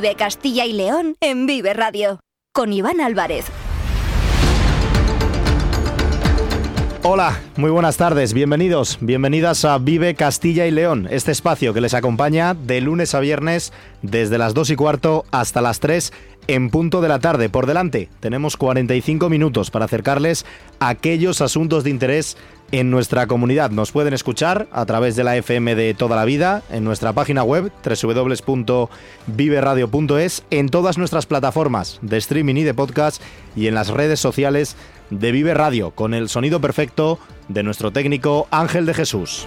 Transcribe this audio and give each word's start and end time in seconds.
Vive 0.00 0.14
Castilla 0.14 0.64
y 0.64 0.74
León 0.74 1.16
en 1.20 1.46
Vive 1.46 1.74
Radio. 1.74 2.20
Con 2.54 2.72
Iván 2.72 3.00
Álvarez. 3.00 3.46
Hola, 7.02 7.40
muy 7.56 7.72
buenas 7.72 7.96
tardes, 7.96 8.32
bienvenidos, 8.32 8.98
bienvenidas 9.00 9.64
a 9.64 9.76
Vive 9.78 10.14
Castilla 10.14 10.66
y 10.66 10.70
León, 10.70 11.08
este 11.10 11.32
espacio 11.32 11.74
que 11.74 11.80
les 11.80 11.94
acompaña 11.94 12.54
de 12.54 12.80
lunes 12.80 13.16
a 13.16 13.18
viernes 13.18 13.72
desde 14.02 14.38
las 14.38 14.54
2 14.54 14.70
y 14.70 14.76
cuarto 14.76 15.24
hasta 15.32 15.60
las 15.60 15.80
3 15.80 16.12
en 16.46 16.70
punto 16.70 17.00
de 17.00 17.08
la 17.08 17.18
tarde. 17.18 17.48
Por 17.48 17.66
delante 17.66 18.08
tenemos 18.20 18.56
45 18.56 19.28
minutos 19.28 19.72
para 19.72 19.86
acercarles 19.86 20.46
aquellos 20.78 21.40
asuntos 21.40 21.82
de 21.82 21.90
interés 21.90 22.36
en 22.72 22.90
nuestra 22.90 23.26
comunidad. 23.26 23.70
Nos 23.70 23.92
pueden 23.92 24.14
escuchar 24.14 24.66
a 24.72 24.86
través 24.86 25.14
de 25.16 25.24
la 25.24 25.36
FM 25.36 25.74
de 25.74 25.92
toda 25.94 26.16
la 26.16 26.24
vida, 26.24 26.62
en 26.70 26.84
nuestra 26.84 27.12
página 27.12 27.42
web 27.42 27.70
www.viveradio.es, 27.84 30.44
en 30.50 30.68
todas 30.68 30.96
nuestras 30.98 31.26
plataformas 31.26 31.98
de 32.02 32.18
streaming 32.18 32.56
y 32.56 32.64
de 32.64 32.74
podcast 32.74 33.22
y 33.56 33.68
en 33.68 33.74
las 33.74 33.88
redes 33.88 34.20
sociales 34.20 34.76
de 35.10 35.32
Vive 35.32 35.54
Radio, 35.54 35.92
con 35.92 36.12
el 36.14 36.28
sonido 36.28 36.60
perfecto 36.60 37.18
de 37.48 37.62
nuestro 37.62 37.90
técnico 37.90 38.46
Ángel 38.50 38.84
de 38.86 38.94
Jesús. 38.94 39.46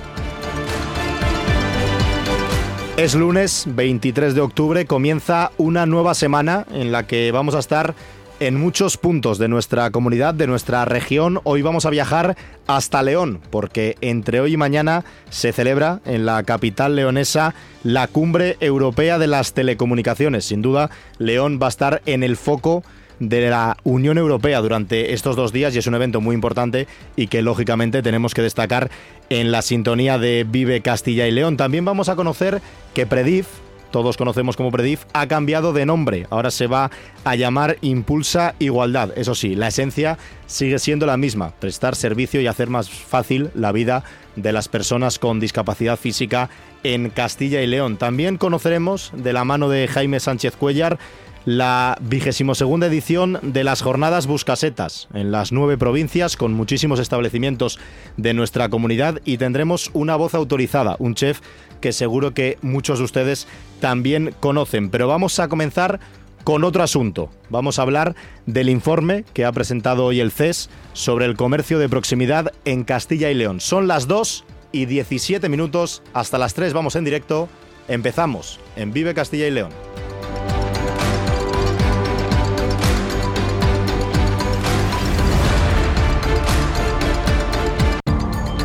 Es 2.98 3.16
lunes 3.16 3.63
23 3.68 4.35
de 4.35 4.41
octubre, 4.41 4.85
comienza 4.85 5.52
una 5.58 5.85
nueva 5.85 6.13
semana 6.13 6.66
en 6.72 6.91
la 6.91 7.08
que 7.08 7.32
vamos 7.32 7.55
a 7.55 7.60
estar 7.60 7.96
en 8.41 8.59
muchos 8.59 8.98
puntos 8.98 9.38
de 9.38 9.48
nuestra 9.48 9.91
comunidad, 9.91 10.34
de 10.34 10.48
nuestra 10.48 10.84
región. 10.84 11.40
Hoy 11.44 11.62
vamos 11.62 11.86
a 11.86 11.91
viajar 11.91 12.36
hasta 12.66 13.04
León, 13.04 13.40
porque 13.52 13.98
entre 14.02 14.40
hoy 14.40 14.54
y 14.54 14.58
mañana 14.58 15.05
se 15.30 15.54
celebra 15.54 16.02
en 16.05 16.26
la 16.26 16.41
capital 16.41 16.96
leonesa 16.96 17.54
la 17.84 18.07
Cumbre 18.07 18.57
Europea 18.60 19.20
de 19.20 19.27
las 19.27 19.54
Telecomunicaciones. 19.54 20.46
Sin 20.46 20.63
duda, 20.63 20.90
León 21.20 21.60
va 21.62 21.68
a 21.68 21.70
estar 21.70 22.01
en 22.07 22.24
el 22.24 22.35
foco 22.35 22.84
de 23.20 23.48
la 23.48 23.77
Unión 23.84 24.18
Europea 24.18 24.60
durante 24.60 25.13
estos 25.13 25.35
dos 25.35 25.54
días 25.54 25.76
y 25.76 25.77
es 25.77 25.85
un 25.85 25.94
evento 25.94 26.20
muy 26.20 26.34
importante 26.34 26.88
y 27.16 27.27
que 27.27 27.44
lógicamente 27.44 28.01
tenemos 28.01 28.34
que 28.34 28.41
destacar 28.41 28.90
en 29.29 29.51
la 29.51 29.62
sintonía 29.62 30.18
de 30.18 30.48
Vive 30.49 30.82
Castilla 30.82 31.27
y 31.27 31.32
León. 31.32 31.57
También 31.57 31.85
vamos 31.85 32.10
a 32.10 32.16
conocer 32.16 32.60
que 32.96 33.05
Predif, 33.05 33.46
todos 33.92 34.18
conocemos 34.18 34.58
como 34.58 34.72
Predif, 34.72 35.04
ha 35.14 35.28
cambiado 35.28 35.74
de 35.74 35.86
nombre. 35.86 36.26
Ahora 36.30 36.50
se 36.50 36.68
va 36.68 36.90
a 37.24 37.36
llamar 37.36 37.78
Impulsa 37.82 38.56
Igualdad. 38.60 39.12
Eso 39.18 39.36
sí, 39.36 39.56
la 39.56 39.68
esencia 39.68 40.18
sigue 40.48 40.80
siendo 40.80 41.06
la 41.06 41.18
misma, 41.18 41.52
prestar 41.60 41.96
servicio 41.96 42.42
y 42.42 42.48
hacer 42.48 42.70
más 42.70 42.90
fácil 42.90 43.52
la 43.54 43.72
vida 43.72 44.04
de 44.36 44.54
las 44.54 44.68
personas 44.68 45.20
con 45.20 45.40
discapacidad 45.40 45.98
física 45.98 46.50
en 46.84 47.10
Castilla 47.10 47.62
y 47.62 47.68
León. 47.68 47.98
También 47.98 48.38
conoceremos 48.38 49.12
de 49.14 49.34
la 49.34 49.44
mano 49.44 49.70
de 49.70 49.88
Jaime 49.88 50.20
Sánchez 50.20 50.56
Cuellar 50.56 50.98
la 51.46 51.98
vigésimo 52.02 52.56
segunda 52.56 52.88
edición 52.88 53.40
de 53.42 53.64
las 53.64 53.82
jornadas 53.82 54.28
Buscasetas 54.28 55.08
en 55.14 55.32
las 55.32 55.52
nueve 55.52 55.78
provincias 55.78 56.38
con 56.38 56.54
muchísimos 56.54 57.00
establecimientos 57.00 57.80
de 58.18 58.34
nuestra 58.34 58.70
comunidad 58.70 59.20
y 59.26 59.38
tendremos 59.38 59.90
una 59.94 60.16
voz 60.16 60.36
autorizada, 60.36 60.96
un 61.00 61.16
chef 61.16 61.40
que 61.80 61.94
seguro 61.94 62.34
que 62.34 62.58
muchos 62.62 63.00
de 63.00 63.06
ustedes 63.06 63.48
también 63.80 64.36
conocen. 64.40 64.90
Pero 64.90 65.08
vamos 65.08 65.40
a 65.40 65.47
comenzar 65.47 66.00
con 66.44 66.64
otro 66.64 66.84
asunto. 66.84 67.30
Vamos 67.50 67.80
a 67.80 67.84
hablar 67.84 68.16
del 68.46 68.69
informe 68.69 69.25
que 69.34 69.46
ha 69.46 69.52
presentado 69.52 70.06
hoy 70.06 70.19
el 70.19 70.31
CES 70.31 70.69
sobre 70.94 71.25
el 71.25 71.36
comercio 71.36 71.80
de 71.80 71.90
proximidad 71.90 72.53
en 72.66 72.84
Castilla 72.84 73.31
y 73.31 73.36
León. 73.36 73.59
Son 73.59 73.88
las 73.88 74.08
2 74.08 74.46
y 74.72 74.86
17 74.86 75.50
minutos, 75.50 76.02
hasta 76.14 76.38
las 76.38 76.53
3 76.53 76.74
vamos 76.74 76.96
en 76.96 77.03
directo. 77.03 77.50
Empezamos 77.88 78.59
en 78.75 78.94
Vive 78.94 79.14
Castilla 79.14 79.47
y 79.47 79.52
León. 79.52 79.91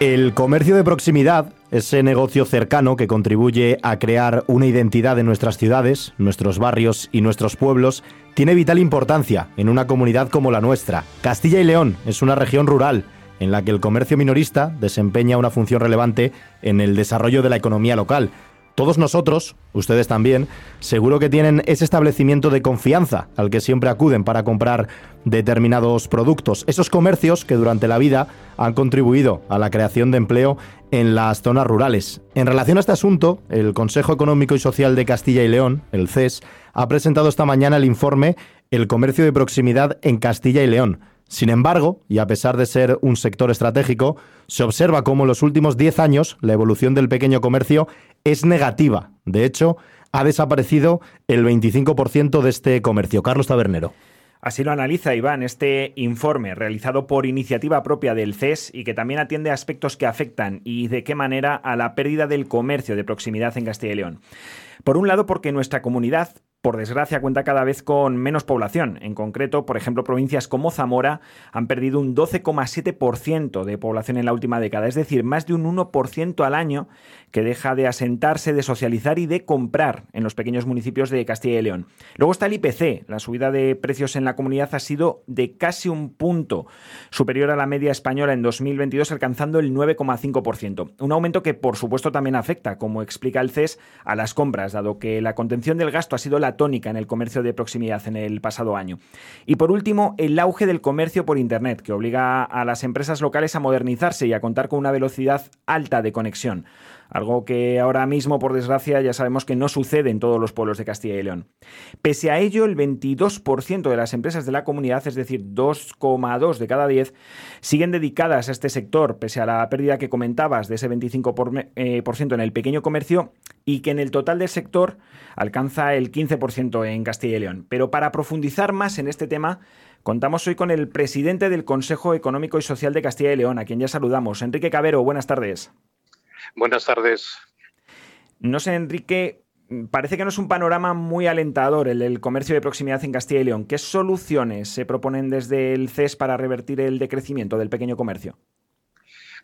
El 0.00 0.32
comercio 0.32 0.76
de 0.76 0.84
proximidad, 0.84 1.52
ese 1.72 2.04
negocio 2.04 2.44
cercano 2.44 2.94
que 2.94 3.08
contribuye 3.08 3.78
a 3.82 3.98
crear 3.98 4.44
una 4.46 4.66
identidad 4.66 5.18
en 5.18 5.26
nuestras 5.26 5.58
ciudades, 5.58 6.14
nuestros 6.18 6.60
barrios 6.60 7.08
y 7.10 7.20
nuestros 7.20 7.56
pueblos, 7.56 8.04
tiene 8.34 8.54
vital 8.54 8.78
importancia 8.78 9.48
en 9.56 9.68
una 9.68 9.88
comunidad 9.88 10.28
como 10.28 10.52
la 10.52 10.60
nuestra. 10.60 11.02
Castilla 11.20 11.58
y 11.60 11.64
León 11.64 11.96
es 12.06 12.22
una 12.22 12.36
región 12.36 12.68
rural 12.68 13.06
en 13.40 13.50
la 13.50 13.62
que 13.62 13.72
el 13.72 13.80
comercio 13.80 14.16
minorista 14.16 14.72
desempeña 14.80 15.36
una 15.36 15.50
función 15.50 15.80
relevante 15.80 16.30
en 16.62 16.80
el 16.80 16.94
desarrollo 16.94 17.42
de 17.42 17.48
la 17.48 17.56
economía 17.56 17.96
local, 17.96 18.30
todos 18.78 18.96
nosotros, 18.96 19.56
ustedes 19.72 20.06
también, 20.06 20.46
seguro 20.78 21.18
que 21.18 21.28
tienen 21.28 21.64
ese 21.66 21.84
establecimiento 21.84 22.48
de 22.48 22.62
confianza 22.62 23.26
al 23.34 23.50
que 23.50 23.60
siempre 23.60 23.90
acuden 23.90 24.22
para 24.22 24.44
comprar 24.44 24.86
determinados 25.24 26.06
productos. 26.06 26.62
Esos 26.68 26.88
comercios 26.88 27.44
que 27.44 27.56
durante 27.56 27.88
la 27.88 27.98
vida 27.98 28.28
han 28.56 28.74
contribuido 28.74 29.42
a 29.48 29.58
la 29.58 29.70
creación 29.70 30.12
de 30.12 30.18
empleo 30.18 30.58
en 30.92 31.16
las 31.16 31.42
zonas 31.42 31.66
rurales. 31.66 32.20
En 32.36 32.46
relación 32.46 32.76
a 32.76 32.80
este 32.80 32.92
asunto, 32.92 33.40
el 33.48 33.74
Consejo 33.74 34.12
Económico 34.12 34.54
y 34.54 34.60
Social 34.60 34.94
de 34.94 35.04
Castilla 35.04 35.42
y 35.42 35.48
León, 35.48 35.82
el 35.90 36.06
CES, 36.06 36.40
ha 36.72 36.86
presentado 36.86 37.28
esta 37.28 37.44
mañana 37.44 37.78
el 37.78 37.84
informe 37.84 38.36
El 38.70 38.86
comercio 38.86 39.24
de 39.24 39.32
proximidad 39.32 39.98
en 40.02 40.18
Castilla 40.18 40.62
y 40.62 40.68
León. 40.68 41.00
Sin 41.28 41.50
embargo, 41.50 42.00
y 42.08 42.18
a 42.18 42.26
pesar 42.26 42.56
de 42.56 42.66
ser 42.66 42.98
un 43.02 43.16
sector 43.16 43.50
estratégico, 43.50 44.16
se 44.46 44.62
observa 44.62 45.04
cómo 45.04 45.24
en 45.24 45.28
los 45.28 45.42
últimos 45.42 45.76
10 45.76 45.98
años 45.98 46.38
la 46.40 46.54
evolución 46.54 46.94
del 46.94 47.08
pequeño 47.08 47.40
comercio 47.40 47.86
es 48.24 48.44
negativa. 48.44 49.10
De 49.26 49.44
hecho, 49.44 49.76
ha 50.10 50.24
desaparecido 50.24 51.00
el 51.28 51.44
25% 51.44 52.40
de 52.40 52.50
este 52.50 52.82
comercio. 52.82 53.22
Carlos 53.22 53.46
Tabernero. 53.46 53.92
Así 54.40 54.62
lo 54.62 54.70
analiza 54.70 55.14
Iván 55.14 55.42
este 55.42 55.92
informe 55.96 56.54
realizado 56.54 57.06
por 57.06 57.26
iniciativa 57.26 57.82
propia 57.82 58.14
del 58.14 58.34
CES 58.34 58.70
y 58.72 58.84
que 58.84 58.94
también 58.94 59.18
atiende 59.18 59.50
aspectos 59.50 59.96
que 59.96 60.06
afectan 60.06 60.60
y 60.64 60.86
de 60.88 61.02
qué 61.02 61.16
manera 61.16 61.56
a 61.56 61.76
la 61.76 61.94
pérdida 61.96 62.28
del 62.28 62.46
comercio 62.46 62.94
de 62.94 63.04
proximidad 63.04 63.58
en 63.58 63.64
Castilla 63.64 63.92
y 63.92 63.96
León. 63.96 64.20
Por 64.84 64.96
un 64.96 65.08
lado, 65.08 65.26
porque 65.26 65.50
nuestra 65.50 65.82
comunidad 65.82 66.30
por 66.60 66.76
desgracia, 66.76 67.20
cuenta 67.20 67.44
cada 67.44 67.62
vez 67.62 67.82
con 67.82 68.16
menos 68.16 68.44
población. 68.44 68.98
En 69.00 69.14
concreto, 69.14 69.64
por 69.64 69.76
ejemplo, 69.76 70.02
provincias 70.02 70.48
como 70.48 70.70
Zamora 70.70 71.20
han 71.52 71.68
perdido 71.68 72.00
un 72.00 72.16
12,7% 72.16 73.64
de 73.64 73.78
población 73.78 74.16
en 74.16 74.24
la 74.24 74.32
última 74.32 74.58
década, 74.58 74.88
es 74.88 74.96
decir, 74.96 75.22
más 75.22 75.46
de 75.46 75.54
un 75.54 75.64
1% 75.64 76.44
al 76.44 76.54
año 76.54 76.88
que 77.30 77.42
deja 77.42 77.74
de 77.74 77.86
asentarse, 77.86 78.52
de 78.52 78.62
socializar 78.62 79.18
y 79.18 79.26
de 79.26 79.44
comprar 79.44 80.04
en 80.12 80.24
los 80.24 80.34
pequeños 80.34 80.66
municipios 80.66 81.10
de 81.10 81.24
Castilla 81.24 81.58
y 81.58 81.62
León. 81.62 81.86
Luego 82.16 82.32
está 82.32 82.46
el 82.46 82.54
IPC. 82.54 83.08
La 83.08 83.18
subida 83.18 83.50
de 83.50 83.76
precios 83.76 84.16
en 84.16 84.24
la 84.24 84.36
comunidad 84.36 84.74
ha 84.74 84.78
sido 84.78 85.22
de 85.26 85.56
casi 85.56 85.88
un 85.88 86.14
punto 86.14 86.66
superior 87.10 87.50
a 87.50 87.56
la 87.56 87.66
media 87.66 87.92
española 87.92 88.32
en 88.32 88.42
2022, 88.42 89.12
alcanzando 89.12 89.58
el 89.58 89.72
9,5%. 89.72 90.92
Un 91.00 91.12
aumento 91.12 91.42
que, 91.42 91.54
por 91.54 91.76
supuesto, 91.76 92.12
también 92.12 92.36
afecta, 92.36 92.78
como 92.78 93.02
explica 93.02 93.40
el 93.40 93.50
CES, 93.50 93.78
a 94.04 94.16
las 94.16 94.34
compras, 94.34 94.72
dado 94.72 94.98
que 94.98 95.20
la 95.20 95.34
contención 95.34 95.78
del 95.78 95.90
gasto 95.90 96.16
ha 96.16 96.18
sido 96.18 96.38
la 96.38 96.56
tónica 96.56 96.90
en 96.90 96.96
el 96.96 97.06
comercio 97.06 97.42
de 97.42 97.54
proximidad 97.54 98.06
en 98.06 98.16
el 98.16 98.40
pasado 98.40 98.76
año. 98.76 98.98
Y 99.46 99.56
por 99.56 99.70
último, 99.70 100.14
el 100.18 100.38
auge 100.38 100.66
del 100.66 100.80
comercio 100.80 101.24
por 101.24 101.38
Internet, 101.38 101.82
que 101.82 101.92
obliga 101.92 102.44
a 102.44 102.64
las 102.64 102.84
empresas 102.84 103.20
locales 103.20 103.54
a 103.54 103.60
modernizarse 103.60 104.26
y 104.26 104.32
a 104.32 104.40
contar 104.40 104.68
con 104.68 104.78
una 104.78 104.92
velocidad 104.92 105.42
alta 105.66 106.02
de 106.02 106.12
conexión 106.12 106.66
algo 107.08 107.44
que 107.44 107.80
ahora 107.80 108.06
mismo, 108.06 108.38
por 108.38 108.52
desgracia, 108.52 109.00
ya 109.00 109.12
sabemos 109.12 109.44
que 109.44 109.56
no 109.56 109.68
sucede 109.68 110.10
en 110.10 110.20
todos 110.20 110.40
los 110.40 110.52
pueblos 110.52 110.78
de 110.78 110.84
Castilla 110.84 111.16
y 111.16 111.22
León. 111.22 111.48
Pese 112.02 112.30
a 112.30 112.38
ello, 112.38 112.64
el 112.64 112.76
22% 112.76 113.88
de 113.88 113.96
las 113.96 114.14
empresas 114.14 114.44
de 114.46 114.52
la 114.52 114.64
comunidad, 114.64 115.06
es 115.06 115.14
decir, 115.14 115.42
2,2 115.54 116.58
de 116.58 116.66
cada 116.66 116.86
10, 116.86 117.14
siguen 117.60 117.90
dedicadas 117.90 118.48
a 118.48 118.52
este 118.52 118.68
sector, 118.68 119.18
pese 119.18 119.40
a 119.40 119.46
la 119.46 119.68
pérdida 119.68 119.98
que 119.98 120.10
comentabas 120.10 120.68
de 120.68 120.74
ese 120.74 120.90
25% 120.90 121.70
eh, 121.76 122.02
en 122.34 122.40
el 122.40 122.52
pequeño 122.52 122.82
comercio 122.82 123.32
y 123.64 123.80
que 123.80 123.90
en 123.90 123.98
el 123.98 124.10
total 124.10 124.38
del 124.38 124.48
sector 124.48 124.98
alcanza 125.36 125.94
el 125.94 126.12
15% 126.12 126.86
en 126.86 127.04
Castilla 127.04 127.36
y 127.36 127.40
León. 127.40 127.66
Pero 127.68 127.90
para 127.90 128.12
profundizar 128.12 128.72
más 128.72 128.98
en 128.98 129.08
este 129.08 129.26
tema, 129.26 129.60
Contamos 130.04 130.46
hoy 130.46 130.54
con 130.54 130.70
el 130.70 130.88
presidente 130.88 131.50
del 131.50 131.66
Consejo 131.66 132.14
Económico 132.14 132.56
y 132.56 132.62
Social 132.62 132.94
de 132.94 133.02
Castilla 133.02 133.32
y 133.32 133.36
León, 133.36 133.58
a 133.58 133.66
quien 133.66 133.80
ya 133.80 133.88
saludamos. 133.88 134.40
Enrique 134.40 134.70
Cabero, 134.70 135.02
buenas 135.02 135.26
tardes. 135.26 135.72
Buenas 136.54 136.84
tardes. 136.84 137.36
No 138.40 138.60
sé, 138.60 138.74
Enrique, 138.74 139.44
parece 139.90 140.16
que 140.16 140.24
no 140.24 140.30
es 140.30 140.38
un 140.38 140.48
panorama 140.48 140.94
muy 140.94 141.26
alentador 141.26 141.88
el 141.88 141.98
del 141.98 142.20
comercio 142.20 142.54
de 142.54 142.60
proximidad 142.60 143.04
en 143.04 143.12
Castilla 143.12 143.40
y 143.40 143.44
León. 143.44 143.66
¿Qué 143.66 143.78
soluciones 143.78 144.68
se 144.68 144.86
proponen 144.86 145.30
desde 145.30 145.74
el 145.74 145.88
CES 145.88 146.16
para 146.16 146.36
revertir 146.36 146.80
el 146.80 146.98
decrecimiento 146.98 147.58
del 147.58 147.68
pequeño 147.68 147.96
comercio? 147.96 148.38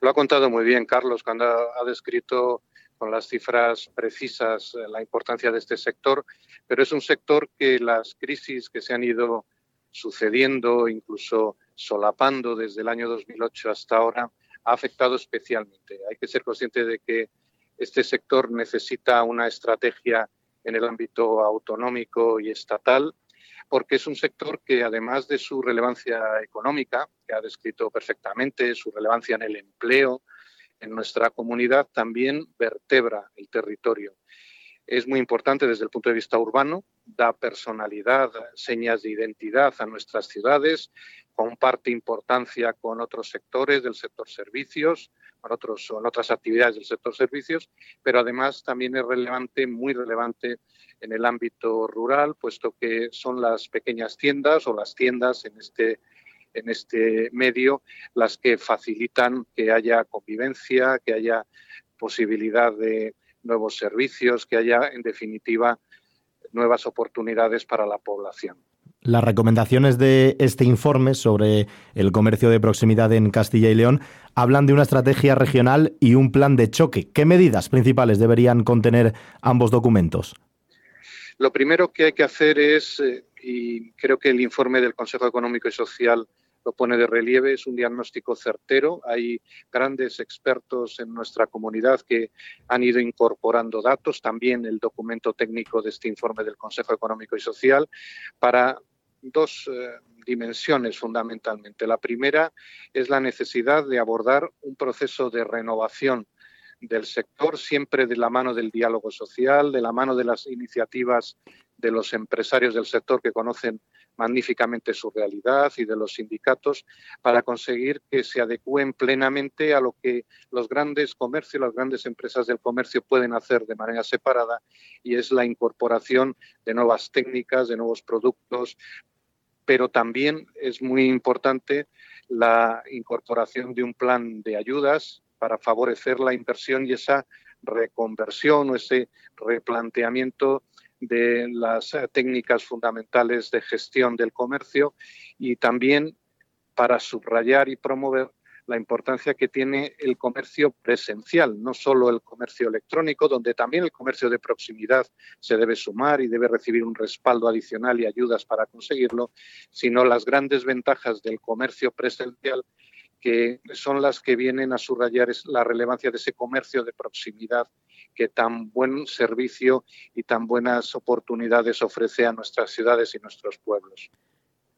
Lo 0.01 0.11
ha 0.11 0.15
contado 0.15 0.51
muy 0.51 0.65
bien 0.65 0.87
Carlos 0.87 1.23
cuando 1.23 1.45
ha 1.45 1.85
descrito 1.87 2.62
con 2.99 3.11
las 3.11 3.29
cifras 3.29 3.91
precisas 3.95 4.75
la 4.89 5.00
importancia 5.00 5.50
de 5.50 5.59
este 5.59 5.77
sector, 5.77 6.25
pero 6.67 6.83
es 6.83 6.93
un 6.93 7.00
sector 7.00 7.50
que 7.59 7.79
las 7.79 8.15
crisis 8.15 8.71
que 8.71 8.81
se 8.81 8.95
han 8.95 9.05
ido 9.05 9.45
sucediendo, 9.91 10.89
incluso 10.89 11.57
solapando 11.75 12.57
desde 12.57 12.83
el 12.83 12.89
año 12.89 13.09
2008 13.09 13.71
hasta 13.71 13.97
ahora, 13.97 14.31
ha 14.64 14.72
afectado 14.72 15.16
especialmente. 15.16 16.00
Hay 16.11 16.16
que 16.16 16.26
ser 16.26 16.43
consciente 16.43 16.84
de 16.84 16.99
que 16.99 17.28
este 17.76 18.05
sector 18.05 18.50
necesita 18.50 19.22
una 19.22 19.46
estrategia 19.46 20.28
en 20.62 20.76
el 20.76 20.84
ámbito 20.84 21.40
autonómico 21.44 22.40
y 22.40 22.50
estatal, 22.50 23.14
porque 23.69 23.96
es 23.96 24.06
un 24.06 24.16
sector 24.16 24.62
que 24.64 24.82
además 24.82 25.28
de 25.28 25.38
su 25.38 25.61
relevancia 25.61 26.20
económica, 26.43 27.08
que 27.26 27.34
ha 27.34 27.40
descrito 27.40 27.90
perfectamente, 27.90 28.75
su 28.75 28.90
relevancia 28.90 29.37
en 29.37 29.43
el 29.43 29.56
empleo, 29.56 30.22
en 30.81 30.90
nuestra 30.90 31.31
comunidad, 31.31 31.88
también 31.93 32.46
vertebra 32.58 33.31
el 33.37 33.49
territorio. 33.49 34.14
Es 34.87 35.09
muy 35.09 35.19
importante 35.19 35.67
desde 35.67 35.85
el 35.85 35.91
punto 35.91 36.11
de 36.11 36.15
vista 36.15 36.39
urbano, 36.39 36.85
da 37.07 37.33
personalidad, 37.33 38.31
señas 38.55 39.03
de 39.03 39.11
identidad 39.11 39.73
a 39.79 39.87
nuestras 39.87 40.29
ciudades, 40.29 40.91
comparte 41.35 41.91
importancia 41.91 42.75
con 42.75 43.01
otros 43.01 43.31
sectores 43.31 43.83
del 43.83 43.95
sector 43.95 44.29
servicios, 44.29 45.11
con, 45.41 45.53
otros, 45.53 45.89
con 45.89 46.07
otras 46.07 46.31
actividades 46.31 46.75
del 46.75 46.85
sector 46.85 47.15
servicios, 47.15 47.71
pero 48.03 48.21
además 48.21 48.63
también 48.63 48.95
es 48.97 49.05
relevante, 49.05 49.67
muy 49.67 49.95
relevante 49.95 50.59
en 51.01 51.13
el 51.13 51.25
ámbito 51.25 51.87
rural, 51.87 52.35
puesto 52.35 52.75
que 52.79 53.09
son 53.11 53.41
las 53.41 53.69
pequeñas 53.69 54.19
tiendas 54.19 54.67
o 54.67 54.75
las 54.75 54.95
tiendas 54.95 55.47
en 55.47 55.57
este, 55.59 56.01
en 56.53 56.69
este 56.69 57.31
medio 57.33 57.83
las 58.13 58.37
que 58.37 58.59
facilitan 58.59 59.47
que 59.57 59.73
haya 59.73 60.05
convivencia, 60.05 61.01
que 61.05 61.15
haya 61.15 61.47
posibilidad 61.97 62.73
de 62.73 63.15
nuevos 63.44 63.76
servicios, 63.76 64.46
que 64.46 64.56
haya, 64.56 64.88
en 64.88 65.02
definitiva, 65.02 65.79
nuevas 66.52 66.87
oportunidades 66.87 67.64
para 67.64 67.87
la 67.87 67.99
población. 67.99 68.56
Las 69.00 69.23
recomendaciones 69.23 69.99
de 69.99 70.35
este 70.38 70.64
informe 70.64 71.14
sobre 71.14 71.67
el 71.94 72.11
comercio 72.11 72.49
de 72.49 72.58
proximidad 72.58 73.12
en 73.12 73.31
Castilla 73.31 73.69
y 73.69 73.75
León 73.75 74.00
hablan 74.35 74.64
de 74.64 74.73
una 74.73 74.82
estrategia 74.82 75.35
regional 75.35 75.94
y 76.00 76.14
un 76.14 76.32
plan 76.32 76.56
de 76.56 76.70
choque. 76.70 77.11
¿Qué 77.12 77.26
medidas 77.26 77.69
principales 77.69 78.19
deberían 78.19 78.64
contener 78.64 79.12
ambos 79.43 79.70
documentos? 79.70 80.35
Lo 81.37 81.52
primero 81.52 81.93
que 81.93 82.05
hay 82.05 82.12
que 82.12 82.23
hacer 82.23 82.58
es, 82.58 82.99
eh, 83.00 83.26
y 83.43 83.93
creo 83.93 84.19
que 84.19 84.31
el 84.31 84.40
informe 84.40 84.81
del 84.81 84.94
Consejo 84.94 85.26
Económico 85.26 85.69
y 85.69 85.73
Social 85.73 86.26
lo 86.64 86.72
pone 86.72 86.96
de 86.96 87.06
relieve, 87.06 87.52
es 87.52 87.66
un 87.66 87.76
diagnóstico 87.76 88.34
certero. 88.34 89.00
Hay 89.05 89.40
grandes 89.70 90.20
expertos 90.20 90.99
en 91.00 91.12
nuestra 91.12 91.46
comunidad 91.46 92.00
que 92.00 92.31
han 92.69 92.82
ido 92.82 93.00
incorporando 93.00 93.82
datos, 93.82 94.20
también 94.20 94.64
el 94.64 94.78
documento 94.78 95.32
técnico 95.32 95.82
de 95.82 95.90
este 95.90 96.08
informe 96.08 96.44
del 96.44 96.56
Consejo 96.56 96.94
Económico 96.94 97.37
y 97.37 97.40
Social, 97.40 97.88
para 98.38 98.78
dos 99.20 99.69
eh, 99.72 99.90
dimensiones 100.26 100.99
fundamentalmente. 100.99 101.87
La 101.87 101.99
primera 101.99 102.52
es 102.93 103.08
la 103.08 103.20
necesidad 103.20 103.87
de 103.87 103.99
abordar 103.99 104.50
un 104.62 104.76
proceso 104.76 105.31
de 105.31 105.44
renovación 105.44 106.26
del 106.81 107.05
sector, 107.06 107.58
siempre 107.58 108.06
de 108.06 108.16
la 108.16 108.31
mano 108.31 108.55
del 108.55 108.70
diálogo 108.70 109.11
social, 109.11 109.72
de 109.72 109.81
la 109.81 109.93
mano 109.93 110.14
de 110.14 110.25
las 110.25 110.46
iniciativas 110.46 111.38
de 111.76 111.90
los 111.90 112.12
empresarios 112.12 112.75
del 112.75 112.87
sector 112.87 113.20
que 113.20 113.32
conocen 113.32 113.81
magníficamente 114.16 114.94
su 114.94 115.11
realidad 115.11 115.72
y 115.76 115.84
de 115.84 115.96
los 115.96 116.14
sindicatos 116.14 116.84
para 117.22 117.43
conseguir 117.43 118.02
que 118.11 118.25
se 118.25 118.40
adecúen 118.40 118.93
plenamente 118.93 119.75
a 119.75 119.81
lo 119.81 119.94
que 120.02 120.25
los 120.50 120.69
grandes 120.69 121.14
comercios, 121.14 121.61
las 121.61 121.75
grandes 121.75 122.06
empresas 122.06 122.46
del 122.46 122.61
comercio 122.61 123.02
pueden 123.02 123.32
hacer 123.32 123.66
de 123.66 123.75
manera 123.75 124.05
separada 124.05 124.61
y 125.02 125.16
es 125.16 125.32
la 125.32 125.44
incorporación 125.44 126.37
de 126.64 126.75
nuevas 126.75 127.11
técnicas, 127.11 127.69
de 127.69 127.76
nuevos 127.76 128.02
productos, 128.02 128.76
pero 129.64 129.88
también 129.88 130.46
es 130.55 130.82
muy 130.82 131.06
importante 131.06 131.88
la 132.28 132.82
incorporación 132.90 133.75
de 133.75 133.82
un 133.82 133.94
plan 133.94 134.43
de 134.43 134.56
ayudas 134.56 135.22
para 135.38 135.58
favorecer 135.58 136.20
la 136.20 136.34
inversión 136.34 136.87
y 136.87 136.93
esa 136.93 137.26
reconversión 137.62 138.70
o 138.70 138.76
ese 138.76 139.08
replanteamiento 139.37 140.62
de 141.00 141.49
las 141.50 141.96
técnicas 142.12 142.64
fundamentales 142.64 143.50
de 143.50 143.61
gestión 143.61 144.17
del 144.17 144.32
comercio 144.32 144.94
y 145.38 145.56
también 145.56 146.17
para 146.75 146.99
subrayar 146.99 147.69
y 147.69 147.76
promover 147.76 148.31
la 148.67 148.76
importancia 148.76 149.35
que 149.35 149.49
tiene 149.49 149.94
el 149.99 150.17
comercio 150.17 150.75
presencial, 150.82 151.62
no 151.62 151.75
solo 151.75 152.08
el 152.08 152.23
comercio 152.23 152.69
electrónico, 152.69 153.29
donde 153.29 153.55
también 153.55 153.85
el 153.85 153.93
comercio 153.93 154.31
de 154.31 154.38
proximidad 154.38 155.06
se 155.38 155.56
debe 155.56 155.76
sumar 155.76 156.20
y 156.20 156.29
debe 156.29 156.49
recibir 156.49 156.82
un 156.82 156.94
respaldo 156.94 157.49
adicional 157.49 158.00
y 158.00 158.06
ayudas 158.06 158.44
para 158.47 158.67
conseguirlo, 158.67 159.32
sino 159.70 160.05
las 160.05 160.25
grandes 160.25 160.64
ventajas 160.64 161.23
del 161.23 161.40
comercio 161.40 161.90
presencial 161.93 162.64
que 163.20 163.61
son 163.73 164.02
las 164.02 164.20
que 164.20 164.37
vienen 164.37 164.75
a 164.75 164.79
subrayar 164.79 165.31
la 165.47 165.64
relevancia 165.64 166.11
de 166.11 166.19
ese 166.19 166.35
comercio 166.35 166.85
de 166.85 166.93
proximidad 166.93 167.67
que 168.14 168.28
tan 168.28 168.70
buen 168.70 169.06
servicio 169.06 169.84
y 170.14 170.22
tan 170.22 170.46
buenas 170.46 170.94
oportunidades 170.94 171.82
ofrece 171.82 172.26
a 172.26 172.32
nuestras 172.32 172.70
ciudades 172.70 173.14
y 173.14 173.19
nuestros 173.19 173.58
pueblos 173.58 174.11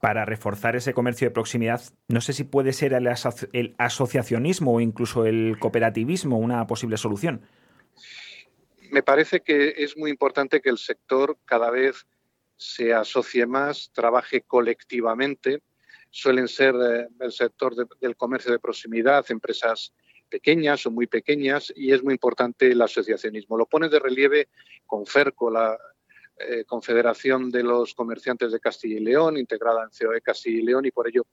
para 0.01 0.25
reforzar 0.25 0.77
ese 0.77 0.95
comercio 0.95 1.27
de 1.27 1.33
proximidad, 1.33 1.83
no 2.09 2.21
sé 2.21 2.33
si 2.33 2.45
puede 2.45 2.73
ser 2.73 2.93
el, 2.93 3.75
asociacionismo 3.79 4.75
o 4.75 4.81
incluso 4.81 5.25
el 5.25 5.57
cooperativismo 5.59 6.39
una 6.39 6.67
posible 6.67 6.97
solución. 6.97 7.43
Me 8.91 9.03
parece 9.03 9.41
que 9.41 9.75
es 9.79 9.97
muy 9.97 10.11
importante 10.11 10.61
que 10.61 10.71
el 10.71 10.79
sector 10.79 11.39
cada 11.45 11.71
vez 11.71 12.07
se 12.57 12.95
asocie 12.95 13.47
más, 13.47 13.91
trabaje 13.93 14.43
colectivamente. 14.43 15.63
Suelen 16.11 16.49
ser 16.49 16.75
eh, 16.77 17.09
el 17.21 17.33
sector 17.33 17.75
del 17.75 18.17
comercio 18.17 18.53
de 18.53 18.59
proximidad, 18.59 19.27
empresas 19.29 19.93
pequeñas 20.29 20.87
o 20.87 20.91
muy 20.91 21.07
pequeñas, 21.07 21.73
y 21.75 21.93
es 21.93 22.03
muy 22.03 22.13
importante 22.15 22.71
el 22.71 22.83
asociacionismo. 22.83 23.57
Lo 23.57 23.67
pone 23.67 23.89
de 23.89 23.99
relieve 23.99 24.49
con 24.87 25.07
FERCO, 25.07 25.51
la 25.51 25.77
eh, 26.39 26.65
Confederación 26.65 27.51
de 27.51 27.63
los 27.63 27.95
Comerciantes 27.95 28.53
de 28.53 28.61
Castilla 28.61 28.99
y 28.99 29.05
León, 29.05 29.39
integrada 29.39 29.85
en 29.85 30.07
COE 30.07 30.21
Castilla 30.21 30.59
y 30.59 30.63
León 30.63 30.85
y 30.85 30.91
por 30.91 31.09
ello 31.09 31.27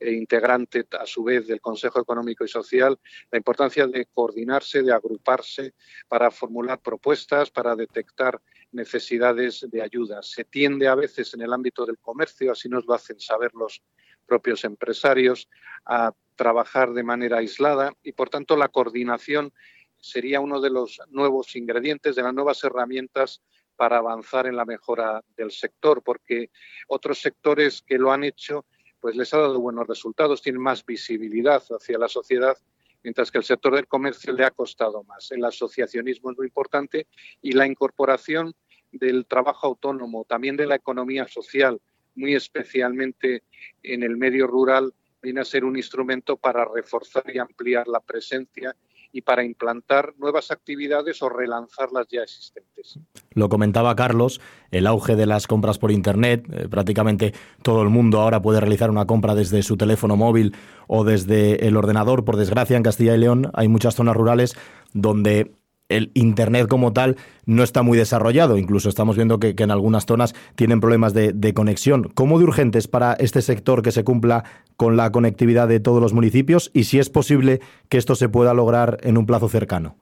eh, 0.00 0.12
integrante 0.12 0.86
a 1.00 1.06
su 1.06 1.22
vez 1.22 1.46
del 1.46 1.60
Consejo 1.60 2.00
Económico 2.00 2.44
y 2.44 2.48
Social, 2.48 2.98
la 3.30 3.38
importancia 3.38 3.86
de 3.86 4.06
coordinarse, 4.12 4.82
de 4.82 4.92
agruparse 4.92 5.74
para 6.08 6.30
formular 6.30 6.80
propuestas, 6.80 7.50
para 7.50 7.74
detectar 7.74 8.40
necesidades 8.72 9.66
de 9.70 9.80
ayuda. 9.80 10.22
Se 10.22 10.44
tiende 10.44 10.88
a 10.88 10.94
veces 10.94 11.32
en 11.32 11.42
el 11.42 11.52
ámbito 11.52 11.86
del 11.86 11.98
comercio, 11.98 12.52
así 12.52 12.68
nos 12.68 12.84
lo 12.86 12.94
hacen 12.94 13.20
saber 13.20 13.52
los 13.54 13.82
propios 14.26 14.64
empresarios, 14.64 15.48
a 15.86 16.12
trabajar 16.36 16.92
de 16.92 17.02
manera 17.02 17.38
aislada 17.38 17.92
y 18.02 18.12
por 18.12 18.30
tanto 18.30 18.56
la 18.56 18.68
coordinación 18.68 19.52
sería 19.98 20.40
uno 20.40 20.60
de 20.60 20.70
los 20.70 21.00
nuevos 21.08 21.56
ingredientes, 21.56 22.16
de 22.16 22.22
las 22.22 22.34
nuevas 22.34 22.62
herramientas 22.62 23.42
para 23.76 23.98
avanzar 23.98 24.46
en 24.46 24.56
la 24.56 24.64
mejora 24.64 25.22
del 25.36 25.50
sector, 25.50 26.02
porque 26.02 26.50
otros 26.88 27.18
sectores 27.20 27.82
que 27.82 27.98
lo 27.98 28.12
han 28.12 28.24
hecho, 28.24 28.66
pues 29.00 29.16
les 29.16 29.32
ha 29.34 29.38
dado 29.38 29.60
buenos 29.60 29.86
resultados, 29.86 30.42
tienen 30.42 30.62
más 30.62 30.84
visibilidad 30.84 31.62
hacia 31.70 31.98
la 31.98 32.08
sociedad, 32.08 32.56
mientras 33.02 33.30
que 33.30 33.38
el 33.38 33.44
sector 33.44 33.74
del 33.74 33.86
comercio 33.86 34.32
le 34.32 34.44
ha 34.44 34.50
costado 34.50 35.02
más. 35.04 35.30
El 35.32 35.44
asociacionismo 35.44 36.30
es 36.30 36.36
muy 36.36 36.46
importante 36.46 37.06
y 37.42 37.52
la 37.52 37.66
incorporación 37.66 38.54
del 38.92 39.26
trabajo 39.26 39.66
autónomo, 39.66 40.24
también 40.24 40.56
de 40.56 40.66
la 40.66 40.76
economía 40.76 41.26
social, 41.26 41.80
muy 42.14 42.34
especialmente 42.34 43.42
en 43.82 44.02
el 44.02 44.16
medio 44.16 44.46
rural, 44.46 44.94
viene 45.24 45.40
a 45.40 45.44
ser 45.44 45.64
un 45.64 45.76
instrumento 45.76 46.36
para 46.36 46.66
reforzar 46.66 47.24
y 47.32 47.38
ampliar 47.38 47.88
la 47.88 48.00
presencia 48.00 48.76
y 49.10 49.22
para 49.22 49.42
implantar 49.44 50.12
nuevas 50.18 50.50
actividades 50.50 51.22
o 51.22 51.28
relanzar 51.28 51.92
las 51.92 52.06
ya 52.08 52.22
existentes. 52.22 52.98
Lo 53.30 53.48
comentaba 53.48 53.96
Carlos, 53.96 54.40
el 54.70 54.86
auge 54.86 55.16
de 55.16 55.24
las 55.24 55.46
compras 55.46 55.78
por 55.78 55.92
Internet, 55.92 56.44
eh, 56.52 56.68
prácticamente 56.68 57.32
todo 57.62 57.82
el 57.82 57.88
mundo 57.88 58.20
ahora 58.20 58.42
puede 58.42 58.60
realizar 58.60 58.90
una 58.90 59.06
compra 59.06 59.34
desde 59.34 59.62
su 59.62 59.76
teléfono 59.76 60.16
móvil 60.16 60.54
o 60.88 61.04
desde 61.04 61.66
el 61.66 61.76
ordenador. 61.76 62.24
Por 62.24 62.36
desgracia, 62.36 62.76
en 62.76 62.82
Castilla 62.82 63.14
y 63.14 63.18
León 63.18 63.50
hay 63.54 63.68
muchas 63.68 63.94
zonas 63.94 64.16
rurales 64.16 64.56
donde 64.92 65.52
el 65.88 66.10
Internet 66.14 66.68
como 66.68 66.92
tal 66.92 67.16
no 67.46 67.62
está 67.62 67.82
muy 67.82 67.98
desarrollado. 67.98 68.56
Incluso 68.56 68.88
estamos 68.88 69.16
viendo 69.16 69.38
que, 69.38 69.54
en 69.56 69.70
algunas 69.70 70.06
zonas 70.06 70.34
tienen 70.56 70.80
problemas 70.80 71.14
de, 71.14 71.54
conexión. 71.54 72.04
¿Cómo 72.14 72.38
de 72.38 72.44
urgente 72.44 72.78
es 72.78 72.88
para 72.88 73.14
este 73.14 73.42
sector 73.42 73.82
que 73.82 73.92
se 73.92 74.04
cumpla 74.04 74.44
con 74.76 74.96
la 74.96 75.12
conectividad 75.12 75.68
de 75.68 75.80
todos 75.80 76.00
los 76.00 76.12
municipios 76.12 76.70
y 76.74 76.84
si 76.84 76.98
es 76.98 77.10
posible 77.10 77.60
que 77.88 77.98
esto 77.98 78.14
se 78.14 78.28
pueda 78.28 78.54
lograr 78.54 78.98
en 79.02 79.18
un 79.18 79.26
plazo 79.26 79.48
cercano? 79.48 79.96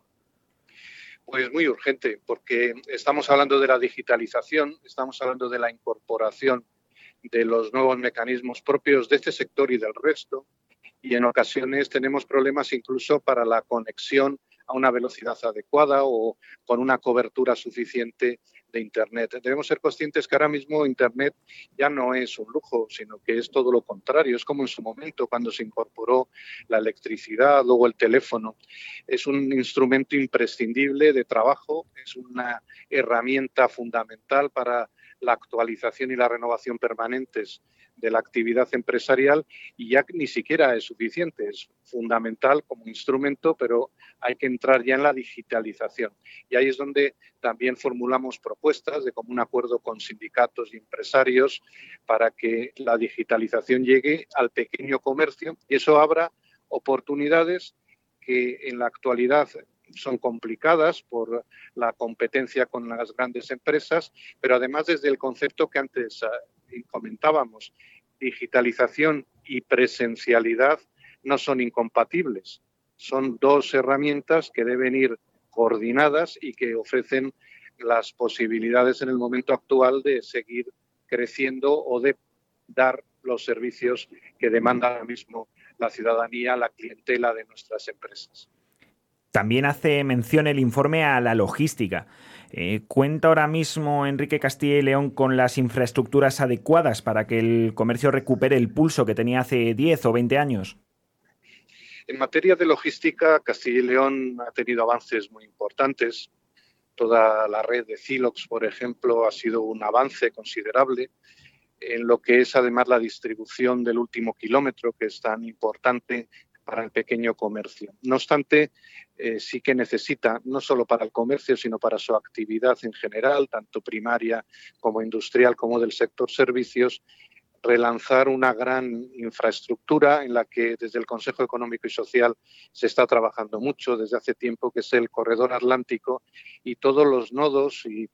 Pues 1.24 1.50
muy 1.52 1.66
urgente, 1.66 2.20
porque 2.26 2.74
estamos 2.88 3.30
hablando 3.30 3.58
de 3.58 3.66
la 3.66 3.78
digitalización, 3.78 4.76
estamos 4.84 5.20
hablando 5.22 5.48
de 5.48 5.58
la 5.58 5.70
incorporación 5.70 6.64
de 7.22 7.44
los 7.44 7.72
nuevos 7.72 7.96
mecanismos 7.96 8.60
propios 8.60 9.08
de 9.08 9.16
este 9.16 9.32
sector 9.32 9.70
y 9.70 9.78
del 9.78 9.94
resto, 9.94 10.46
y 11.00 11.14
en 11.14 11.24
ocasiones 11.24 11.88
tenemos 11.88 12.26
problemas 12.26 12.72
incluso 12.72 13.20
para 13.20 13.44
la 13.44 13.62
conexión 13.62 14.38
a 14.73 14.76
una 14.76 14.91
velocidad 14.91 15.37
adecuada 15.43 16.00
o 16.05 16.38
con 16.64 16.81
una 16.81 16.99
cobertura 16.99 17.55
suficiente 17.55 18.41
de 18.73 18.81
Internet. 18.81 19.38
Debemos 19.43 19.67
ser 19.67 19.81
conscientes 19.81 20.26
que 20.26 20.35
ahora 20.35 20.49
mismo 20.49 20.87
Internet 20.87 21.35
ya 21.76 21.91
no 21.91 22.14
es 22.14 22.38
un 22.38 22.50
lujo, 22.50 22.87
sino 22.88 23.19
que 23.19 23.37
es 23.37 23.50
todo 23.50 23.71
lo 23.71 23.83
contrario. 23.83 24.35
Es 24.35 24.45
como 24.45 24.62
en 24.62 24.69
su 24.69 24.81
momento 24.81 25.26
cuando 25.26 25.50
se 25.50 25.62
incorporó 25.62 26.29
la 26.69 26.79
electricidad, 26.79 27.62
luego 27.64 27.87
el 27.87 27.95
teléfono. 27.95 28.57
Es 29.07 29.26
un 29.26 29.52
instrumento 29.52 30.17
imprescindible 30.17 31.12
de 31.12 31.25
trabajo, 31.25 31.87
es 32.02 32.17
una 32.17 32.62
herramienta 32.88 33.69
fundamental 33.69 34.50
para 34.50 34.88
la 35.21 35.35
actualización 35.35 36.11
y 36.11 36.17
la 36.17 36.29
renovación 36.29 36.79
permanentes 36.79 37.61
de 38.02 38.11
la 38.11 38.18
actividad 38.18 38.68
empresarial 38.73 39.47
y 39.76 39.88
ya 39.90 40.04
ni 40.12 40.26
siquiera 40.26 40.75
es 40.76 40.85
suficiente, 40.85 41.49
es 41.49 41.71
fundamental 41.85 42.64
como 42.64 42.87
instrumento, 42.87 43.56
pero 43.56 43.92
hay 44.21 44.35
que 44.35 44.47
entrar 44.47 44.85
ya 44.85 44.97
en 44.97 45.04
la 45.04 45.12
digitalización. 45.12 46.12
Y 46.50 46.56
ahí 46.56 46.68
es 46.68 46.76
donde 46.76 47.14
también 47.40 47.76
formulamos 47.76 48.40
propuestas 48.40 49.04
de 49.04 49.12
común 49.12 49.38
acuerdo 49.38 49.78
con 49.78 50.00
sindicatos 50.00 50.75
y 50.75 50.78
empresarios 50.78 51.62
para 52.04 52.32
que 52.32 52.73
la 52.76 52.99
digitalización 52.99 53.85
llegue 53.85 54.26
al 54.35 54.50
pequeño 54.50 54.99
comercio 54.99 55.56
y 55.68 55.76
eso 55.76 56.00
abra 56.00 56.32
oportunidades 56.68 57.76
que 58.21 58.68
en 58.68 58.80
la 58.80 58.87
actualidad 58.87 59.49
son 59.94 60.18
complicadas 60.18 61.02
por 61.02 61.44
la 61.75 61.92
competencia 61.92 62.66
con 62.66 62.88
las 62.88 63.12
grandes 63.12 63.50
empresas, 63.50 64.12
pero 64.40 64.56
además 64.56 64.87
desde 64.87 65.09
el 65.09 65.18
concepto 65.18 65.68
que 65.68 65.78
antes 65.78 66.25
comentábamos, 66.91 67.73
digitalización 68.21 69.26
y 69.45 69.61
presencialidad 69.61 70.81
no 71.23 71.38
son 71.38 71.61
incompatibles. 71.61 72.62
Son 72.97 73.38
dos 73.41 73.75
herramientas 73.75 74.50
que 74.52 74.64
deben 74.64 74.95
ir 74.95 75.19
coordinadas 75.50 76.38
y 76.41 76.55
que 76.55 76.75
ofrecen 76.75 77.33
las 77.79 78.12
posibilidades 78.12 79.02
en 79.02 79.09
el 79.09 79.17
momento 79.17 79.52
actual 79.52 80.02
de 80.02 80.23
seguir 80.23 80.67
creciendo 81.07 81.85
o 81.85 82.00
de 82.00 82.17
dar 82.69 83.02
los 83.23 83.45
servicios 83.45 84.09
que 84.38 84.50
demanda 84.50 84.88
ahora 84.88 85.05
mismo 85.05 85.49
la 85.79 85.91
ciudadanía, 85.91 86.57
la 86.57 86.69
clientela 86.71 87.35
de 87.35 87.45
nuestras 87.45 87.87
empresas. 87.88 88.49
También 89.31 89.64
hace 89.64 90.05
mención 90.05 90.47
el 90.47 90.59
informe 90.59 91.05
a 91.05 91.21
la 91.21 91.35
logística. 91.35 92.07
Eh, 92.54 92.82
¿Cuenta 92.87 93.28
ahora 93.28 93.47
mismo 93.47 94.06
Enrique 94.06 94.38
Castilla 94.38 94.76
y 94.76 94.82
León 94.82 95.11
con 95.11 95.38
las 95.38 95.56
infraestructuras 95.56 96.42
adecuadas 96.42 97.00
para 97.00 97.26
que 97.26 97.38
el 97.38 97.73
comercio 97.75 98.11
recupere 98.11 98.59
el 98.59 98.71
pulso 98.71 99.06
que 99.06 99.14
tenía 99.14 99.40
hace 99.40 99.73
10 99.73 100.04
o 100.04 100.12
20 100.12 100.37
años? 100.37 100.76
En 102.06 102.18
materia 102.18 102.54
de 102.54 102.66
logística, 102.66 103.40
Castilla 103.40 103.78
y 103.78 103.82
León 103.82 104.37
ha 104.47 104.50
tenido 104.52 104.82
avances 104.82 105.30
muy 105.30 105.44
importantes. 105.44 106.30
Toda 106.94 107.49
la 107.49 107.62
red 107.62 107.87
de 107.87 107.97
Cilox, 107.97 108.47
por 108.47 108.66
ejemplo, 108.66 109.26
ha 109.26 109.30
sido 109.30 109.62
un 109.62 109.82
avance 109.82 110.30
considerable 110.30 111.11
en 111.80 112.06
lo 112.06 112.18
que 112.18 112.40
es 112.40 112.54
además 112.54 112.87
la 112.87 112.99
distribución 112.99 113.82
del 113.82 113.97
último 113.97 114.35
kilómetro, 114.35 114.92
que 114.92 115.06
es 115.06 115.23
tan 115.23 115.42
importante 115.42 116.28
para 116.64 116.85
el 116.85 116.90
pequeño 116.90 117.35
comercio. 117.35 117.92
No 118.02 118.16
obstante, 118.16 118.71
eh, 119.16 119.40
sí 119.40 119.61
que 119.61 119.75
necesita, 119.75 120.40
no 120.45 120.61
solo 120.61 120.87
para 120.87 121.04
el 121.04 121.12
comercio, 121.12 121.57
sino 121.57 121.78
para 121.78 121.99
su 121.99 122.14
actividad 122.14 122.78
en 122.83 122.92
general, 122.92 123.49
tanto 123.49 123.81
primaria 123.81 124.45
como 124.81 125.02
industrial, 125.02 125.57
como 125.57 125.78
del 125.81 125.92
sector 125.92 126.31
servicios, 126.31 127.02
relanzar 127.62 128.28
una 128.28 128.52
gran 128.52 129.09
infraestructura 129.14 130.25
en 130.25 130.35
la 130.35 130.45
que 130.45 130.76
desde 130.78 130.99
el 130.99 131.07
Consejo 131.07 131.45
Económico 131.45 131.87
y 131.87 131.90
Social 131.90 132.35
se 132.73 132.87
está 132.87 133.07
trabajando 133.07 133.61
mucho 133.61 133.97
desde 133.97 134.16
hace 134.16 134.35
tiempo, 134.35 134.73
que 134.73 134.81
es 134.81 134.92
el 134.92 135.09
corredor 135.11 135.52
atlántico 135.52 136.23
y 136.64 136.76
todos 136.76 137.07
los 137.07 137.33
nodos 137.33 137.87
y 137.87 138.09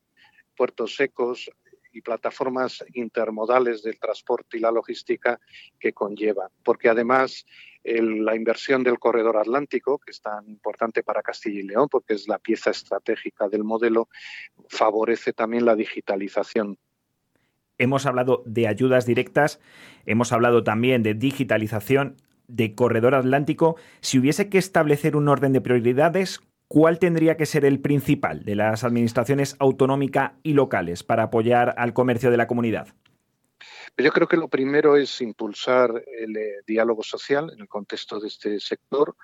puertos 0.55 0.97
secos 0.97 1.51
y 1.93 2.01
plataformas 2.01 2.85
intermodales 2.95 3.83
del 3.83 3.99
transporte 3.99 4.57
y 4.57 4.61
la 4.61 4.71
logística 4.71 5.41
que 5.79 5.93
conlleva. 5.93 6.51
Porque 6.63 6.89
además 6.89 7.47
la 7.85 8.37
inversión 8.37 8.83
del 8.83 8.99
corredor 8.99 9.37
atlántico, 9.37 9.99
que 9.99 10.11
es 10.11 10.21
tan 10.21 10.49
importante 10.49 11.03
para 11.03 11.23
Castilla 11.23 11.61
y 11.61 11.63
León, 11.63 11.89
porque 11.91 12.15
es 12.15 12.29
la 12.29 12.39
pieza 12.39 12.71
estratégica 12.71 13.49
del 13.49 13.65
modelo, 13.65 14.09
favorece 14.69 15.33
también 15.33 15.65
la 15.65 15.75
digitalización. 15.75 16.79
Hemos 17.79 18.07
hablado 18.07 18.43
de 18.45 18.67
ayudas 18.67 19.07
directas, 19.07 19.61
hemos 20.05 20.33
hablado 20.33 20.65
también 20.65 21.03
de 21.03 21.15
digitalización, 21.15 22.17
de 22.49 22.75
corredor 22.75 23.15
atlántico. 23.15 23.77
Si 24.01 24.19
hubiese 24.19 24.49
que 24.49 24.59
establecer 24.59 25.17
un 25.17 25.29
orden 25.29 25.53
de 25.53 25.61
prioridades, 25.61 26.41
¿cuál 26.69 26.99
tendría 26.99 27.37
que 27.37 27.47
ser 27.47 27.65
el 27.65 27.81
principal 27.81 28.45
de 28.45 28.55
las 28.55 28.85
administraciones 28.85 29.57
autonómicas 29.59 30.33
y 30.43 30.53
locales 30.53 31.03
para 31.03 31.25
apoyar 31.25 31.75
al 31.79 31.93
comercio 31.93 32.31
de 32.31 32.37
la 32.37 32.47
comunidad? 32.47 32.89
Yo 33.97 34.13
creo 34.13 34.29
que 34.29 34.37
lo 34.37 34.49
primero 34.49 34.97
es 34.97 35.21
impulsar 35.21 36.05
el 36.21 36.37
eh, 36.37 36.61
diálogo 36.67 37.03
social 37.03 37.51
en 37.53 37.61
el 37.61 37.69
contexto 37.69 38.21
de 38.21 38.29
este 38.29 38.61
sector 38.61 39.17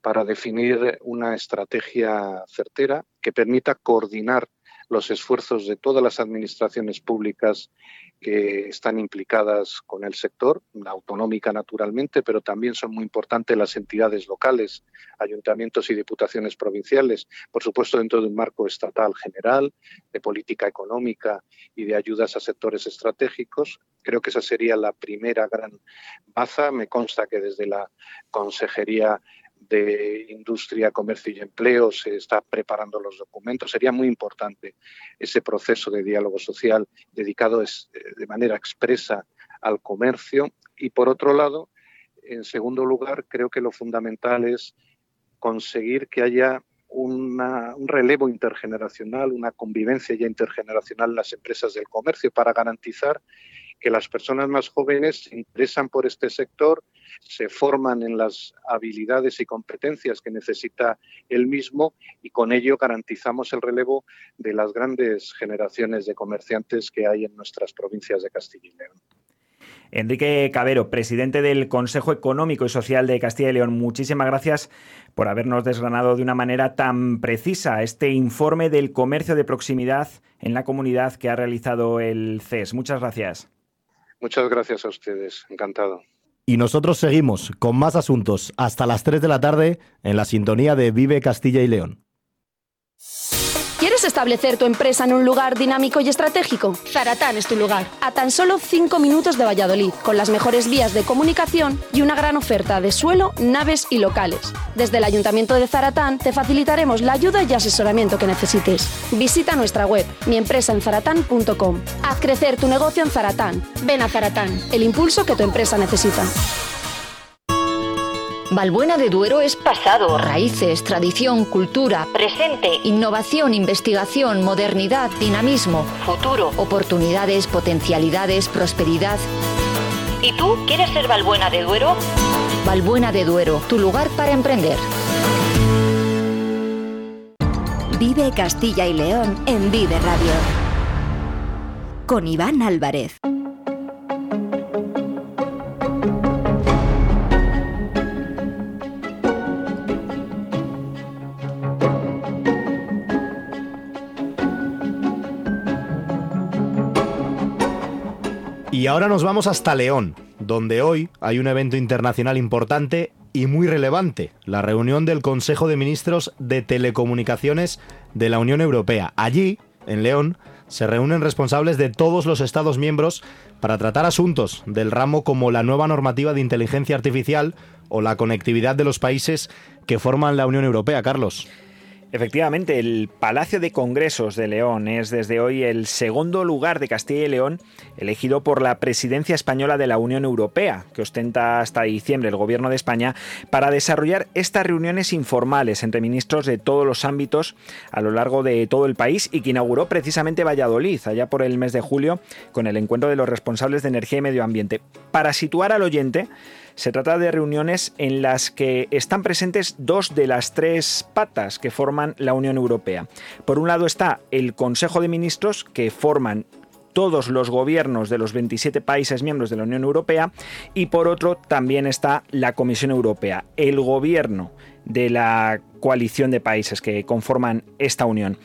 para 0.00 0.24
definir 0.24 0.98
una 1.02 1.34
estrategia 1.34 2.42
certera 2.46 3.04
que 3.20 3.32
permita 3.32 3.74
coordinar 3.74 4.48
los 4.92 5.10
esfuerzos 5.10 5.66
de 5.66 5.76
todas 5.76 6.02
las 6.02 6.20
administraciones 6.20 7.00
públicas 7.00 7.70
que 8.20 8.68
están 8.68 9.00
implicadas 9.00 9.80
con 9.86 10.04
el 10.04 10.12
sector, 10.12 10.62
la 10.74 10.90
autonómica 10.90 11.50
naturalmente, 11.50 12.22
pero 12.22 12.42
también 12.42 12.74
son 12.74 12.90
muy 12.90 13.02
importantes 13.02 13.56
las 13.56 13.74
entidades 13.74 14.28
locales, 14.28 14.84
ayuntamientos 15.18 15.88
y 15.88 15.94
diputaciones 15.94 16.56
provinciales, 16.56 17.26
por 17.50 17.62
supuesto 17.62 17.96
dentro 17.96 18.20
de 18.20 18.26
un 18.26 18.34
marco 18.34 18.66
estatal 18.66 19.14
general, 19.14 19.72
de 20.12 20.20
política 20.20 20.68
económica 20.68 21.42
y 21.74 21.84
de 21.84 21.96
ayudas 21.96 22.36
a 22.36 22.40
sectores 22.40 22.86
estratégicos. 22.86 23.80
Creo 24.02 24.20
que 24.20 24.28
esa 24.28 24.42
sería 24.42 24.76
la 24.76 24.92
primera 24.92 25.48
gran 25.50 25.80
baza. 26.26 26.70
Me 26.70 26.86
consta 26.86 27.26
que 27.26 27.40
desde 27.40 27.66
la 27.66 27.90
Consejería 28.30 29.22
de 29.68 30.26
Industria, 30.28 30.90
Comercio 30.90 31.32
y 31.32 31.40
Empleo 31.40 31.90
se 31.92 32.16
está 32.16 32.40
preparando 32.40 33.00
los 33.00 33.18
documentos. 33.18 33.70
Sería 33.70 33.92
muy 33.92 34.08
importante 34.08 34.74
ese 35.18 35.42
proceso 35.42 35.90
de 35.90 36.02
diálogo 36.02 36.38
social 36.38 36.88
dedicado 37.12 37.62
eh, 37.62 37.66
de 38.16 38.26
manera 38.26 38.56
expresa 38.56 39.24
al 39.60 39.80
comercio. 39.80 40.52
Y 40.76 40.90
por 40.90 41.08
otro 41.08 41.32
lado, 41.32 41.68
en 42.22 42.44
segundo 42.44 42.84
lugar, 42.84 43.26
creo 43.28 43.48
que 43.48 43.60
lo 43.60 43.72
fundamental 43.72 44.44
es 44.44 44.74
conseguir 45.38 46.08
que 46.08 46.22
haya 46.22 46.62
un 46.94 47.88
relevo 47.88 48.28
intergeneracional, 48.28 49.32
una 49.32 49.50
convivencia 49.50 50.14
ya 50.14 50.26
intergeneracional 50.26 51.10
en 51.10 51.16
las 51.16 51.32
empresas 51.32 51.72
del 51.72 51.88
comercio 51.88 52.30
para 52.30 52.52
garantizar 52.52 53.22
que 53.82 53.90
las 53.90 54.08
personas 54.08 54.48
más 54.48 54.68
jóvenes 54.68 55.24
se 55.24 55.36
interesan 55.36 55.88
por 55.88 56.06
este 56.06 56.30
sector, 56.30 56.82
se 57.20 57.48
forman 57.48 58.02
en 58.02 58.16
las 58.16 58.54
habilidades 58.68 59.40
y 59.40 59.44
competencias 59.44 60.20
que 60.20 60.30
necesita 60.30 60.98
el 61.28 61.46
mismo 61.46 61.94
y 62.22 62.30
con 62.30 62.52
ello 62.52 62.76
garantizamos 62.76 63.52
el 63.52 63.60
relevo 63.60 64.04
de 64.38 64.54
las 64.54 64.72
grandes 64.72 65.34
generaciones 65.34 66.06
de 66.06 66.14
comerciantes 66.14 66.90
que 66.90 67.06
hay 67.06 67.24
en 67.24 67.34
nuestras 67.36 67.72
provincias 67.72 68.22
de 68.22 68.30
Castilla 68.30 68.68
y 68.68 68.76
León. 68.76 68.96
Enrique 69.90 70.50
Cabero, 70.54 70.88
presidente 70.88 71.42
del 71.42 71.68
Consejo 71.68 72.12
Económico 72.12 72.64
y 72.64 72.70
Social 72.70 73.06
de 73.06 73.20
Castilla 73.20 73.50
y 73.50 73.52
León, 73.52 73.78
muchísimas 73.78 74.26
gracias 74.26 74.70
por 75.14 75.28
habernos 75.28 75.64
desgranado 75.64 76.16
de 76.16 76.22
una 76.22 76.34
manera 76.34 76.74
tan 76.76 77.20
precisa 77.20 77.82
este 77.82 78.10
informe 78.10 78.70
del 78.70 78.92
comercio 78.92 79.34
de 79.34 79.44
proximidad 79.44 80.08
en 80.40 80.54
la 80.54 80.64
comunidad 80.64 81.16
que 81.16 81.28
ha 81.28 81.36
realizado 81.36 82.00
el 82.00 82.40
CES. 82.40 82.72
Muchas 82.72 83.00
gracias. 83.00 83.51
Muchas 84.22 84.48
gracias 84.48 84.84
a 84.84 84.88
ustedes, 84.88 85.44
encantado. 85.50 86.00
Y 86.46 86.56
nosotros 86.56 86.96
seguimos 86.98 87.50
con 87.58 87.76
más 87.76 87.96
asuntos 87.96 88.52
hasta 88.56 88.86
las 88.86 89.02
3 89.02 89.20
de 89.20 89.28
la 89.28 89.40
tarde 89.40 89.80
en 90.04 90.16
la 90.16 90.24
sintonía 90.24 90.76
de 90.76 90.92
Vive 90.92 91.20
Castilla 91.20 91.60
y 91.60 91.66
León. 91.66 92.04
¿Quieres 94.02 94.14
establecer 94.14 94.56
tu 94.56 94.64
empresa 94.64 95.04
en 95.04 95.12
un 95.12 95.24
lugar 95.24 95.56
dinámico 95.56 96.00
y 96.00 96.08
estratégico? 96.08 96.74
Zaratán 96.74 97.36
es 97.36 97.46
tu 97.46 97.54
lugar. 97.54 97.86
A 98.00 98.10
tan 98.10 98.32
solo 98.32 98.58
5 98.58 98.98
minutos 98.98 99.38
de 99.38 99.44
Valladolid, 99.44 99.92
con 100.02 100.16
las 100.16 100.28
mejores 100.28 100.68
vías 100.68 100.92
de 100.92 101.04
comunicación 101.04 101.80
y 101.92 102.02
una 102.02 102.16
gran 102.16 102.36
oferta 102.36 102.80
de 102.80 102.90
suelo, 102.90 103.32
naves 103.38 103.86
y 103.90 103.98
locales. 103.98 104.52
Desde 104.74 104.98
el 104.98 105.04
Ayuntamiento 105.04 105.54
de 105.54 105.68
Zaratán 105.68 106.18
te 106.18 106.32
facilitaremos 106.32 107.00
la 107.00 107.12
ayuda 107.12 107.44
y 107.44 107.54
asesoramiento 107.54 108.18
que 108.18 108.26
necesites. 108.26 108.88
Visita 109.12 109.54
nuestra 109.54 109.86
web, 109.86 110.04
miempresaenzaratán.com. 110.26 111.80
Haz 112.02 112.18
crecer 112.18 112.56
tu 112.56 112.66
negocio 112.66 113.04
en 113.04 113.10
Zaratán. 113.10 113.62
Ven 113.84 114.02
a 114.02 114.08
Zaratán, 114.08 114.60
el 114.72 114.82
impulso 114.82 115.24
que 115.24 115.36
tu 115.36 115.44
empresa 115.44 115.78
necesita. 115.78 116.24
Valbuena 118.52 118.98
de 118.98 119.08
Duero 119.08 119.40
es 119.40 119.56
pasado, 119.56 120.18
raíces, 120.18 120.84
tradición, 120.84 121.46
cultura, 121.46 122.06
presente, 122.12 122.80
innovación, 122.84 123.54
investigación, 123.54 124.42
modernidad, 124.42 125.10
dinamismo, 125.18 125.84
futuro, 126.04 126.50
oportunidades, 126.58 127.46
potencialidades, 127.46 128.50
prosperidad. 128.50 129.18
¿Y 130.20 130.32
tú 130.36 130.58
quieres 130.66 130.90
ser 130.90 131.08
Valbuena 131.08 131.48
de 131.48 131.62
Duero? 131.62 131.96
Valbuena 132.66 133.10
de 133.10 133.24
Duero, 133.24 133.62
tu 133.70 133.78
lugar 133.78 134.10
para 134.10 134.32
emprender. 134.32 134.76
Vive 137.98 138.32
Castilla 138.36 138.86
y 138.86 138.92
León 138.92 139.34
en 139.46 139.70
Vive 139.70 139.98
Radio. 139.98 140.32
Con 142.06 142.26
Iván 142.28 142.60
Álvarez. 142.60 143.16
Y 158.72 158.86
ahora 158.86 159.06
nos 159.06 159.22
vamos 159.22 159.46
hasta 159.46 159.74
León, 159.74 160.14
donde 160.38 160.80
hoy 160.80 161.10
hay 161.20 161.38
un 161.38 161.46
evento 161.46 161.76
internacional 161.76 162.38
importante 162.38 163.12
y 163.34 163.44
muy 163.44 163.66
relevante, 163.66 164.32
la 164.46 164.62
reunión 164.62 165.04
del 165.04 165.20
Consejo 165.20 165.68
de 165.68 165.76
Ministros 165.76 166.32
de 166.38 166.62
Telecomunicaciones 166.62 167.80
de 168.14 168.30
la 168.30 168.38
Unión 168.38 168.62
Europea. 168.62 169.12
Allí, 169.14 169.58
en 169.86 170.02
León, 170.02 170.38
se 170.68 170.86
reúnen 170.86 171.20
responsables 171.20 171.76
de 171.76 171.90
todos 171.90 172.24
los 172.24 172.40
Estados 172.40 172.78
miembros 172.78 173.22
para 173.60 173.76
tratar 173.76 174.06
asuntos 174.06 174.62
del 174.64 174.90
ramo 174.90 175.22
como 175.22 175.50
la 175.50 175.62
nueva 175.62 175.86
normativa 175.86 176.32
de 176.32 176.40
inteligencia 176.40 176.96
artificial 176.96 177.54
o 177.90 178.00
la 178.00 178.16
conectividad 178.16 178.74
de 178.74 178.84
los 178.84 178.98
países 178.98 179.50
que 179.84 179.98
forman 179.98 180.38
la 180.38 180.46
Unión 180.46 180.64
Europea. 180.64 181.02
Carlos. 181.02 181.46
Efectivamente, 182.12 182.78
el 182.78 183.08
Palacio 183.08 183.58
de 183.58 183.70
Congresos 183.72 184.36
de 184.36 184.46
León 184.46 184.86
es 184.86 185.08
desde 185.08 185.40
hoy 185.40 185.62
el 185.62 185.86
segundo 185.86 186.44
lugar 186.44 186.78
de 186.78 186.86
Castilla 186.86 187.24
y 187.24 187.28
León 187.28 187.58
elegido 187.96 188.44
por 188.44 188.60
la 188.60 188.80
presidencia 188.80 189.34
española 189.34 189.78
de 189.78 189.86
la 189.86 189.96
Unión 189.96 190.26
Europea, 190.26 190.84
que 190.92 191.00
ostenta 191.00 191.60
hasta 191.60 191.84
diciembre 191.84 192.28
el 192.28 192.36
Gobierno 192.36 192.68
de 192.68 192.76
España, 192.76 193.14
para 193.48 193.70
desarrollar 193.70 194.28
estas 194.34 194.66
reuniones 194.66 195.14
informales 195.14 195.82
entre 195.82 196.02
ministros 196.02 196.44
de 196.44 196.58
todos 196.58 196.84
los 196.84 197.06
ámbitos 197.06 197.56
a 197.90 198.02
lo 198.02 198.10
largo 198.10 198.42
de 198.42 198.66
todo 198.66 198.84
el 198.84 198.94
país 198.94 199.30
y 199.32 199.40
que 199.40 199.50
inauguró 199.50 199.88
precisamente 199.88 200.44
Valladolid, 200.44 201.00
allá 201.06 201.30
por 201.30 201.40
el 201.42 201.56
mes 201.56 201.72
de 201.72 201.80
julio, 201.80 202.20
con 202.52 202.66
el 202.66 202.76
encuentro 202.76 203.08
de 203.08 203.16
los 203.16 203.26
responsables 203.26 203.82
de 203.82 203.88
energía 203.88 204.18
y 204.18 204.22
medio 204.22 204.44
ambiente. 204.44 204.82
Para 205.12 205.32
situar 205.32 205.72
al 205.72 205.80
oyente, 205.80 206.28
se 206.74 206.92
trata 206.92 207.18
de 207.18 207.30
reuniones 207.30 207.94
en 207.98 208.22
las 208.22 208.50
que 208.50 208.88
están 208.90 209.22
presentes 209.22 209.76
dos 209.78 210.14
de 210.14 210.26
las 210.26 210.54
tres 210.54 211.08
patas 211.14 211.58
que 211.58 211.70
forman 211.70 212.14
la 212.18 212.34
Unión 212.34 212.56
Europea. 212.56 213.08
Por 213.44 213.58
un 213.58 213.68
lado 213.68 213.86
está 213.86 214.20
el 214.30 214.54
Consejo 214.54 215.00
de 215.00 215.08
Ministros, 215.08 215.64
que 215.64 215.90
forman 215.90 216.46
todos 216.92 217.28
los 217.28 217.50
gobiernos 217.50 218.10
de 218.10 218.18
los 218.18 218.32
27 218.32 218.80
países 218.80 219.22
miembros 219.22 219.50
de 219.50 219.56
la 219.56 219.62
Unión 219.62 219.84
Europea 219.84 220.32
y 220.74 220.86
por 220.86 221.08
otro 221.08 221.36
también 221.36 221.86
está 221.86 222.22
la 222.30 222.52
Comisión 222.52 222.90
Europea, 222.90 223.44
el 223.56 223.80
gobierno 223.80 224.50
de 224.84 225.10
la 225.10 225.60
coalición 225.80 226.30
de 226.30 226.40
países 226.40 226.80
que 226.80 227.04
conforman 227.04 227.64
esta 227.78 228.04
unión. 228.04 228.38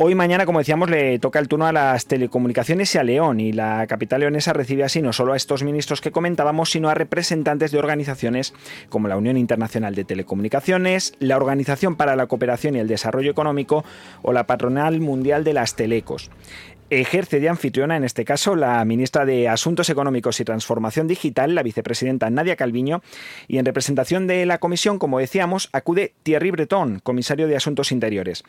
Hoy 0.00 0.14
mañana, 0.14 0.46
como 0.46 0.60
decíamos, 0.60 0.90
le 0.90 1.18
toca 1.18 1.40
el 1.40 1.48
turno 1.48 1.66
a 1.66 1.72
las 1.72 2.06
telecomunicaciones 2.06 2.94
y 2.94 2.98
a 2.98 3.02
León, 3.02 3.40
y 3.40 3.52
la 3.52 3.84
capital 3.88 4.20
leonesa 4.20 4.52
recibe 4.52 4.84
así 4.84 5.02
no 5.02 5.12
solo 5.12 5.32
a 5.32 5.36
estos 5.36 5.64
ministros 5.64 6.00
que 6.00 6.12
comentábamos, 6.12 6.70
sino 6.70 6.88
a 6.88 6.94
representantes 6.94 7.72
de 7.72 7.80
organizaciones 7.80 8.54
como 8.90 9.08
la 9.08 9.16
Unión 9.16 9.36
Internacional 9.36 9.96
de 9.96 10.04
Telecomunicaciones, 10.04 11.14
la 11.18 11.36
Organización 11.36 11.96
para 11.96 12.14
la 12.14 12.28
Cooperación 12.28 12.76
y 12.76 12.78
el 12.78 12.86
Desarrollo 12.86 13.32
Económico 13.32 13.84
o 14.22 14.32
la 14.32 14.46
Patronal 14.46 15.00
Mundial 15.00 15.42
de 15.42 15.54
las 15.54 15.74
Telecos. 15.74 16.30
Ejerce 16.90 17.40
de 17.40 17.48
anfitriona, 17.48 17.96
en 17.96 18.04
este 18.04 18.24
caso, 18.24 18.54
la 18.54 18.82
ministra 18.84 19.26
de 19.26 19.48
Asuntos 19.48 19.90
Económicos 19.90 20.38
y 20.38 20.44
Transformación 20.44 21.08
Digital, 21.08 21.56
la 21.56 21.64
vicepresidenta 21.64 22.30
Nadia 22.30 22.54
Calviño, 22.54 23.02
y 23.48 23.58
en 23.58 23.66
representación 23.66 24.28
de 24.28 24.46
la 24.46 24.58
comisión, 24.58 25.00
como 25.00 25.18
decíamos, 25.18 25.68
acude 25.72 26.14
Thierry 26.22 26.52
Breton, 26.52 27.00
comisario 27.00 27.48
de 27.48 27.56
Asuntos 27.56 27.90
Interiores. 27.90 28.44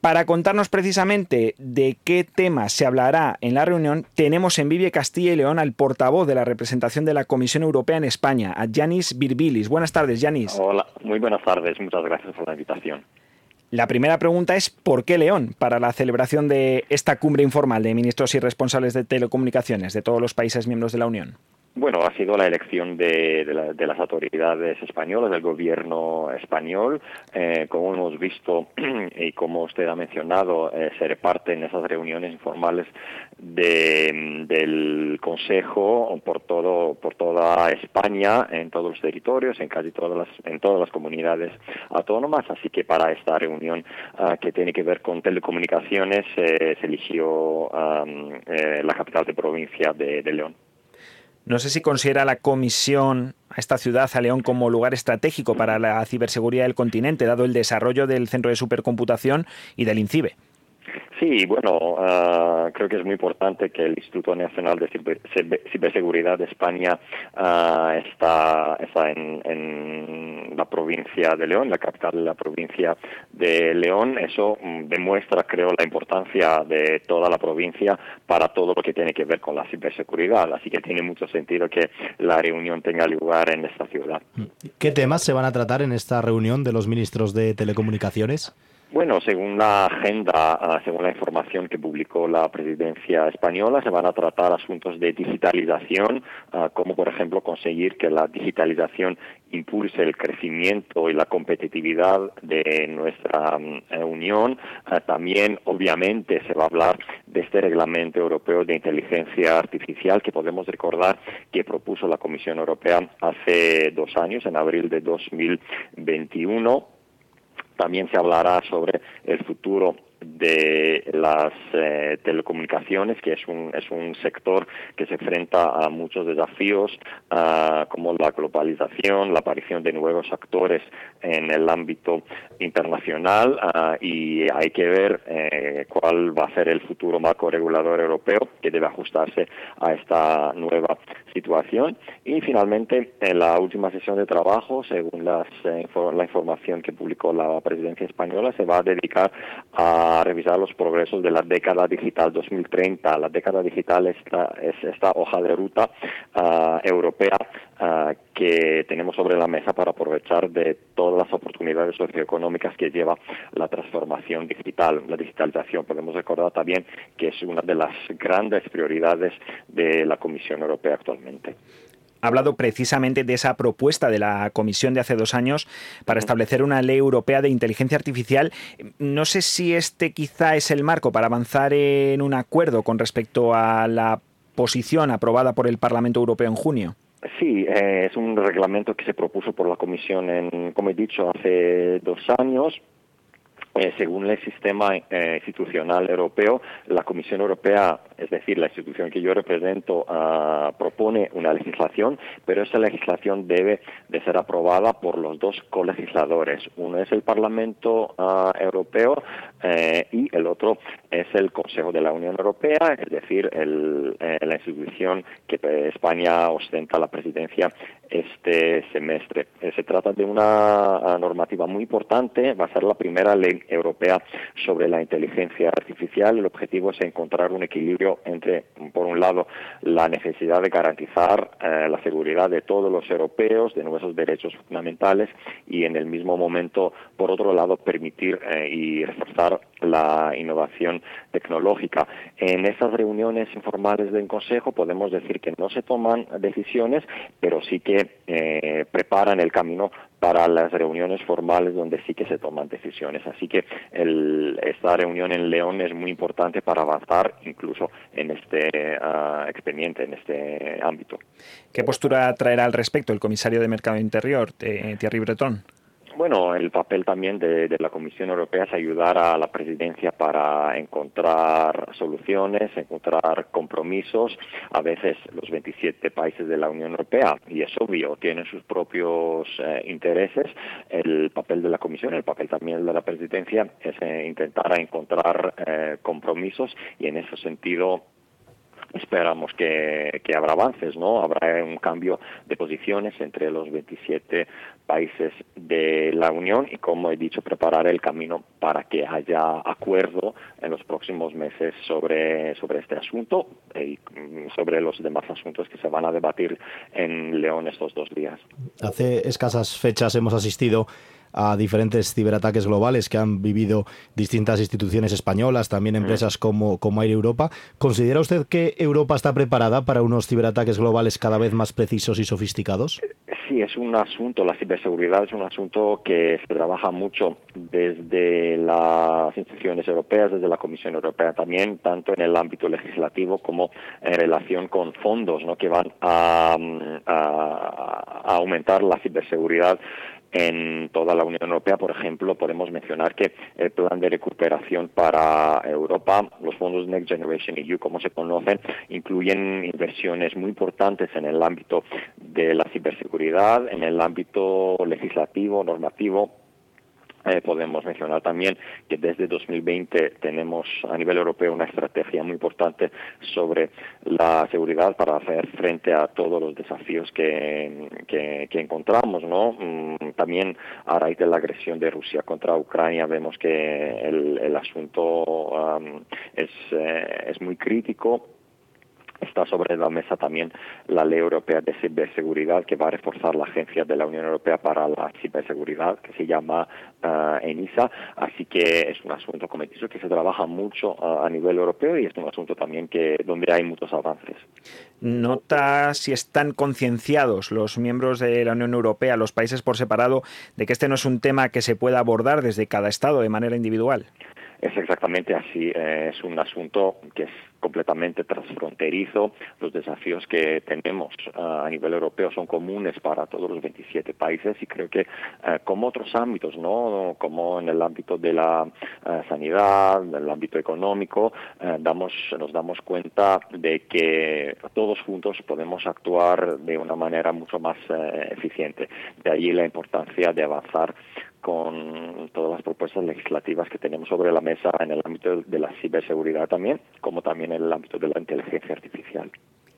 Para 0.00 0.24
contarnos 0.24 0.70
precisamente 0.70 1.54
de 1.58 1.98
qué 2.02 2.24
temas 2.24 2.72
se 2.72 2.86
hablará 2.86 3.36
en 3.42 3.52
la 3.52 3.66
reunión, 3.66 4.06
tenemos 4.14 4.58
en 4.58 4.70
Vive 4.70 4.90
Castilla 4.90 5.34
y 5.34 5.36
León 5.36 5.58
al 5.58 5.74
portavoz 5.74 6.26
de 6.26 6.34
la 6.34 6.46
representación 6.46 7.04
de 7.04 7.12
la 7.12 7.26
Comisión 7.26 7.62
Europea 7.62 7.98
en 7.98 8.04
España, 8.04 8.54
a 8.56 8.64
Yanis 8.64 9.18
Birbilis. 9.18 9.68
Buenas 9.68 9.92
tardes, 9.92 10.22
Yanis. 10.22 10.58
Hola, 10.58 10.86
muy 11.04 11.18
buenas 11.18 11.42
tardes. 11.42 11.78
Muchas 11.78 12.02
gracias 12.02 12.34
por 12.34 12.46
la 12.46 12.54
invitación. 12.54 13.04
La 13.70 13.86
primera 13.86 14.18
pregunta 14.18 14.56
es 14.56 14.70
¿por 14.70 15.04
qué 15.04 15.18
León 15.18 15.54
para 15.58 15.78
la 15.78 15.92
celebración 15.92 16.48
de 16.48 16.86
esta 16.88 17.16
cumbre 17.16 17.42
informal 17.42 17.82
de 17.82 17.94
ministros 17.94 18.34
y 18.34 18.40
responsables 18.40 18.94
de 18.94 19.04
telecomunicaciones 19.04 19.92
de 19.92 20.00
todos 20.00 20.22
los 20.22 20.32
países 20.32 20.66
miembros 20.66 20.92
de 20.92 20.98
la 20.98 21.06
Unión? 21.06 21.36
Bueno, 21.72 22.00
ha 22.02 22.12
sido 22.16 22.36
la 22.36 22.48
elección 22.48 22.96
de, 22.96 23.44
las 23.78 23.98
autoridades 24.00 24.82
españolas, 24.82 25.30
del 25.30 25.40
gobierno 25.40 26.28
español. 26.32 27.00
Eh, 27.32 27.66
como 27.68 27.94
hemos 27.94 28.18
visto 28.18 28.66
y 29.16 29.30
como 29.32 29.62
usted 29.62 29.86
ha 29.86 29.94
mencionado, 29.94 30.72
eh, 30.72 30.90
ser 30.98 31.16
parte 31.18 31.52
en 31.52 31.62
esas 31.62 31.84
reuniones 31.84 32.32
informales 32.32 32.88
del 33.38 35.18
Consejo 35.20 36.20
por 36.24 36.40
todo 36.40 36.94
por 36.94 37.14
toda 37.14 37.70
España, 37.70 38.48
en 38.50 38.70
todos 38.70 38.90
los 38.90 39.00
territorios, 39.00 39.60
en 39.60 39.68
casi 39.68 39.92
todas 39.92 40.18
las 40.18 40.28
en 40.44 40.58
todas 40.58 40.80
las 40.80 40.90
comunidades 40.90 41.52
autónomas. 41.90 42.44
Así 42.50 42.68
que 42.68 42.82
para 42.82 43.12
esta 43.12 43.38
reunión 43.38 43.84
ah, 44.18 44.36
que 44.38 44.50
tiene 44.50 44.72
que 44.72 44.82
ver 44.82 45.02
con 45.02 45.22
telecomunicaciones 45.22 46.26
eh, 46.36 46.76
se 46.80 46.86
eligió 46.86 47.70
la 47.70 48.94
capital 48.94 49.24
de 49.24 49.34
provincia 49.34 49.92
de 49.92 50.22
León. 50.32 50.69
No 51.50 51.58
sé 51.58 51.68
si 51.68 51.80
considera 51.80 52.24
la 52.24 52.36
Comisión 52.36 53.34
a 53.48 53.58
esta 53.58 53.76
ciudad, 53.76 54.08
a 54.14 54.20
León, 54.20 54.40
como 54.40 54.70
lugar 54.70 54.94
estratégico 54.94 55.56
para 55.56 55.80
la 55.80 56.06
ciberseguridad 56.06 56.62
del 56.62 56.76
continente, 56.76 57.24
dado 57.24 57.44
el 57.44 57.52
desarrollo 57.52 58.06
del 58.06 58.28
centro 58.28 58.50
de 58.50 58.54
supercomputación 58.54 59.48
y 59.74 59.84
del 59.84 59.98
INCIBE. 59.98 60.36
Sí, 61.18 61.44
bueno, 61.46 61.96
ah, 61.98 62.70
creo 62.72 62.88
que 62.88 62.96
es 62.96 63.04
muy 63.04 63.12
importante 63.12 63.70
que 63.70 63.84
el 63.84 63.94
Instituto 63.96 64.34
Nacional 64.34 64.78
de 64.78 64.88
Ciberseguridad 65.70 66.38
de 66.38 66.44
España 66.44 66.98
ah, 67.36 67.94
está, 68.04 68.76
está 68.80 69.10
en, 69.10 70.56
la 70.56 70.64
provincia 70.64 71.36
de 71.36 71.46
León, 71.46 71.70
la 71.70 71.78
capital 71.78 72.12
de 72.12 72.22
la 72.22 72.34
provincia 72.34 72.96
de 73.32 73.74
León. 73.74 74.18
Eso 74.18 74.58
demuestra, 74.84 75.44
creo, 75.44 75.68
la 75.76 75.84
importancia 75.84 76.64
de 76.66 77.02
toda 77.06 77.30
la 77.30 77.38
provincia 77.38 77.98
para 78.26 78.48
todo 78.48 78.74
lo 78.74 78.82
que 78.82 78.92
tiene 78.92 79.12
que 79.12 79.24
ver 79.24 79.40
con 79.40 79.54
la 79.54 79.64
ciberseguridad. 79.70 80.52
Así 80.52 80.70
que 80.70 80.80
tiene 80.80 81.02
mucho 81.02 81.28
sentido 81.28 81.68
que 81.68 81.90
la 82.18 82.40
reunión 82.42 82.82
tenga 82.82 83.06
lugar 83.06 83.50
en 83.50 83.64
esta 83.64 83.86
ciudad. 83.86 84.22
¿Qué 84.78 84.90
temas 84.90 85.22
se 85.22 85.32
van 85.32 85.44
a 85.44 85.52
tratar 85.52 85.82
en 85.82 85.92
esta 85.92 86.20
reunión 86.20 86.64
de 86.64 86.72
los 86.72 86.88
ministros 86.88 87.32
de 87.32 87.54
telecomunicaciones? 87.54 88.54
Bueno, 88.92 89.20
según 89.20 89.56
la 89.56 89.86
agenda, 89.86 90.58
ah, 90.60 90.80
según 90.84 91.04
la 91.04 91.10
información 91.10 91.68
que 91.68 91.78
publicó 91.78 92.26
la 92.26 92.50
presidencia 92.50 93.28
española, 93.28 93.80
se 93.82 93.88
van 93.88 94.04
a 94.04 94.12
tratar 94.12 94.52
asuntos 94.52 94.98
de 94.98 95.12
digitalización, 95.12 96.24
ah, 96.50 96.70
como 96.74 96.96
por 96.96 97.06
ejemplo 97.06 97.40
conseguir 97.40 97.96
que 97.96 98.10
la 98.10 98.26
digitalización 98.26 99.16
impulse 99.52 100.02
el 100.02 100.16
crecimiento 100.16 101.08
y 101.08 101.12
la 101.12 101.26
competitividad 101.26 102.32
de 102.42 102.88
nuestra 102.88 103.60
mm, 103.60 103.82
eh, 103.90 104.02
Unión. 104.02 104.58
Ah, 104.86 104.98
también, 104.98 105.60
obviamente, 105.66 106.42
se 106.48 106.54
va 106.54 106.64
a 106.64 106.66
hablar 106.66 106.98
de 107.28 107.42
este 107.42 107.60
reglamento 107.60 108.18
europeo 108.18 108.64
de 108.64 108.74
inteligencia 108.74 109.56
artificial 109.56 110.20
que 110.20 110.32
podemos 110.32 110.66
recordar 110.66 111.16
que 111.52 111.62
propuso 111.62 112.08
la 112.08 112.18
Comisión 112.18 112.58
Europea 112.58 113.08
hace 113.20 113.92
dos 113.92 114.16
años, 114.16 114.44
en 114.46 114.56
abril 114.56 114.88
de 114.88 115.00
2021 115.00 116.99
también 117.80 118.10
se 118.10 118.18
hablará 118.18 118.60
sobre 118.68 119.00
el 119.24 119.42
futuro 119.44 119.96
de 120.20 121.04
las 121.12 121.52
eh, 121.72 122.18
telecomunicaciones, 122.22 123.20
que 123.22 123.32
es 123.32 123.48
un, 123.48 123.70
es 123.74 123.90
un 123.90 124.14
sector 124.16 124.66
que 124.96 125.06
se 125.06 125.14
enfrenta 125.14 125.70
a 125.70 125.88
muchos 125.88 126.26
desafíos, 126.26 126.92
ah, 127.30 127.86
como 127.88 128.14
la 128.14 128.30
globalización, 128.30 129.32
la 129.32 129.40
aparición 129.40 129.82
de 129.82 129.92
nuevos 129.92 130.26
actores 130.32 130.82
en 131.22 131.50
el 131.50 131.68
ámbito 131.68 132.22
internacional, 132.58 133.58
ah, 133.62 133.96
y 134.00 134.46
hay 134.52 134.70
que 134.70 134.86
ver 134.86 135.20
eh, 135.26 135.86
cuál 135.88 136.38
va 136.38 136.44
a 136.44 136.54
ser 136.54 136.68
el 136.68 136.80
futuro 136.82 137.18
marco 137.18 137.50
regulador 137.50 138.00
europeo 138.00 138.48
que 138.60 138.70
debe 138.70 138.86
ajustarse 138.86 139.46
a 139.78 139.92
esta 139.92 140.52
nueva 140.54 140.98
situación. 141.32 141.96
Y 142.24 142.40
finalmente, 142.40 143.14
en 143.20 143.38
la 143.38 143.58
última 143.58 143.90
sesión 143.90 144.16
de 144.16 144.26
trabajo, 144.26 144.82
según 144.84 145.24
las, 145.24 145.46
eh, 145.64 145.86
la 146.14 146.24
información 146.24 146.82
que 146.82 146.92
publicó 146.92 147.32
la 147.32 147.60
presidencia 147.60 148.06
española, 148.06 148.52
se 148.56 148.64
va 148.64 148.78
a 148.78 148.82
dedicar 148.82 149.30
a 149.72 150.09
revisar 150.24 150.58
los 150.58 150.74
progresos 150.74 151.22
de 151.22 151.30
la 151.30 151.42
década 151.42 151.86
digital 151.86 152.32
2030. 152.32 153.18
La 153.18 153.28
década 153.28 153.62
digital 153.62 154.08
esta, 154.08 154.54
es 154.60 154.74
esta 154.82 155.12
hoja 155.14 155.40
de 155.40 155.54
ruta 155.54 155.90
ah, 156.34 156.80
europea 156.82 157.38
ah, 157.78 158.12
que 158.34 158.84
tenemos 158.88 159.14
sobre 159.14 159.36
la 159.36 159.46
mesa 159.46 159.72
para 159.72 159.92
aprovechar 159.92 160.50
de 160.50 160.76
todas 160.94 161.24
las 161.24 161.32
oportunidades 161.32 161.96
socioeconómicas 161.96 162.76
que 162.76 162.90
lleva 162.90 163.16
la 163.52 163.68
transformación 163.68 164.48
digital, 164.48 165.02
la 165.08 165.16
digitalización. 165.16 165.84
Podemos 165.84 166.14
recordar 166.14 166.50
también 166.50 166.84
que 167.16 167.28
es 167.28 167.42
una 167.42 167.62
de 167.62 167.74
las 167.74 167.94
grandes 168.18 168.68
prioridades 168.70 169.32
de 169.68 170.04
la 170.04 170.16
Comisión 170.16 170.62
Europea 170.62 170.94
actualmente. 170.94 171.54
Ha 172.20 172.26
hablado 172.26 172.56
precisamente 172.56 173.24
de 173.24 173.34
esa 173.34 173.56
propuesta 173.56 174.10
de 174.10 174.18
la 174.18 174.50
Comisión 174.50 174.94
de 174.94 175.00
hace 175.00 175.16
dos 175.16 175.34
años 175.34 175.66
para 176.04 176.18
establecer 176.18 176.62
una 176.62 176.82
ley 176.82 176.98
europea 176.98 177.42
de 177.42 177.48
inteligencia 177.48 177.96
artificial. 177.96 178.52
No 178.98 179.24
sé 179.24 179.42
si 179.42 179.74
este 179.74 180.12
quizá 180.12 180.56
es 180.56 180.70
el 180.70 180.84
marco 180.84 181.12
para 181.12 181.26
avanzar 181.26 181.72
en 181.72 182.22
un 182.22 182.34
acuerdo 182.34 182.82
con 182.82 182.98
respecto 182.98 183.54
a 183.54 183.88
la 183.88 184.20
posición 184.54 185.10
aprobada 185.10 185.54
por 185.54 185.66
el 185.66 185.78
Parlamento 185.78 186.20
Europeo 186.20 186.48
en 186.48 186.56
junio. 186.56 186.96
Sí, 187.38 187.66
eh, 187.68 188.08
es 188.10 188.16
un 188.16 188.36
reglamento 188.36 188.94
que 188.94 189.04
se 189.04 189.14
propuso 189.14 189.52
por 189.52 189.68
la 189.68 189.76
Comisión, 189.76 190.30
en, 190.30 190.72
como 190.72 190.90
he 190.90 190.94
dicho, 190.94 191.30
hace 191.30 192.00
dos 192.00 192.20
años 192.38 192.80
eh, 193.80 193.94
según 193.96 194.26
el 194.26 194.38
sistema 194.44 194.94
eh, 194.94 195.36
institucional 195.36 196.10
europeo, 196.10 196.60
la 196.88 197.02
Comisión 197.02 197.40
Europea, 197.40 197.98
es 198.18 198.28
decir, 198.28 198.58
la 198.58 198.66
institución 198.66 199.08
que 199.08 199.22
yo 199.22 199.32
represento, 199.32 200.04
ah, 200.06 200.70
propone 200.78 201.30
una 201.32 201.54
legislación, 201.54 202.18
pero 202.44 202.62
esa 202.62 202.78
legislación 202.78 203.48
debe 203.48 203.80
de 204.10 204.20
ser 204.20 204.36
aprobada 204.36 204.92
por 204.92 205.16
los 205.16 205.38
dos 205.38 205.56
colegisladores. 205.70 206.62
Uno 206.76 206.98
es 206.98 207.10
el 207.10 207.22
Parlamento 207.22 208.14
ah, 208.18 208.52
Europeo 208.60 209.14
eh, 209.62 210.06
y 210.12 210.28
el 210.34 210.46
otro 210.46 210.78
es 211.10 211.26
el 211.34 211.52
Consejo 211.52 211.92
de 211.92 212.00
la 212.00 212.12
Unión 212.12 212.36
Europea, 212.38 212.96
es 212.98 213.10
decir, 213.10 213.50
la 213.52 214.54
institución 214.54 215.24
que 215.46 215.58
España 215.88 216.50
ostenta 216.50 216.98
la 216.98 217.08
presidencia 217.08 217.72
este 218.08 218.84
semestre. 218.92 219.48
se 219.74 219.82
trata 219.84 220.12
de 220.12 220.24
una 220.24 221.16
normativa 221.18 221.66
muy 221.66 221.84
importante, 221.84 222.54
va 222.54 222.64
a 222.66 222.72
ser 222.72 222.82
la 222.82 222.94
primera 222.94 223.36
ley 223.36 223.62
Europea 223.68 224.22
sobre 224.64 224.88
la 224.88 225.00
inteligencia 225.00 225.68
artificial. 225.68 226.38
El 226.38 226.46
objetivo 226.46 226.90
es 226.90 227.00
encontrar 227.00 227.52
un 227.52 227.62
equilibrio 227.62 228.20
entre, 228.24 228.64
por 228.92 229.06
un 229.06 229.20
lado, 229.20 229.46
la 229.82 230.08
necesidad 230.08 230.62
de 230.62 230.68
garantizar 230.68 231.50
eh, 231.60 231.88
la 231.88 232.02
seguridad 232.02 232.50
de 232.50 232.62
todos 232.62 232.90
los 232.90 233.08
europeos, 233.10 233.74
de 233.74 233.84
nuestros 233.84 234.14
derechos 234.14 234.54
fundamentales, 234.66 235.28
y 235.66 235.84
en 235.84 235.96
el 235.96 236.06
mismo 236.06 236.36
momento, 236.36 236.92
por 237.16 237.30
otro 237.30 237.52
lado, 237.52 237.76
permitir 237.76 238.38
eh, 238.54 238.68
y 238.70 239.04
reforzar 239.04 239.49
la 239.80 240.32
innovación 240.36 241.02
tecnológica. 241.30 242.06
En 242.36 242.66
esas 242.66 242.92
reuniones 242.92 243.48
informales 243.54 244.12
del 244.12 244.26
Consejo 244.26 244.72
podemos 244.72 245.10
decir 245.10 245.40
que 245.40 245.54
no 245.58 245.70
se 245.70 245.82
toman 245.82 246.26
decisiones, 246.38 247.04
pero 247.40 247.62
sí 247.62 247.80
que 247.80 248.20
eh, 248.26 248.84
preparan 248.90 249.40
el 249.40 249.52
camino 249.52 249.90
para 250.20 250.46
las 250.48 250.70
reuniones 250.70 251.22
formales 251.22 251.74
donde 251.74 252.02
sí 252.06 252.14
que 252.14 252.26
se 252.26 252.38
toman 252.38 252.68
decisiones. 252.68 253.26
Así 253.26 253.48
que 253.48 253.64
esta 254.62 254.96
reunión 254.96 255.32
en 255.32 255.48
León 255.48 255.80
es 255.80 255.94
muy 255.94 256.10
importante 256.10 256.60
para 256.60 256.82
avanzar 256.82 257.34
incluso 257.44 257.90
en 258.12 258.30
este 258.30 258.98
ah, 259.00 259.46
expediente, 259.48 260.04
en 260.04 260.14
este 260.14 260.78
ámbito. 260.82 261.18
¿Qué 261.72 261.82
postura 261.84 262.32
traerá 262.34 262.66
al 262.66 262.74
respecto 262.74 263.12
el 263.12 263.20
comisario 263.20 263.60
de 263.60 263.68
Mercado 263.68 263.96
Interior, 263.96 264.50
eh, 264.60 264.96
Thierry 264.98 265.20
Breton? 265.20 265.64
Bueno, 266.16 266.54
el 266.54 266.70
papel 266.70 267.04
también 267.04 267.38
de, 267.38 267.76
la 267.78 267.88
Comisión 267.88 268.30
Europea 268.30 268.64
es 268.64 268.72
ayudar 268.72 269.16
a 269.16 269.38
la 269.38 269.50
presidencia 269.50 270.12
para 270.12 270.76
encontrar 270.76 271.90
soluciones, 271.94 272.70
encontrar 272.76 273.48
compromisos. 273.50 274.36
A 274.72 274.82
veces 274.82 275.16
los 275.32 275.48
27 275.50 276.10
países 276.10 276.48
de 276.48 276.56
la 276.56 276.68
Unión 276.68 276.90
Europea, 276.90 277.36
y 277.48 277.62
es 277.62 277.70
obvio, 277.78 278.16
tienen 278.16 278.44
sus 278.46 278.62
propios 278.64 279.48
eh, 279.58 279.82
intereses. 279.86 280.46
El 280.88 281.30
papel 281.30 281.62
de 281.62 281.68
la 281.68 281.78
Comisión, 281.78 282.14
el 282.14 282.24
papel 282.24 282.48
también 282.48 282.84
de 282.84 282.92
la 282.92 283.02
presidencia 283.02 283.70
es 283.80 283.94
eh, 284.00 284.26
intentar 284.26 284.78
encontrar 284.78 285.54
eh, 285.66 285.98
compromisos 286.02 286.74
y 286.98 287.06
en 287.06 287.18
ese 287.18 287.36
sentido 287.36 288.02
esperamos 288.94 289.52
que, 289.54 290.20
habrá 290.36 290.52
avances, 290.52 290.96
¿no? 290.96 291.22
Habrá 291.22 291.62
un 291.64 291.76
cambio 291.76 292.20
de 292.46 292.56
posiciones 292.56 293.14
entre 293.20 293.50
los 293.50 293.70
27 293.70 294.46
países 294.86 295.32
de 295.54 296.12
la 296.12 296.32
Unión 296.32 296.66
y, 296.70 296.78
como 296.78 297.10
he 297.10 297.16
dicho, 297.16 297.42
preparar 297.42 297.86
el 297.86 298.00
camino 298.00 298.42
para 298.58 298.84
que 298.84 299.06
haya 299.06 299.60
acuerdo 299.64 300.34
en 300.60 300.70
los 300.70 300.82
próximos 300.84 301.34
meses 301.34 301.74
sobre, 301.86 302.54
sobre 302.56 302.80
este 302.80 302.96
asunto 302.96 303.46
y 303.74 303.98
sobre 304.54 304.80
los 304.80 305.00
demás 305.02 305.24
asuntos 305.28 305.68
que 305.68 305.78
se 305.78 305.88
van 305.88 306.04
a 306.04 306.12
debatir 306.12 306.58
en 306.92 307.40
León 307.40 307.68
estos 307.68 307.94
dos 307.94 308.08
días. 308.10 308.40
Hace 308.82 309.26
escasas 309.28 309.78
fechas 309.78 310.14
hemos 310.14 310.34
asistido 310.34 310.86
a 311.32 311.56
diferentes 311.56 312.14
ciberataques 312.14 312.66
globales 312.66 313.08
que 313.08 313.18
han 313.18 313.42
vivido 313.42 313.84
distintas 314.16 314.60
instituciones 314.60 315.12
españolas, 315.12 315.68
también 315.68 315.94
mm. 315.94 316.02
empresas 316.02 316.38
como, 316.38 316.78
como 316.78 317.02
Air 317.02 317.12
Europa. 317.12 317.50
¿Considera 317.78 318.20
usted 318.20 318.46
que 318.46 318.74
Europa 318.78 319.16
está 319.16 319.32
preparada 319.34 319.84
para 319.84 320.02
unos 320.02 320.26
ciberataques 320.26 320.78
globales 320.78 321.18
cada 321.18 321.38
vez 321.38 321.52
más 321.52 321.72
precisos 321.72 322.18
y 322.18 322.24
sofisticados? 322.24 323.00
Sí, 323.48 323.60
es 323.60 323.76
un 323.76 323.96
asunto, 323.96 324.44
la 324.44 324.54
ciberseguridad 324.54 325.24
es 325.24 325.32
un 325.32 325.42
asunto 325.42 326.02
que 326.04 326.38
se 326.46 326.54
trabaja 326.54 326.92
mucho 326.92 327.38
desde 327.54 328.56
las 328.56 329.36
instituciones 329.36 329.88
europeas, 329.88 330.30
desde 330.30 330.46
la 330.46 330.56
Comisión 330.56 330.94
Europea 330.94 331.32
también, 331.32 331.78
tanto 331.78 332.14
en 332.14 332.22
el 332.22 332.36
ámbito 332.36 332.68
legislativo 332.68 333.38
como 333.38 333.70
en 334.02 334.14
relación 334.14 334.68
con 334.68 334.92
fondos 334.94 335.44
¿no? 335.44 335.56
que 335.56 335.68
van 335.68 335.92
a 336.00 336.56
aumentar 338.24 338.84
la 338.84 338.98
ciberseguridad 339.00 339.80
en 340.32 340.90
toda 340.92 341.14
la 341.14 341.24
Unión 341.24 341.42
Europea. 341.42 341.76
Por 341.76 341.90
ejemplo, 341.90 342.34
podemos 342.34 342.70
mencionar 342.70 343.14
que 343.14 343.32
el 343.56 343.70
plan 343.70 344.00
de 344.00 344.08
recuperación 344.08 344.88
para 344.88 345.62
Europa, 345.64 346.28
los 346.40 346.54
fondos 346.56 346.86
Next 346.86 347.08
Generation 347.08 347.58
EU, 347.58 347.78
como 347.78 348.00
se 348.00 348.10
conocen, 348.10 348.60
incluyen 348.88 349.64
inversiones 349.64 350.36
muy 350.36 350.50
importantes 350.50 351.10
en 351.14 351.24
el 351.24 351.42
ámbito 351.42 351.84
de 352.16 352.54
la 352.54 352.64
ciberseguridad, 352.72 353.72
en 353.72 353.82
el 353.82 354.00
ámbito 354.00 354.76
legislativo, 354.86 355.64
normativo, 355.64 356.39
eh, 357.24 357.40
podemos 357.42 357.84
mencionar 357.84 358.22
también 358.22 358.56
que 358.88 358.96
desde 358.96 359.26
2020 359.26 360.10
tenemos 360.20 360.66
a 360.88 360.96
nivel 360.96 361.18
europeo 361.18 361.52
una 361.52 361.64
estrategia 361.64 362.22
muy 362.22 362.32
importante 362.32 362.90
sobre 363.34 363.70
la 364.04 364.48
seguridad 364.50 364.96
para 364.96 365.16
hacer 365.16 365.46
frente 365.48 365.92
a 365.92 366.06
todos 366.08 366.40
los 366.40 366.54
desafíos 366.54 367.10
que, 367.12 367.88
encontramos. 368.52 369.22
¿no? 369.22 369.52
Mm, 369.52 370.12
también 370.16 370.56
a 370.86 370.98
raíz 370.98 371.18
de 371.18 371.26
la 371.26 371.36
agresión 371.36 371.78
de 371.78 371.90
Rusia 371.90 372.22
contra 372.22 372.56
Ucrania 372.56 373.06
vemos 373.06 373.36
que 373.38 374.00
el, 374.00 374.38
el 374.38 374.56
asunto 374.56 375.80
eh, 376.36 377.24
es 377.26 377.40
muy 377.40 377.56
crítico 377.56 378.39
Está 379.20 379.46
sobre 379.46 379.76
la 379.76 379.90
mesa 379.90 380.16
también 380.16 380.52
la 380.86 381.04
Ley 381.04 381.18
Europea 381.18 381.60
de 381.60 381.74
Ciberseguridad 381.80 382.64
que 382.64 382.76
va 382.76 382.88
a 382.88 382.90
reforzar 382.90 383.34
la 383.34 383.44
Agencia 383.44 383.84
de 383.84 383.96
la 383.96 384.06
Unión 384.06 384.24
Europea 384.24 384.58
para 384.58 384.88
la 384.88 385.12
Ciberseguridad 385.20 385.98
que 385.98 386.12
se 386.14 386.26
llama 386.26 386.66
uh, 387.02 387.36
ENISA. 387.42 387.90
Así 388.16 388.46
que 388.46 388.90
es 388.90 389.04
un 389.04 389.12
asunto, 389.12 389.48
como 389.48 389.64
he 389.64 389.66
dicho, 389.66 389.88
que 389.88 389.98
se 389.98 390.08
trabaja 390.08 390.46
mucho 390.46 390.94
uh, 390.94 391.24
a 391.24 391.30
nivel 391.30 391.58
europeo 391.58 391.98
y 391.98 392.06
es 392.06 392.16
un 392.16 392.28
asunto 392.28 392.54
también 392.54 392.88
que 392.88 393.16
donde 393.24 393.52
hay 393.52 393.62
muchos 393.62 393.92
avances. 393.92 394.36
¿Nota 395.00 395.94
si 395.94 396.12
están 396.12 396.52
concienciados 396.52 397.50
los 397.50 397.78
miembros 397.78 398.18
de 398.18 398.44
la 398.44 398.52
Unión 398.52 398.74
Europea, 398.74 399.16
los 399.16 399.32
países 399.32 399.62
por 399.62 399.76
separado, 399.76 400.22
de 400.56 400.66
que 400.66 400.72
este 400.72 400.88
no 400.88 400.94
es 400.94 401.04
un 401.04 401.20
tema 401.20 401.48
que 401.48 401.62
se 401.62 401.76
pueda 401.76 401.98
abordar 401.98 402.42
desde 402.42 402.66
cada 402.66 402.88
Estado 402.88 403.20
de 403.20 403.28
manera 403.28 403.56
individual? 403.56 404.06
Es 404.60 404.76
exactamente 404.76 405.34
así. 405.34 405.72
Eh, 405.74 406.10
es 406.12 406.22
un 406.22 406.38
asunto 406.38 406.96
que 407.14 407.22
es 407.22 407.30
completamente 407.60 408.24
transfronterizo. 408.24 409.32
Los 409.58 409.72
desafíos 409.72 410.26
que 410.26 410.60
tenemos 410.60 411.14
ah, 411.34 411.64
a 411.64 411.70
nivel 411.70 411.94
europeo 411.94 412.30
son 412.30 412.46
comunes 412.46 412.98
para 413.00 413.26
todos 413.26 413.50
los 413.50 413.62
27 413.62 414.12
países 414.12 414.56
y 414.60 414.66
creo 414.66 414.90
que, 414.90 415.00
eh, 415.00 415.58
como 415.64 415.88
otros 415.88 416.14
ámbitos, 416.14 416.58
no, 416.58 417.16
como 417.18 417.60
en 417.60 417.70
el 417.70 417.80
ámbito 417.80 418.18
de 418.18 418.34
la 418.34 418.66
eh, 419.06 419.22
sanidad, 419.28 420.02
en 420.02 420.14
el 420.14 420.28
ámbito 420.28 420.58
económico, 420.58 421.32
damos, 421.78 422.12
nos 422.38 422.52
damos 422.52 422.80
cuenta 422.82 423.40
de 423.50 423.80
que 423.80 424.56
todos 424.74 425.00
juntos 425.02 425.38
podemos 425.46 425.86
actuar 425.86 426.58
de 426.58 426.76
una 426.76 426.96
manera 426.96 427.32
mucho 427.32 427.58
más 427.58 427.76
eficiente. 428.30 428.88
De 429.22 429.30
ahí 429.30 429.52
la 429.52 429.64
importancia 429.64 430.32
de 430.32 430.42
avanzar 430.42 430.94
con 431.40 432.30
todas 432.32 432.52
las 432.52 432.62
propuestas 432.62 433.04
legislativas 433.04 433.68
que 433.68 433.78
tenemos 433.78 434.08
sobre 434.08 434.32
la 434.32 434.40
mesa 434.40 434.70
en 434.78 434.92
el 434.92 435.00
ámbito 435.04 435.42
de 435.42 435.58
la 435.58 435.72
ciberseguridad 435.80 436.48
también, 436.48 436.80
como 437.00 437.22
también 437.22 437.52
en 437.52 437.62
el 437.62 437.72
ámbito 437.72 437.98
de 437.98 438.08
la 438.08 438.20
inteligencia 438.20 438.74
artificial. 438.74 439.30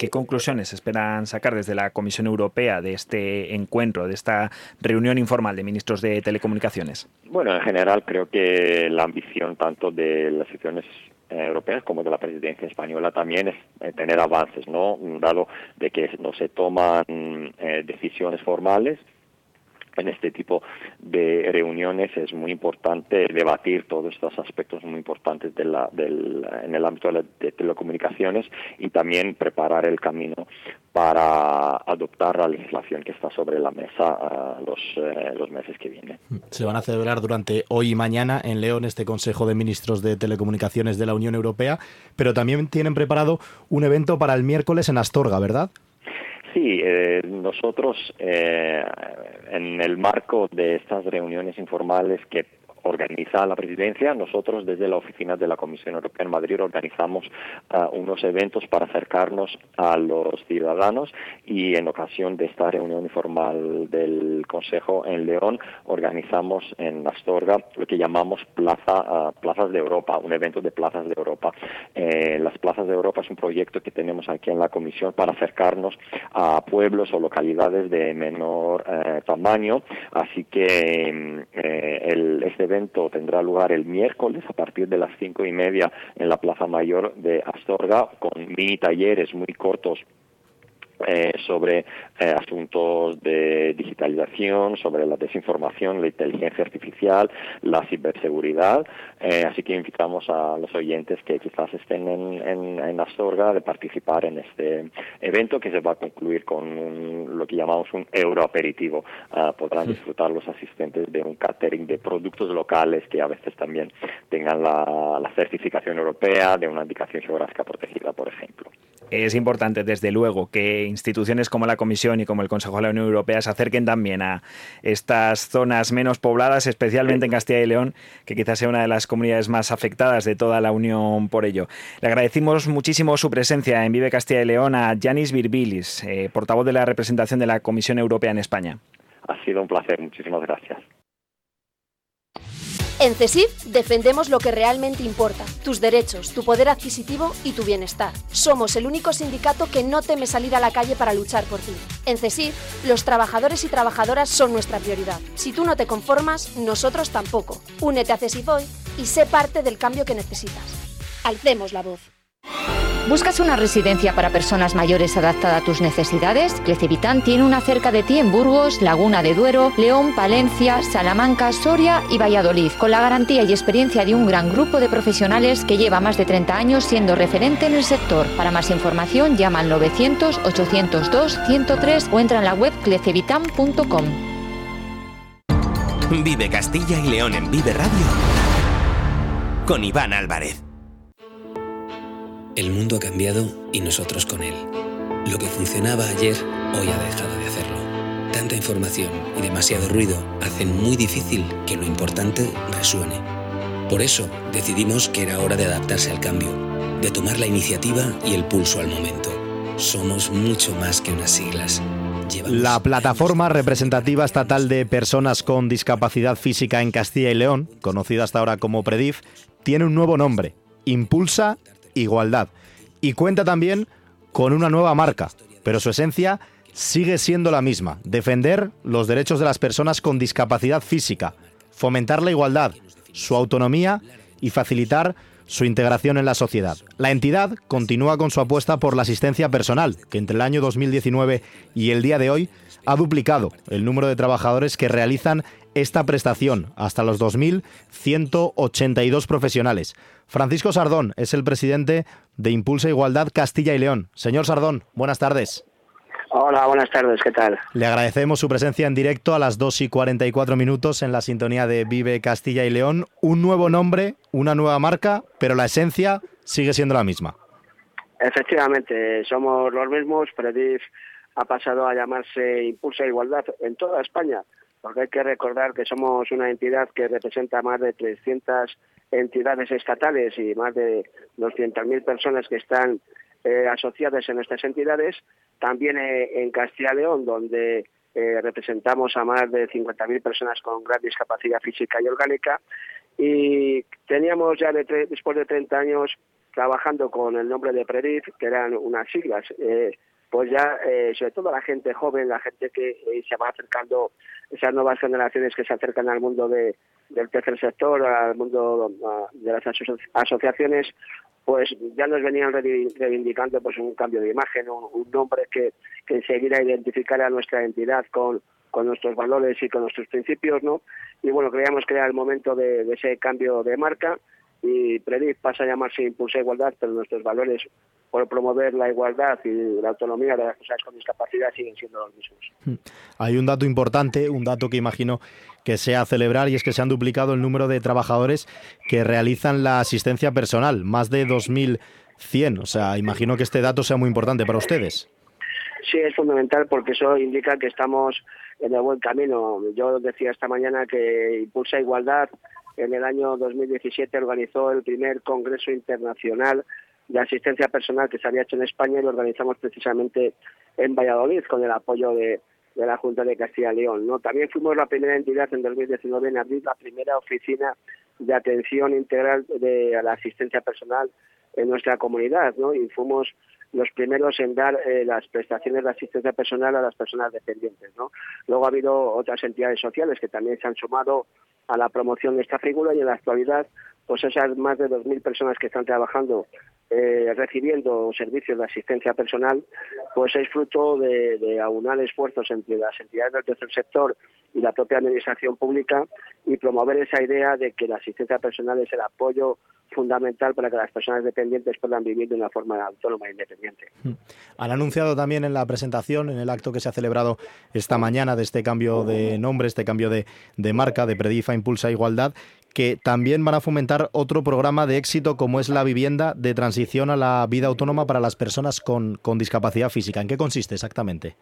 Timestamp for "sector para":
177.82-178.52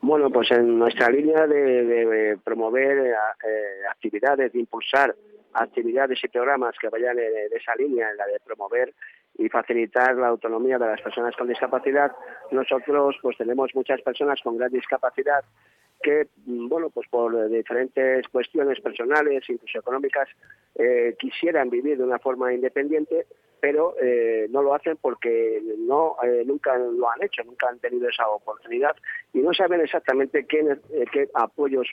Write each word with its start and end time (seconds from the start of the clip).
Bueno, 0.00 0.30
pues 0.30 0.50
en 0.50 0.78
nuestra 0.78 1.08
línea 1.08 1.46
de, 1.46 2.38
promover 2.44 2.98
eh, 2.98 3.10
eh, 3.10 3.86
actividades, 3.90 4.52
de 4.52 4.58
impulsar 4.58 5.14
actividades 5.54 6.22
y 6.22 6.28
programas 6.28 6.74
que 6.80 6.88
vayan 6.88 7.18
en, 7.18 7.52
esa 7.56 7.74
línea, 7.76 8.10
en 8.10 8.16
la 8.16 8.26
de 8.26 8.38
promover 8.44 8.92
y 9.38 9.48
facilitar 9.48 10.14
la 10.16 10.28
autonomía 10.28 10.78
de 10.78 10.86
las 10.86 11.00
personas 11.00 11.34
con 11.36 11.48
discapacidad. 11.48 12.12
Nosotros 12.50 13.16
pues 13.22 13.36
tenemos 13.36 13.74
muchas 13.74 14.00
personas 14.02 14.40
con 14.42 14.56
gran 14.56 14.70
discapacidad 14.70 15.44
que, 16.02 16.28
mm, 16.46 16.68
bueno, 16.68 16.90
pues 16.90 17.08
por 17.08 17.48
diferentes 17.48 18.26
cuestiones 18.28 18.80
personales, 18.80 19.44
incluso 19.48 19.78
económicas, 19.78 20.28
eh, 20.74 21.14
quisieran 21.18 21.70
vivir 21.70 21.98
de 21.98 22.04
una 22.04 22.18
forma 22.18 22.52
independiente, 22.52 23.26
pero 23.60 23.94
eh, 24.00 24.46
no 24.50 24.62
lo 24.62 24.74
hacen 24.74 24.96
porque 25.00 25.62
no 25.78 26.16
eh, 26.22 26.44
nunca 26.46 26.76
lo 26.76 27.10
han 27.10 27.22
hecho, 27.22 27.42
nunca 27.44 27.68
han 27.68 27.78
tenido 27.78 28.08
esa 28.08 28.28
oportunidad 28.28 28.94
y 29.32 29.38
no 29.38 29.54
saben 29.54 29.80
exactamente 29.80 30.44
qué, 30.46 30.76
qué 31.12 31.28
apoyos 31.34 31.88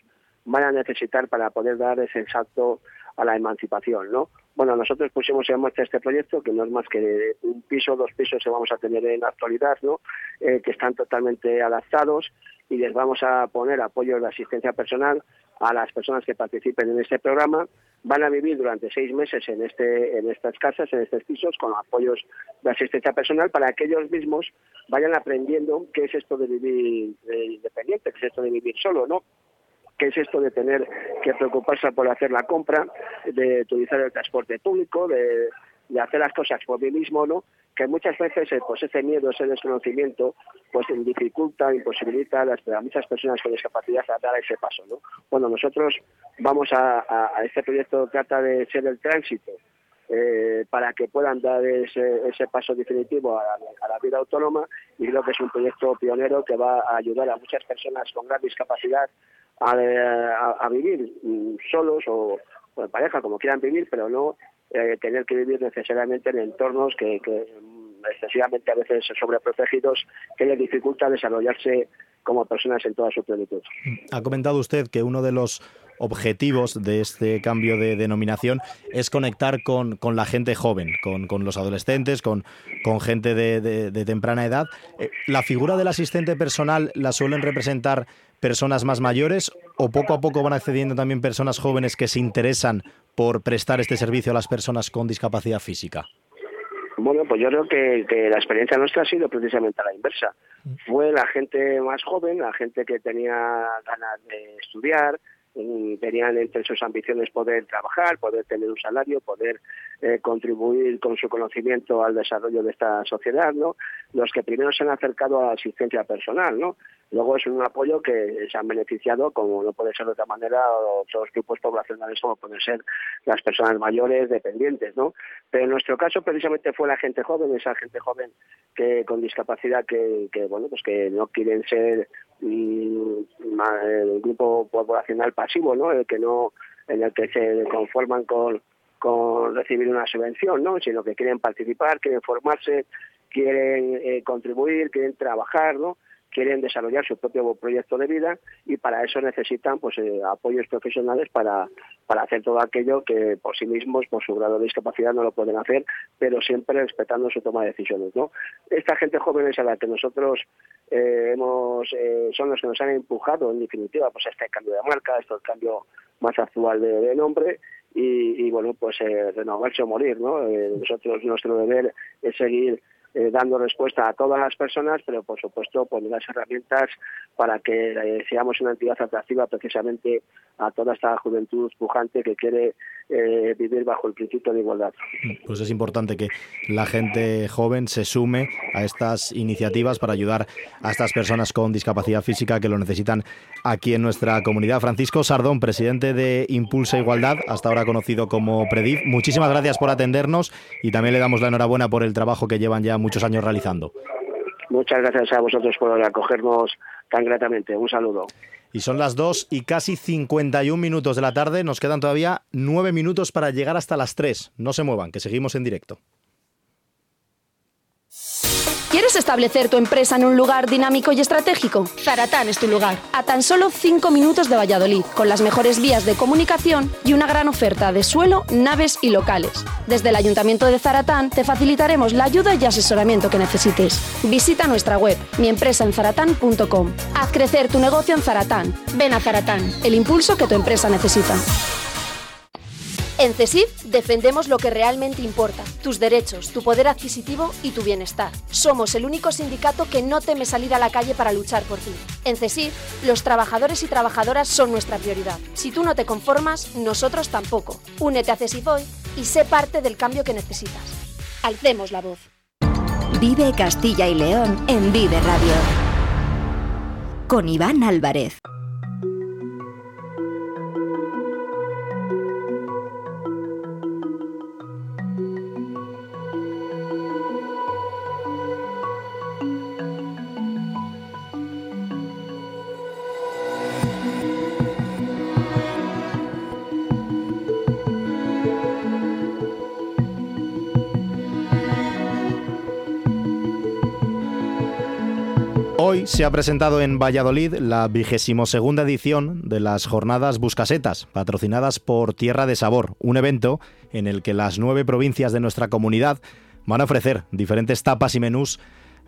van 0.45 0.63
a 0.63 0.71
necesitar 0.71 1.27
para 1.29 1.49
poder 1.51 1.77
dar 1.77 1.99
ese 1.99 2.25
salto 2.25 2.81
a 3.15 3.25
la 3.25 3.35
emancipación, 3.35 4.11
¿no? 4.11 4.29
Bueno, 4.55 4.75
nosotros 4.75 5.11
pusimos 5.11 5.49
en 5.49 5.61
marcha 5.61 5.83
este 5.83 5.99
proyecto, 5.99 6.41
que 6.41 6.51
no 6.51 6.63
es 6.63 6.71
más 6.71 6.87
que 6.87 7.35
un 7.41 7.61
piso, 7.63 7.95
dos 7.95 8.11
pisos 8.15 8.41
que 8.43 8.49
vamos 8.49 8.71
a 8.71 8.77
tener 8.77 9.03
en 9.05 9.21
la 9.21 9.29
actualidad, 9.29 9.77
¿no? 9.81 9.99
Eh, 10.39 10.61
que 10.63 10.71
están 10.71 10.93
totalmente 10.93 11.61
adaptados 11.61 12.31
y 12.69 12.77
les 12.77 12.93
vamos 12.93 13.23
a 13.23 13.47
poner 13.47 13.81
apoyo 13.81 14.19
de 14.19 14.27
asistencia 14.27 14.73
personal 14.73 15.23
a 15.59 15.73
las 15.73 15.91
personas 15.91 16.23
que 16.25 16.35
participen 16.35 16.89
en 16.91 16.99
este 16.99 17.19
programa. 17.19 17.67
Van 18.03 18.23
a 18.23 18.29
vivir 18.29 18.57
durante 18.57 18.89
seis 18.91 19.13
meses 19.13 19.47
en, 19.47 19.63
este, 19.63 20.17
en 20.17 20.29
estas 20.29 20.57
casas, 20.59 20.91
en 20.91 21.01
estos 21.01 21.23
pisos, 21.23 21.55
con 21.57 21.73
apoyos 21.73 22.19
de 22.61 22.71
asistencia 22.71 23.13
personal 23.13 23.49
para 23.49 23.71
que 23.73 23.85
ellos 23.85 24.11
mismos 24.11 24.51
vayan 24.89 25.15
aprendiendo 25.15 25.87
qué 25.93 26.05
es 26.05 26.15
esto 26.15 26.37
de 26.37 26.47
vivir 26.47 27.15
independiente, 27.31 28.11
qué 28.11 28.17
es 28.17 28.23
esto 28.25 28.41
de 28.41 28.51
vivir 28.51 28.75
solo, 28.81 29.07
¿no? 29.07 29.23
Qué 29.97 30.07
es 30.07 30.17
esto 30.17 30.41
de 30.41 30.51
tener 30.51 30.87
que 31.23 31.33
preocuparse 31.33 31.91
por 31.91 32.07
hacer 32.07 32.31
la 32.31 32.43
compra, 32.43 32.85
de 33.25 33.61
utilizar 33.61 33.99
el 33.99 34.11
transporte 34.11 34.59
público, 34.59 35.07
de, 35.07 35.49
hacer 35.99 36.19
las 36.19 36.33
cosas 36.33 36.59
por 36.65 36.81
mí 36.81 36.91
mismo, 36.91 37.25
¿no? 37.25 37.43
Que 37.75 37.87
muchas 37.87 38.17
veces 38.17 38.51
eh, 38.51 38.59
pues 38.67 38.81
ese 38.83 39.03
miedo, 39.03 39.29
ese 39.29 39.45
desconocimiento, 39.45 40.35
pues 40.71 40.87
dificulta, 40.89 41.73
imposibilita 41.73 42.41
a, 42.41 42.45
las, 42.45 42.59
muchas 42.81 43.05
personas 43.07 43.41
con 43.41 43.51
discapacidad 43.51 44.03
a 44.09 44.19
dar 44.19 44.37
ese 44.39 44.55
paso, 44.57 44.83
¿no? 44.87 44.99
Bueno, 45.29 45.49
nosotros 45.49 45.95
vamos 46.39 46.69
a, 46.71 47.31
este 47.43 47.63
proyecto 47.63 48.07
trata 48.07 48.41
de 48.41 48.65
ser 48.67 48.85
el 48.87 48.99
tránsito 48.99 49.51
eh, 50.09 50.65
para 50.69 50.93
que 50.93 51.07
puedan 51.07 51.41
dar 51.41 51.65
ese, 51.65 52.27
ese 52.27 52.47
paso 52.47 52.75
definitivo 52.75 53.37
a 53.37 53.43
a 53.43 53.87
la, 53.87 53.99
vida 53.99 54.17
autónoma 54.17 54.67
y 54.97 55.07
creo 55.07 55.23
que 55.23 55.31
es 55.31 55.39
un 55.39 55.49
proyecto 55.49 55.95
pionero 55.95 56.43
que 56.43 56.55
va 56.55 56.79
a 56.81 56.97
ayudar 56.97 57.29
a 57.29 57.37
muchas 57.37 57.63
personas 57.63 58.11
con 58.13 58.27
gran 58.27 58.41
discapacidad 58.41 59.09
a, 59.59 60.69
vivir 60.69 61.13
mm, 61.23 61.55
solos 61.71 62.03
o, 62.07 62.37
en 62.77 62.89
pareja, 62.89 63.21
como 63.21 63.37
quieran 63.37 63.61
vivir, 63.61 63.87
pero 63.89 64.09
no 64.09 64.35
eh, 64.71 64.97
tener 65.01 65.25
que 65.25 65.35
vivir 65.35 65.61
necesariamente 65.61 66.29
en 66.29 66.39
entornos 66.39 66.95
que, 66.97 67.21
mm, 67.61 68.05
excesivamente 68.11 68.71
a 68.71 68.75
veces 68.75 69.05
sobreprotegidos 69.19 70.05
que 70.37 70.45
les 70.45 70.57
dificulta 70.57 71.09
desarrollarse 71.09 71.87
como 72.23 72.45
personas 72.45 72.85
en 72.85 72.95
toda 72.95 73.11
su 73.11 73.23
plenitud. 73.23 73.61
Ha 74.11 74.21
comentado 74.21 74.57
usted 74.57 74.87
que 74.87 75.03
uno 75.03 75.21
de 75.21 75.31
los 75.31 75.61
objetivos 75.99 76.81
de 76.81 77.01
este 77.01 77.41
cambio 77.41 77.77
de 77.77 77.95
denominación 77.95 78.59
es 78.91 79.09
conectar 79.09 79.63
con, 79.63 79.95
con 79.95 80.15
la 80.15 80.25
gente 80.25 80.55
joven, 80.55 80.89
con, 81.03 81.27
con 81.27 81.45
los 81.45 81.57
adolescentes, 81.57 82.21
con, 82.21 82.43
con 82.83 82.99
gente 82.99 83.35
de, 83.35 83.61
de, 83.61 84.05
temprana 84.05 84.45
edad. 84.45 84.65
Eh, 84.99 85.09
¿La 85.27 85.43
figura 85.43 85.77
del 85.77 85.87
asistente 85.87 86.35
personal 86.35 86.91
la 86.95 87.11
suelen 87.11 87.41
representar 87.41 88.07
personas 88.39 88.83
más 88.83 88.99
mayores 88.99 89.51
o 89.77 89.89
poco 89.89 90.13
a 90.13 90.19
poco 90.19 90.43
van 90.43 90.53
accediendo 90.53 90.95
también 90.95 91.21
personas 91.21 91.59
jóvenes 91.59 91.95
que 91.95 92.07
se 92.07 92.19
interesan 92.19 92.81
por 93.15 93.41
prestar 93.41 93.79
este 93.79 93.95
servicio 93.95 94.31
a 94.31 94.35
las 94.35 94.47
personas 94.47 94.89
con 94.89 95.07
discapacidad 95.07 95.59
física? 95.59 96.05
Bueno, 96.97 97.23
pues 97.27 97.41
yo 97.41 97.47
creo 97.47 97.67
que, 97.67 98.29
la 98.29 98.37
experiencia 98.37 98.77
nuestra 98.77 99.01
ha 99.01 99.05
sido 99.05 99.27
precisamente 99.29 99.81
a 99.81 99.85
la 99.85 99.93
inversa. 99.93 100.33
Mm. 100.63 100.75
Fue 100.85 101.11
la 101.11 101.25
gente 101.27 101.79
más 101.81 102.03
joven, 102.03 102.39
la 102.39 102.53
gente 102.53 102.85
que 102.85 102.99
tenía 102.99 103.67
ganas 103.85 104.27
de 104.27 104.55
estudiar, 104.57 105.19
tenían 105.53 106.37
entre 106.37 106.63
sus 106.63 106.81
ambiciones 106.81 107.29
poder 107.29 107.65
trabajar, 107.65 108.17
poder 108.17 108.43
tener 108.45 108.69
un 108.69 108.77
salario, 108.77 109.21
poder 109.21 109.61
eh, 110.01 110.19
contribuir 110.19 110.99
con 110.99 111.15
su 111.15 111.29
conocimiento 111.29 112.03
al 112.03 112.15
desarrollo 112.15 112.63
de 112.63 112.71
esta 112.71 113.05
sociedad, 113.05 113.53
¿no? 113.53 113.75
Los 114.13 114.31
que 114.31 114.43
primero 114.43 114.71
se 114.71 114.83
han 114.83 114.89
acercado 114.89 115.39
a 115.39 115.47
la 115.47 115.51
asistencia 115.53 116.03
personal, 116.03 116.59
¿no? 116.59 116.77
Luego 117.13 117.37
es 117.37 117.45
un 117.45 117.61
apoyo 117.61 118.01
que 118.01 118.47
se 118.51 118.57
han 118.57 118.67
beneficiado, 118.67 119.29
como 119.29 119.61
no 119.61 119.71
puede 119.71 119.93
ser 119.93 120.07
de 120.07 120.13
otra 120.13 120.25
manera, 120.25 120.59
otros 120.71 121.29
grupos 121.31 121.59
poblacionales 121.59 122.19
como 122.19 122.35
pueden 122.35 122.59
ser 122.59 122.83
las 123.25 123.39
personas 123.43 123.77
mayores, 123.77 124.29
dependientes, 124.29 124.97
¿no? 124.97 125.13
Pero 125.51 125.65
en 125.65 125.69
nuestro 125.69 125.95
caso 125.95 126.23
precisamente 126.23 126.73
fue 126.73 126.87
la 126.87 126.97
gente 126.97 127.21
joven, 127.21 127.55
esa 127.55 127.75
gente 127.75 127.99
joven 127.99 128.31
que 128.75 129.05
con 129.05 129.21
discapacidad 129.21 129.85
que, 129.85 130.27
bueno, 130.49 130.67
pues 130.69 130.81
que 130.81 131.11
no 131.11 131.27
quieren 131.27 131.63
ser 131.67 132.07
mm, 132.41 133.17
el 133.83 134.19
grupo 134.21 134.67
poblacional 134.71 135.33
pasivo, 135.33 135.75
¿no? 135.75 135.91
El 135.91 136.07
que 136.07 136.17
no, 136.17 136.53
en 136.87 137.03
el 137.03 137.13
que 137.13 137.27
se 137.27 137.63
conforman 137.69 138.23
con, 138.23 138.59
con 138.97 139.55
recibir 139.55 139.87
una 139.87 140.07
subvención, 140.07 140.63
¿no? 140.63 140.79
Sino 140.79 141.03
que 141.03 141.13
quieren 141.13 141.37
participar, 141.37 141.99
quieren 141.99 142.21
formarse, 142.21 142.87
quieren 143.33 143.99
eh, 144.01 144.23
contribuir, 144.23 144.89
quieren 144.91 145.15
trabajar, 145.15 145.75
¿no? 145.75 145.97
quieren 146.33 146.61
desarrollar 146.61 147.05
su 147.05 147.15
propio 147.15 147.55
proyecto 147.55 147.97
de 147.97 148.07
vida 148.07 148.37
y 148.65 148.77
para 148.77 149.03
eso 149.03 149.21
necesitan 149.21 149.79
pues 149.79 149.97
eh, 149.99 150.21
apoyos 150.27 150.67
profesionales 150.67 151.29
para, 151.31 151.69
para 152.07 152.23
hacer 152.23 152.41
todo 152.41 152.59
aquello 152.59 153.03
que 153.03 153.37
por 153.41 153.55
sí 153.55 153.65
mismos, 153.65 154.05
por 154.09 154.23
su 154.23 154.35
grado 154.35 154.57
de 154.57 154.65
discapacidad, 154.65 155.13
no 155.13 155.23
lo 155.23 155.31
pueden 155.31 155.57
hacer, 155.57 155.85
pero 156.17 156.41
siempre 156.41 156.81
respetando 156.81 157.29
su 157.29 157.41
toma 157.41 157.61
de 157.61 157.67
decisiones. 157.67 158.15
¿no? 158.15 158.31
Esta 158.69 158.95
gente 158.95 159.19
joven 159.19 159.47
es 159.47 159.59
a 159.59 159.63
la 159.63 159.77
que 159.77 159.87
nosotros 159.87 160.41
eh, 160.89 161.31
hemos, 161.33 161.87
eh, 161.93 162.29
son 162.33 162.49
los 162.49 162.59
que 162.59 162.67
nos 162.67 162.81
han 162.81 162.89
empujado, 162.89 163.51
en 163.51 163.59
definitiva, 163.59 164.09
pues 164.09 164.25
a 164.25 164.29
este 164.29 164.49
cambio 164.49 164.73
de 164.73 164.89
marca, 164.89 165.17
este 165.19 165.35
cambio 165.43 165.85
más 166.19 166.37
actual 166.39 166.81
de, 166.81 167.15
nombre 167.15 167.59
y, 167.95 168.49
bueno, 168.49 168.73
pues 168.73 168.99
eh, 169.01 169.31
renovarse 169.33 169.83
o 169.83 169.87
morir, 169.87 170.19
¿no? 170.19 170.39
nosotros, 170.41 171.23
nuestro 171.23 171.57
deber 171.57 171.93
es 172.23 172.35
seguir 172.35 172.81
eh, 173.15 173.29
dando 173.31 173.59
respuesta 173.59 174.07
a 174.07 174.13
todas 174.13 174.39
las 174.39 174.55
personas, 174.55 175.01
pero 175.05 175.21
por 175.21 175.39
supuesto 175.39 175.85
poner 175.85 176.09
las 176.09 176.23
herramientas 176.27 176.89
para 177.35 177.59
que 177.59 177.91
eh, 177.91 178.25
seamos 178.27 178.59
una 178.61 178.71
entidad 178.71 178.99
atractiva 178.99 179.45
precisamente 179.47 180.23
a 180.57 180.71
toda 180.71 180.93
esta 180.93 181.17
juventud 181.17 181.71
pujante 181.77 182.23
que 182.23 182.35
quiere 182.35 182.73
eh, 183.09 183.53
vivir 183.57 183.83
bajo 183.83 184.07
el 184.07 184.13
principio 184.13 184.53
de 184.53 184.61
igualdad. 184.61 184.93
Pues 185.45 185.59
es 185.59 185.69
importante 185.69 186.17
que 186.17 186.29
la 186.69 186.85
gente 186.85 187.47
joven 187.49 187.87
se 187.87 188.05
sume 188.05 188.49
a 188.73 188.83
estas 188.83 189.31
iniciativas 189.31 189.99
para 189.99 190.13
ayudar 190.13 190.47
a 190.81 190.89
estas 190.89 191.11
personas 191.13 191.53
con 191.53 191.73
discapacidad 191.73 192.21
física 192.21 192.59
que 192.59 192.69
lo 192.69 192.77
necesitan 192.77 193.23
aquí 193.63 193.93
en 193.93 194.01
nuestra 194.01 194.41
comunidad. 194.41 194.79
Francisco 194.79 195.23
Sardón, 195.23 195.59
presidente 195.59 196.13
de 196.13 196.45
Impulsa 196.49 196.97
Igualdad, 196.97 197.37
hasta 197.47 197.69
ahora 197.69 197.85
conocido 197.85 198.27
como 198.27 198.67
Prediv, 198.69 199.01
muchísimas 199.05 199.49
gracias 199.49 199.77
por 199.77 199.89
atendernos 199.89 200.51
y 200.81 200.91
también 200.91 201.13
le 201.13 201.19
damos 201.19 201.41
la 201.41 201.49
enhorabuena 201.49 201.89
por 201.89 202.03
el 202.03 202.13
trabajo 202.13 202.47
que 202.47 202.57
llevan 202.57 202.83
ya 202.83 202.97
muchos 203.03 203.23
años 203.23 203.43
realizando. 203.43 203.93
Muchas 204.69 205.01
gracias 205.01 205.31
a 205.33 205.41
vosotros 205.41 205.75
por 205.77 206.03
acogernos 206.03 206.71
tan 207.11 207.23
gratamente. 207.25 207.77
Un 207.77 207.87
saludo. 207.87 208.25
Y 208.71 208.79
son 208.79 208.97
las 208.97 209.15
2 209.15 209.49
y 209.51 209.61
casi 209.65 209.95
51 209.95 210.81
minutos 210.81 211.15
de 211.15 211.21
la 211.21 211.31
tarde. 211.31 211.63
Nos 211.63 211.79
quedan 211.79 211.99
todavía 211.99 212.41
9 212.53 212.91
minutos 212.91 213.31
para 213.31 213.51
llegar 213.51 213.77
hasta 213.77 213.97
las 213.97 214.15
3. 214.15 214.53
No 214.57 214.73
se 214.73 214.81
muevan, 214.81 215.11
que 215.11 215.19
seguimos 215.19 215.53
en 215.53 215.63
directo. 215.63 215.99
¿Quieres 218.93 219.15
establecer 219.15 219.69
tu 219.69 219.77
empresa 219.77 220.17
en 220.17 220.23
un 220.23 220.37
lugar 220.37 220.69
dinámico 220.69 221.11
y 221.11 221.19
estratégico? 221.19 221.87
Zaratán 221.99 222.47
es 222.47 222.59
tu 222.59 222.67
lugar. 222.67 222.95
A 223.11 223.23
tan 223.23 223.41
solo 223.41 223.71
5 223.71 224.11
minutos 224.11 224.49
de 224.49 224.55
Valladolid, 224.55 225.01
con 225.15 225.27
las 225.27 225.41
mejores 225.41 225.81
vías 225.81 226.05
de 226.05 226.13
comunicación 226.13 226.93
y 227.03 227.13
una 227.13 227.25
gran 227.25 227.47
oferta 227.47 227.91
de 227.91 228.03
suelo, 228.03 228.45
naves 228.51 228.99
y 229.01 229.09
locales. 229.09 229.65
Desde 229.87 230.09
el 230.09 230.15
Ayuntamiento 230.15 230.67
de 230.67 230.77
Zaratán 230.77 231.31
te 231.31 231.43
facilitaremos 231.43 232.13
la 232.13 232.25
ayuda 232.25 232.53
y 232.53 232.63
asesoramiento 232.65 233.31
que 233.31 233.39
necesites. 233.39 233.99
Visita 234.21 234.67
nuestra 234.67 234.99
web, 234.99 235.17
miempresaenzaratán.com. 235.39 236.93
Haz 237.15 237.31
crecer 237.31 237.69
tu 237.69 237.79
negocio 237.79 238.13
en 238.13 238.21
Zaratán. 238.21 238.75
Ven 238.93 239.15
a 239.15 239.19
Zaratán, 239.19 239.73
el 239.83 239.95
impulso 239.95 240.37
que 240.37 240.45
tu 240.45 240.53
empresa 240.53 240.87
necesita. 240.91 241.33
En 243.23 243.33
CESIF 243.33 243.83
defendemos 243.83 244.49
lo 244.49 244.57
que 244.57 244.69
realmente 244.69 245.21
importa, 245.21 245.63
tus 245.81 245.97
derechos, 245.97 246.49
tu 246.49 246.61
poder 246.61 246.89
adquisitivo 246.89 247.53
y 247.63 247.71
tu 247.71 247.81
bienestar. 247.81 248.33
Somos 248.51 248.95
el 248.95 249.05
único 249.05 249.31
sindicato 249.31 249.87
que 249.89 250.01
no 250.01 250.19
teme 250.19 250.45
salir 250.45 250.73
a 250.73 250.77
la 250.77 250.89
calle 250.89 251.15
para 251.15 251.31
luchar 251.31 251.63
por 251.63 251.79
ti. 251.79 251.93
En 252.25 252.35
CESIF, 252.35 252.73
los 253.05 253.23
trabajadores 253.23 253.81
y 253.81 253.87
trabajadoras 253.87 254.49
son 254.49 254.71
nuestra 254.71 254.97
prioridad. 254.97 255.39
Si 255.53 255.71
tú 255.71 255.85
no 255.85 255.95
te 255.95 256.05
conformas, 256.05 256.75
nosotros 256.75 257.29
tampoco. 257.29 257.79
Únete 258.01 258.29
a 258.29 258.35
CESIF 258.35 258.67
hoy 258.67 258.83
y 259.15 259.23
sé 259.23 259.45
parte 259.45 259.81
del 259.81 259.95
cambio 259.95 260.25
que 260.25 260.33
necesitas. 260.33 260.83
Alcemos 261.43 261.93
la 261.93 262.01
voz. 262.01 262.19
Vive 263.21 263.53
Castilla 263.55 264.05
y 264.05 264.15
León 264.15 264.65
en 264.67 264.91
Vive 264.91 265.17
Radio. 265.21 265.53
Con 267.29 267.47
Iván 267.47 267.83
Álvarez. 267.83 268.41
Hoy 295.93 296.07
se 296.07 296.25
ha 296.25 296.31
presentado 296.31 296.81
en 296.81 296.97
Valladolid 296.97 297.53
la 297.53 297.87
vigésimo 297.87 298.47
segunda 298.47 298.81
edición 298.81 299.47
de 299.47 299.59
las 299.59 299.85
Jornadas 299.85 300.39
Buscasetas, 300.39 301.05
patrocinadas 301.05 301.79
por 301.79 302.15
Tierra 302.15 302.47
de 302.47 302.55
Sabor, 302.55 302.95
un 302.97 303.15
evento 303.15 303.59
en 303.91 304.07
el 304.07 304.23
que 304.23 304.33
las 304.33 304.57
nueve 304.57 304.85
provincias 304.85 305.33
de 305.33 305.39
nuestra 305.39 305.67
comunidad 305.67 306.19
van 306.65 306.81
a 306.81 306.85
ofrecer 306.85 307.25
diferentes 307.31 307.83
tapas 307.83 308.15
y 308.15 308.19
menús 308.19 308.59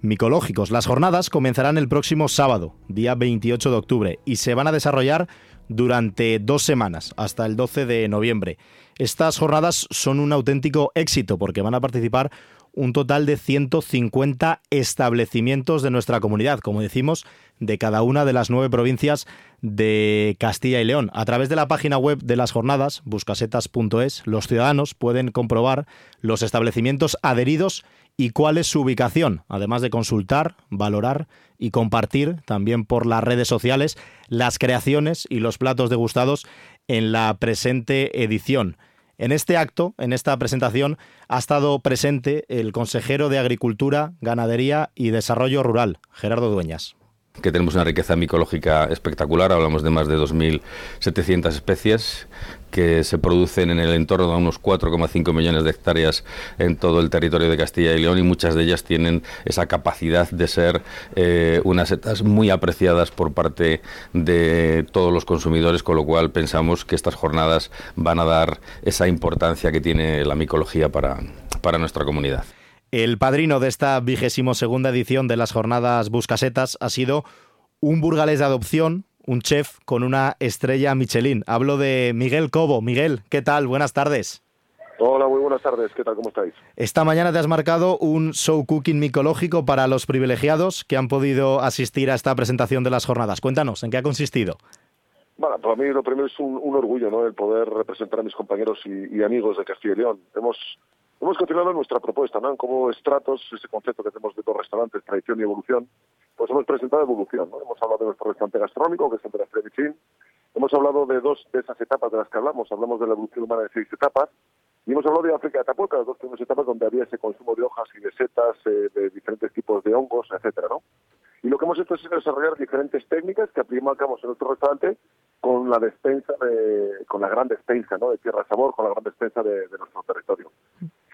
micológicos. 0.03 0.69
Las 0.69 0.85
jornadas 0.85 1.31
comenzarán 1.31 1.79
el 1.79 1.87
próximo 1.87 2.27
sábado, 2.27 2.75
día 2.87 3.15
28 3.15 3.71
de 3.71 3.77
octubre, 3.77 4.19
y 4.23 4.35
se 4.35 4.53
van 4.53 4.67
a 4.67 4.71
desarrollar 4.71 5.27
durante 5.69 6.37
dos 6.37 6.61
semanas, 6.61 7.15
hasta 7.17 7.47
el 7.47 7.55
12 7.55 7.87
de 7.87 8.07
noviembre. 8.09 8.59
Estas 8.99 9.39
jornadas 9.39 9.87
son 9.89 10.19
un 10.19 10.31
auténtico 10.31 10.91
éxito 10.93 11.39
porque 11.39 11.63
van 11.63 11.73
a 11.73 11.81
participar 11.81 12.29
un 12.75 12.93
total 12.93 13.25
de 13.25 13.37
150 13.37 14.61
establecimientos 14.69 15.81
de 15.81 15.89
nuestra 15.89 16.19
comunidad, 16.19 16.59
como 16.59 16.81
decimos, 16.81 17.25
de 17.59 17.77
cada 17.77 18.01
una 18.01 18.25
de 18.25 18.33
las 18.33 18.49
nueve 18.49 18.69
provincias 18.69 19.25
de 19.61 20.35
Castilla 20.39 20.81
y 20.81 20.85
León. 20.85 21.09
A 21.13 21.25
través 21.25 21.49
de 21.49 21.55
la 21.55 21.67
página 21.67 21.97
web 21.97 22.19
de 22.21 22.35
las 22.35 22.51
jornadas, 22.51 23.01
buscasetas.es, 23.05 24.23
los 24.25 24.47
ciudadanos 24.47 24.93
pueden 24.93 25.31
comprobar 25.31 25.87
los 26.19 26.43
establecimientos 26.43 27.17
adheridos 27.21 27.85
y 28.17 28.29
cuál 28.29 28.57
es 28.57 28.67
su 28.67 28.81
ubicación, 28.81 29.43
además 29.47 29.81
de 29.81 29.89
consultar, 29.89 30.55
valorar 30.69 31.27
y 31.57 31.71
compartir 31.71 32.41
también 32.45 32.85
por 32.85 33.05
las 33.05 33.23
redes 33.23 33.47
sociales 33.47 33.97
las 34.27 34.59
creaciones 34.59 35.25
y 35.29 35.39
los 35.39 35.57
platos 35.57 35.89
degustados 35.89 36.45
en 36.87 37.11
la 37.11 37.35
presente 37.39 38.23
edición. 38.23 38.77
En 39.17 39.31
este 39.31 39.57
acto, 39.57 39.95
en 39.97 40.13
esta 40.13 40.37
presentación, 40.37 40.97
ha 41.27 41.39
estado 41.39 41.79
presente 41.79 42.45
el 42.47 42.71
consejero 42.71 43.29
de 43.29 43.39
Agricultura, 43.39 44.13
Ganadería 44.21 44.91
y 44.95 45.09
Desarrollo 45.09 45.63
Rural, 45.63 45.99
Gerardo 46.11 46.51
Dueñas 46.51 46.95
que 47.41 47.51
tenemos 47.51 47.75
una 47.75 47.83
riqueza 47.83 48.15
micológica 48.15 48.85
espectacular, 48.85 49.51
hablamos 49.51 49.83
de 49.83 49.89
más 49.89 50.07
de 50.07 50.17
2.700 50.17 51.49
especies 51.49 52.27
que 52.71 53.05
se 53.05 53.17
producen 53.17 53.69
en 53.69 53.79
el 53.79 53.93
entorno 53.93 54.29
de 54.29 54.35
unos 54.35 54.61
4,5 54.61 55.33
millones 55.33 55.63
de 55.63 55.69
hectáreas 55.69 56.25
en 56.57 56.75
todo 56.75 56.99
el 56.99 57.09
territorio 57.09 57.49
de 57.49 57.55
Castilla 57.55 57.93
y 57.93 58.01
León 58.01 58.17
y 58.17 58.21
muchas 58.21 58.53
de 58.53 58.63
ellas 58.63 58.83
tienen 58.83 59.23
esa 59.45 59.65
capacidad 59.67 60.29
de 60.29 60.47
ser 60.47 60.81
eh, 61.15 61.61
unas 61.63 61.89
setas 61.89 62.23
muy 62.23 62.49
apreciadas 62.49 63.11
por 63.11 63.33
parte 63.33 63.81
de 64.11 64.85
todos 64.91 65.13
los 65.13 65.23
consumidores, 65.23 65.83
con 65.83 65.95
lo 65.95 66.05
cual 66.05 66.31
pensamos 66.31 66.83
que 66.83 66.95
estas 66.95 67.15
jornadas 67.15 67.71
van 67.95 68.19
a 68.19 68.25
dar 68.25 68.59
esa 68.83 69.07
importancia 69.07 69.71
que 69.71 69.79
tiene 69.79 70.25
la 70.25 70.35
micología 70.35 70.89
para, 70.89 71.19
para 71.61 71.77
nuestra 71.77 72.03
comunidad. 72.03 72.43
El 72.91 73.17
padrino 73.17 73.59
de 73.59 73.67
esta 73.67 73.99
vigésimo 73.99 74.53
segunda 74.53 74.89
edición 74.89 75.27
de 75.27 75.37
las 75.37 75.51
jornadas 75.51 76.09
Buscasetas 76.09 76.77
ha 76.79 76.89
sido 76.89 77.23
un 77.79 77.99
burgalés 77.99 78.39
de 78.39 78.45
adopción, 78.45 79.05
un 79.25 79.41
chef 79.41 79.79
con 79.85 80.03
una 80.03 80.37
estrella 80.39 80.93
Michelin. 80.95 81.43
Hablo 81.47 81.77
de 81.77 82.13
Miguel 82.15 82.51
Cobo. 82.51 82.81
Miguel, 82.81 83.21
¿qué 83.29 83.41
tal? 83.41 83.67
Buenas 83.67 83.93
tardes. 83.93 84.43
Hola, 84.99 85.27
muy 85.27 85.41
buenas 85.41 85.61
tardes. 85.61 85.91
¿Qué 85.93 86.03
tal? 86.03 86.15
¿Cómo 86.15 86.29
estáis? 86.29 86.53
Esta 86.77 87.03
mañana 87.03 87.33
te 87.33 87.39
has 87.39 87.47
marcado 87.47 87.97
un 87.97 88.33
show 88.33 88.65
cooking 88.65 88.99
micológico 88.99 89.65
para 89.65 89.87
los 89.87 90.05
privilegiados 90.05 90.85
que 90.85 90.95
han 90.95 91.09
podido 91.09 91.59
asistir 91.59 92.09
a 92.11 92.13
esta 92.13 92.33
presentación 92.35 92.83
de 92.83 92.91
las 92.91 93.05
jornadas. 93.05 93.41
Cuéntanos, 93.41 93.83
¿en 93.83 93.91
qué 93.91 93.97
ha 93.97 94.03
consistido? 94.03 94.57
Bueno, 95.37 95.57
para 95.59 95.75
mí 95.75 95.89
lo 95.89 96.01
primero 96.01 96.27
es 96.27 96.39
un, 96.39 96.73
orgullo, 96.75 97.11
¿no? 97.11 97.25
El 97.25 97.33
poder 97.33 97.67
representar 97.67 98.21
a 98.21 98.23
mis 98.23 98.33
compañeros 98.33 98.79
y, 98.85 99.17
y 99.17 99.21
amigos 99.21 99.57
de 99.57 99.65
Castilla 99.65 99.95
y 99.95 99.97
León. 99.97 100.19
Hemos 100.33 100.57
Hemos 101.21 101.37
continuado 101.37 101.71
nuestra 101.71 101.99
propuesta, 101.99 102.39
¿no? 102.39 102.55
Como 102.57 102.91
estratos, 102.91 103.41
ese 103.53 103.67
concepto 103.67 104.03
que 104.03 104.11
tenemos 104.11 104.35
de 104.35 104.43
dos 104.45 104.57
restaurantes, 104.57 105.03
tradición 105.03 105.39
y 105.39 105.43
evolución, 105.43 105.87
pues 106.35 106.51
hemos 106.51 106.65
presentado 106.65 107.03
evolución, 107.03 107.49
¿no? 107.49 107.61
Hemos 107.61 107.81
hablado 107.81 107.99
de 107.99 108.05
nuestro 108.05 108.27
restaurante 108.27 108.59
gastronómico, 108.59 109.09
que 109.09 109.15
es 109.15 109.25
el 109.25 109.31
de 109.31 109.39
la 109.39 109.95
Hemos 110.55 110.73
hablado 110.73 111.05
de 111.05 111.19
dos 111.21 111.47
de 111.51 111.59
esas 111.59 111.79
etapas 111.79 112.11
de 112.11 112.17
las 112.17 112.29
que 112.29 112.37
hablamos. 112.37 112.71
Hablamos 112.71 112.99
de 112.99 113.07
la 113.07 113.13
evolución 113.13 113.43
humana 113.45 113.63
de 113.63 113.69
seis 113.73 113.87
etapas. 113.91 114.29
Y 114.85 114.91
hemos 114.91 115.05
hablado 115.05 115.23
de 115.23 115.33
África 115.33 115.59
de 115.59 115.65
Tapuca, 115.65 115.97
las 115.97 116.05
dos 116.05 116.17
primeras 116.17 116.41
etapas 116.41 116.65
donde 116.65 116.85
había 116.85 117.03
ese 117.03 117.17
consumo 117.17 117.55
de 117.55 117.63
hojas 117.63 117.87
y 117.97 118.01
de 118.01 118.11
setas, 118.11 118.55
eh, 118.65 118.89
de 118.93 119.09
diferentes 119.09 119.51
tipos 119.53 119.83
de 119.83 119.95
hongos, 119.95 120.27
etcétera, 120.31 120.67
¿no? 120.69 120.83
Y 121.43 121.49
lo 121.49 121.57
que 121.57 121.65
hemos 121.65 121.79
hecho 121.79 121.95
es 121.95 122.09
desarrollar 122.09 122.55
diferentes 122.57 123.05
técnicas 123.07 123.49
que 123.51 123.61
aplicamos 123.61 124.23
en 124.23 124.27
nuestro 124.27 124.49
restaurante 124.49 124.97
con 125.41 125.69
la 125.69 125.79
despensa 125.79 126.33
de, 126.41 127.05
con 127.07 127.21
la 127.21 127.29
gran 127.29 127.47
despensa, 127.47 127.97
¿no? 127.97 128.11
De 128.11 128.17
tierra 128.17 128.45
sabor, 128.47 128.73
con 128.75 128.85
la 128.85 128.91
gran 128.91 129.03
despensa 129.03 129.43
de, 129.43 129.67
de 129.67 129.77
nuestro 129.77 130.03
territorio 130.03 130.51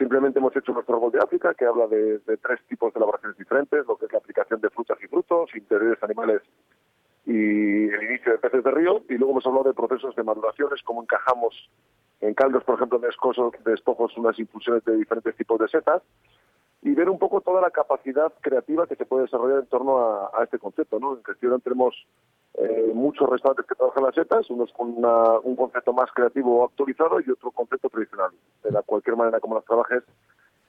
Simplemente 0.02 0.40
hemos 0.40 0.58
hecho 0.58 0.74
nuestro 0.74 0.96
árbol 0.96 1.12
de 1.12 1.20
África, 1.20 1.54
que 1.54 1.64
habla 1.64 1.86
de, 1.86 2.18
tres 2.42 2.60
tipos 2.68 2.92
de 2.92 2.98
elaboraciones 2.98 3.38
diferentes, 3.38 3.86
lo 3.86 3.98
que 3.98 4.08
es 4.08 4.12
la 4.12 4.18
aplicación 4.18 4.60
de 4.60 4.72
frutas 4.72 4.98
y 5.00 5.06
frutos, 5.06 5.56
interiores 5.56 6.02
animales 6.02 6.42
y 7.24 7.88
el 7.88 8.04
inicio 8.06 8.32
de 8.32 8.40
peces 8.40 8.64
de 8.64 8.72
río. 8.72 9.04
Y 9.10 9.20
luego 9.20 9.34
hemos 9.34 9.46
hablado 9.46 9.66
de 9.66 9.76
procesos 9.76 10.16
de 10.16 10.24
maduraciones, 10.24 10.82
cómo 10.82 11.04
encajamos 11.04 11.70
en 12.20 12.34
caldos, 12.34 12.64
por 12.64 12.78
ejemplo, 12.78 12.98
de, 12.98 13.10
escosos, 13.10 13.54
de 13.64 13.76
espojos, 13.76 14.18
unas 14.18 14.40
infusiones 14.40 14.84
de 14.86 14.98
diferentes 14.98 15.36
tipos 15.36 15.60
de 15.60 15.68
setas 15.68 16.02
y 16.82 16.96
ver 16.96 17.08
un 17.08 17.20
poco 17.20 17.42
toda 17.42 17.62
la 17.62 17.70
capacidad 17.70 18.34
creativa 18.42 18.88
que 18.88 18.96
se 18.96 19.06
puede 19.06 19.26
desarrollar 19.26 19.60
en 19.60 19.68
torno 19.68 20.00
a, 20.00 20.44
este 20.44 20.58
concepto. 20.58 21.00
¿no? 21.00 21.16
En 21.16 21.24
Gestión 21.24 21.62
tenemos 21.62 22.08
eh, 22.56 22.92
muchos 22.94 23.30
restaurantes 23.30 23.66
que 23.66 23.76
trabajan 23.76 24.04
las 24.04 24.16
setas, 24.16 24.50
unos 24.50 24.72
con 24.74 24.90
un 24.90 25.56
concepto 25.56 25.94
más 25.94 26.12
creativo 26.14 26.66
actualizado 26.66 27.20
y 27.20 27.30
otro 27.30 27.52
concepto 27.52 27.90
tradicional. 27.90 28.32
De 28.64 28.72
cualquier 28.86 29.16
manera 29.16 29.40
como 29.40 29.56
las 29.56 29.66
trabajes, 29.66 30.04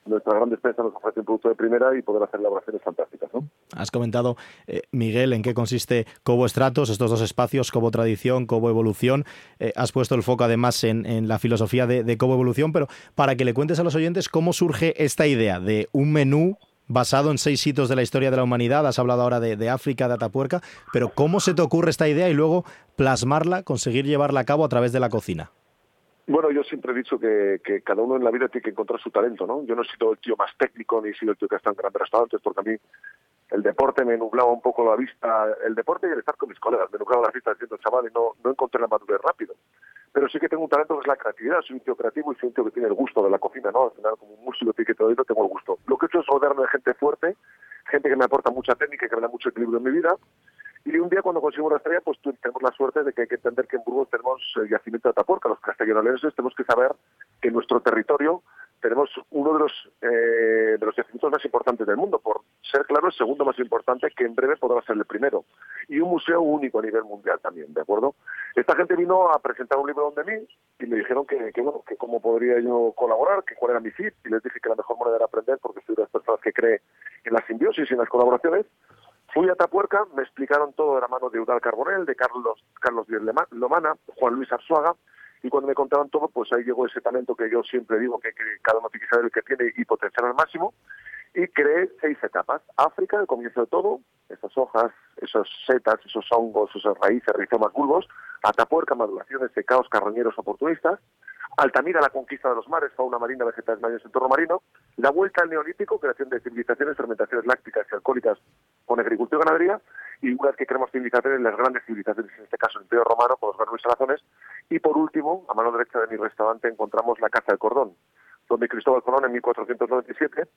nuestra 0.07 0.35
gran 0.35 0.51
despensa 0.51 0.83
nos 0.83 0.95
ofrece 0.95 1.21
un 1.21 1.27
producto 1.27 1.49
de 1.49 1.55
primera 1.55 1.97
y 1.97 2.03
poder 2.03 2.25
hacer 2.25 2.41
elaboraciones 2.41 2.83
fantásticas. 2.83 3.31
Has 3.77 3.91
comentado, 3.91 4.37
eh, 4.67 4.83
Miguel, 4.91 5.33
en 5.33 5.43
qué 5.43 5.55
consiste 5.55 6.07
Cobo 6.23 6.47
Estratos, 6.47 6.91
estos 6.91 7.11
dos 7.11 7.21
espacios, 7.21 7.71
Cobo 7.71 7.91
Tradición, 7.91 8.47
Cobo 8.47 8.69
Evolución. 8.69 9.25
Eh, 9.59 9.73
has 9.77 9.93
puesto 9.93 10.15
el 10.15 10.23
foco 10.23 10.45
además 10.45 10.83
en, 10.85 11.29
la 11.29 11.39
filosofía 11.39 11.87
de, 11.87 12.05
de, 12.05 12.19
Cobo 12.19 12.35
Evolución, 12.35 12.73
pero 12.73 12.89
para 13.15 13.37
que 13.37 13.45
le 13.45 13.55
cuentes 13.55 13.79
a 13.79 13.85
los 13.85 13.95
oyentes 13.95 14.29
cómo 14.29 14.53
surge 14.53 15.03
esta 15.03 15.27
idea 15.27 15.61
de 15.61 15.89
un 15.93 16.13
menú 16.13 16.59
basado 16.89 17.31
en 17.31 17.39
seis 17.39 17.67
hitos 17.67 17.89
de 17.89 17.97
la 17.97 18.03
historia 18.03 18.31
de 18.31 18.37
la 18.37 18.45
humanidad. 18.45 18.87
Has 18.87 18.99
hablado 18.99 19.23
ahora 19.23 19.41
de, 19.41 19.57
de 19.57 19.71
África, 19.71 20.09
de 20.09 20.15
Atapuerca, 20.15 20.61
pero 20.93 21.11
¿cómo 21.11 21.41
se 21.41 21.55
te 21.55 21.63
ocurre 21.63 21.91
esta 21.91 22.09
idea 22.09 22.29
y 22.29 22.35
luego 22.35 22.65
plasmarla, 22.97 23.63
conseguir 23.63 24.05
llevarla 24.05 24.41
a 24.41 24.45
cabo 24.45 24.65
a 24.65 24.69
través 24.69 24.93
de 24.93 25.01
la 25.01 25.09
cocina? 25.09 25.51
Bueno, 26.27 26.51
yo 26.53 26.63
siempre 26.63 26.93
he 26.93 26.95
dicho 26.95 27.19
que, 27.19 27.83
cada 27.85 28.03
uno 28.03 28.17
en 28.17 28.25
la 28.25 28.31
vida 28.31 28.49
tiene 28.49 28.63
que 28.63 28.71
encontrar 28.71 29.01
su 29.01 29.11
talento, 29.11 29.47
¿no? 29.47 29.65
Yo 29.65 29.75
no 29.75 29.83
he 29.83 29.87
sido 29.87 30.13
el 30.13 30.19
tío 30.19 30.37
más 30.37 30.51
técnico 30.57 31.01
ni 31.03 31.11
he 31.11 31.15
sido 31.15 31.33
el 31.33 31.39
tío 31.39 31.49
que 31.49 31.57
está 31.57 31.71
en 31.71 31.77
grandes 31.77 32.01
restaurantes, 32.01 32.41
porque 32.41 32.61
a 32.61 32.63
mí 32.63 32.79
el 33.51 33.63
deporte 33.63 34.05
me 34.05 34.17
nublaba 34.17 34.53
un 34.53 34.63
poco 34.63 34.85
la 34.85 34.97
vista, 34.97 35.47
el 35.67 35.75
deporte 35.75 36.07
y 36.09 36.13
el 36.13 36.21
estar 36.21 36.37
con 36.37 36.49
mis 36.49 36.61
colegas, 36.61 36.89
me 36.93 36.99
nublaba 36.99 37.25
la 37.27 37.33
vista 37.33 37.55
siendo 37.57 37.77
chaval 37.79 38.07
y 38.09 38.15
no, 38.15 38.35
no 38.43 38.51
encontré 38.51 38.81
la 38.81 38.87
madurez 38.87 39.21
rápido. 39.21 39.55
Pero 40.13 40.29
sí 40.29 40.39
que 40.39 40.49
tengo 40.49 40.65
un 40.65 40.69
talento 40.69 40.95
que 40.95 41.01
es 41.01 41.07
la 41.07 41.17
creatividad, 41.17 41.61
soy 41.63 41.75
un 41.75 41.81
tío 41.81 41.97
creativo 41.97 42.33
y 42.33 42.37
soy 42.37 42.49
un 42.49 42.55
tío 42.55 42.65
que 42.65 42.71
tiene 42.71 42.89
el 42.89 42.95
gusto 42.95 43.23
de 43.23 43.31
la 43.31 43.39
cocina, 43.39 43.71
¿no? 43.71 43.85
Al 43.85 43.93
final, 43.93 44.15
como 44.19 44.35
un 44.35 44.45
músico 44.45 44.73
oído, 45.05 45.25
tengo 45.25 45.43
el 45.43 45.49
gusto. 45.49 45.79
Lo 45.87 45.97
que 45.97 46.07
he 46.07 46.09
hecho 46.09 46.21
es 46.21 46.27
rodearme 46.27 46.63
de 46.63 46.69
gente 46.69 46.95
fuerte, 46.95 47.37
gente 47.87 48.09
que 48.09 48.17
me 48.17 48.25
aporta 48.25 48.51
mucha 48.51 48.75
técnica 48.75 49.07
y 49.07 49.09
que 49.09 49.17
me 49.17 49.23
da 49.23 49.29
mucho 49.29 49.49
equilibrio 49.49 49.79
en 49.79 49.85
mi 49.85 49.91
vida, 49.91 50.15
y 50.85 50.97
un 50.97 51.09
día 51.09 51.23
cuando 51.23 51.41
conseguimos 51.41 51.73
la 51.73 51.79
estrella, 51.79 52.01
pues 52.01 52.19
tenemos 52.21 52.63
la 52.63 52.73
suerte 52.73 53.05
de 53.05 53.13
que 53.13 53.23
hay 53.23 53.29
que 53.29 53.37
entender 53.37 53.67
que 53.67 53.77
en 53.77 53.85
Burgos 53.85 54.11
tenemos 54.11 54.43
el 54.57 54.69
yacimiento 54.69 55.09
de 55.09 55.13
Atapuerca. 55.13 55.49
Los 55.49 55.61
castellanolenses 55.61 56.35
tenemos 56.35 56.55
que 56.57 56.65
saber 56.65 56.93
que 57.41 57.49
en 57.49 57.55
nuestro 57.55 57.81
territorio 57.81 58.43
tenemos 58.81 59.09
uno 59.31 59.53
de 59.53 59.59
los, 59.61 59.73
eh, 60.03 60.77
de 60.77 60.85
los 60.85 60.95
yacimientos 60.97 61.31
más 61.31 61.45
importantes 61.45 61.87
del 61.87 61.97
mundo, 61.97 62.19
por 62.19 62.41
ser 62.61 62.85
claro 62.85 63.07
el 63.07 63.13
segundo 63.13 63.45
más 63.45 63.57
importante, 63.61 64.11
que 64.11 64.25
en 64.25 64.35
breve 64.35 64.57
podrá 64.57 64.83
ser 64.83 64.97
el 64.97 65.05
primero. 65.05 65.45
Y 65.89 66.01
un 66.01 66.11
museo 66.11 66.41
único 66.41 66.81
a 66.81 66.83
nivel 66.83 67.05
mundial 67.05 67.39
también, 67.41 67.73
¿de 67.73 67.81
acuerdo? 67.81 68.17
Esta 68.57 68.75
gente 68.75 68.97
vino 68.97 69.31
a 69.31 69.39
presentar 69.39 69.79
un 69.79 69.87
libro 69.87 70.11
donde 70.13 70.25
mí 70.25 70.47
y 70.81 70.87
me 70.87 70.97
dijeron 70.97 71.25
que, 71.25 71.53
que, 71.53 71.61
bueno, 71.61 71.85
que 71.87 71.97
cómo 71.97 72.21
podría 72.21 72.59
yo 72.59 72.93
colaborar, 72.97 73.45
que 73.45 73.55
cuál 73.55 73.71
era 73.71 73.81
mi 73.81 73.93
fit, 73.93 74.15
y 74.25 74.31
les 74.31 74.43
dije 74.43 74.59
que 74.61 74.69
la 74.69 74.75
mejor 74.75 74.99
manera 74.99 75.17
era 75.17 75.25
aprender, 75.27 75.59
porque 75.63 75.81
soy 75.87 75.95
de 75.95 76.03
las 76.03 76.11
personas 76.11 76.41
que 76.41 76.53
cree 76.53 76.83
en 77.25 77.33
la 77.33 77.47
simbiosis 77.47 77.89
y 77.89 77.95
en 77.95 78.01
las 78.01 78.09
colaboraciones, 78.09 78.67
Fui 79.33 79.49
a 79.49 79.55
Tapuerca, 79.55 80.05
me 80.15 80.23
explicaron 80.23 80.75
todo 80.75 80.97
de 80.97 81.01
la 81.01 81.09
mano 81.09 81.31
de 81.31 81.41
Udal 81.41 81.61
Carbonel, 81.61 82.05
de 82.05 82.15
Carlos, 82.15 82.63
Carlos 82.79 83.07
Lomana, 83.51 83.95
Juan 84.17 84.35
Luis 84.35 84.53
Arzuaga, 84.53 84.95
y 85.43 85.49
cuando 85.49 85.69
me 85.69 85.75
contaron 85.75 86.11
todo, 86.11 86.29
pues 86.29 86.53
ahí 86.53 86.65
llegó 86.65 86.87
ese 86.87 87.01
talento 87.01 87.35
que 87.35 87.51
yo 87.51 87.63
siempre 87.63 87.99
digo 87.99 88.21
que, 88.21 88.31
cada 88.61 88.79
uno 88.79 88.91
tiene 88.91 89.07
el 89.25 89.31
que 89.31 89.41
tiene 89.41 89.73
y 89.75 89.85
potenciar 89.87 90.27
al 90.27 90.35
máximo, 90.35 90.75
y 91.35 91.47
creé 91.49 91.91
seis 92.01 92.19
etapas. 92.23 92.63
África, 92.77 93.19
el 93.21 93.27
comienzo 93.27 93.63
de 93.63 93.67
todo, 93.67 94.01
esas 94.29 94.57
hojas, 94.57 94.93
esos 95.19 95.49
setas, 95.67 96.01
esos 96.05 96.27
hongos, 96.33 96.71
esas 96.75 96.97
raíces, 96.99 97.35
rizomas, 97.35 97.73
bulbos, 97.73 98.09
Atapuerca, 98.45 98.97
maduraciones, 98.97 99.53
secados, 99.53 99.89
carroñeros 99.89 100.37
oportunistas, 100.37 100.99
Altamira, 101.59 102.01
la 102.01 102.09
conquista 102.09 102.49
de 102.49 102.57
los 102.57 102.69
mares, 102.69 102.93
fauna 102.97 103.19
marina, 103.19 103.45
vegetales 103.45 103.81
marinos, 103.81 104.05
entorno 104.05 104.29
marino, 104.29 104.63
la 104.97 105.11
vuelta 105.11 105.43
al 105.43 105.51
neolítico, 105.51 106.01
creación 106.01 106.31
de 106.31 106.41
civilizaciones, 106.41 106.97
fermentaciones 106.97 107.47
lácticas 107.47 107.87
y 107.91 107.95
alcohólicas 107.95 108.39
con 108.87 108.99
agricultura 109.01 109.43
y 109.43 109.45
ganadería, 109.45 109.81
y 110.23 110.33
una 110.33 110.49
vez 110.49 110.57
que 110.57 110.67
creamos 110.67 110.91
civilizaciones, 110.91 111.41
las 111.41 111.57
grandes 111.57 111.85
civilizaciones, 111.85 112.33
en 112.39 112.45
este 112.45 112.57
caso 112.57 112.79
el 112.79 112.85
Imperio 112.85 113.05
Romano, 113.05 113.37
con 113.37 113.51
los 113.51 113.59
grandes 113.59 113.75
instalaciones, 113.75 114.25
y 114.71 114.79
por 114.79 114.97
último, 114.97 115.45
a 115.49 115.55
mano 115.55 115.73
derecha 115.73 116.01
de 116.01 116.07
mi 116.07 116.17
restaurante, 116.17 116.69
encontramos 116.69 117.21
la 117.21 117.29
Casa 117.29 117.53
del 117.53 117.59
Cordón, 117.59 117.95
donde 118.49 118.69
Cristóbal 118.69 119.03
Colón 119.03 119.25
en 119.25 119.33
1497 119.33 120.49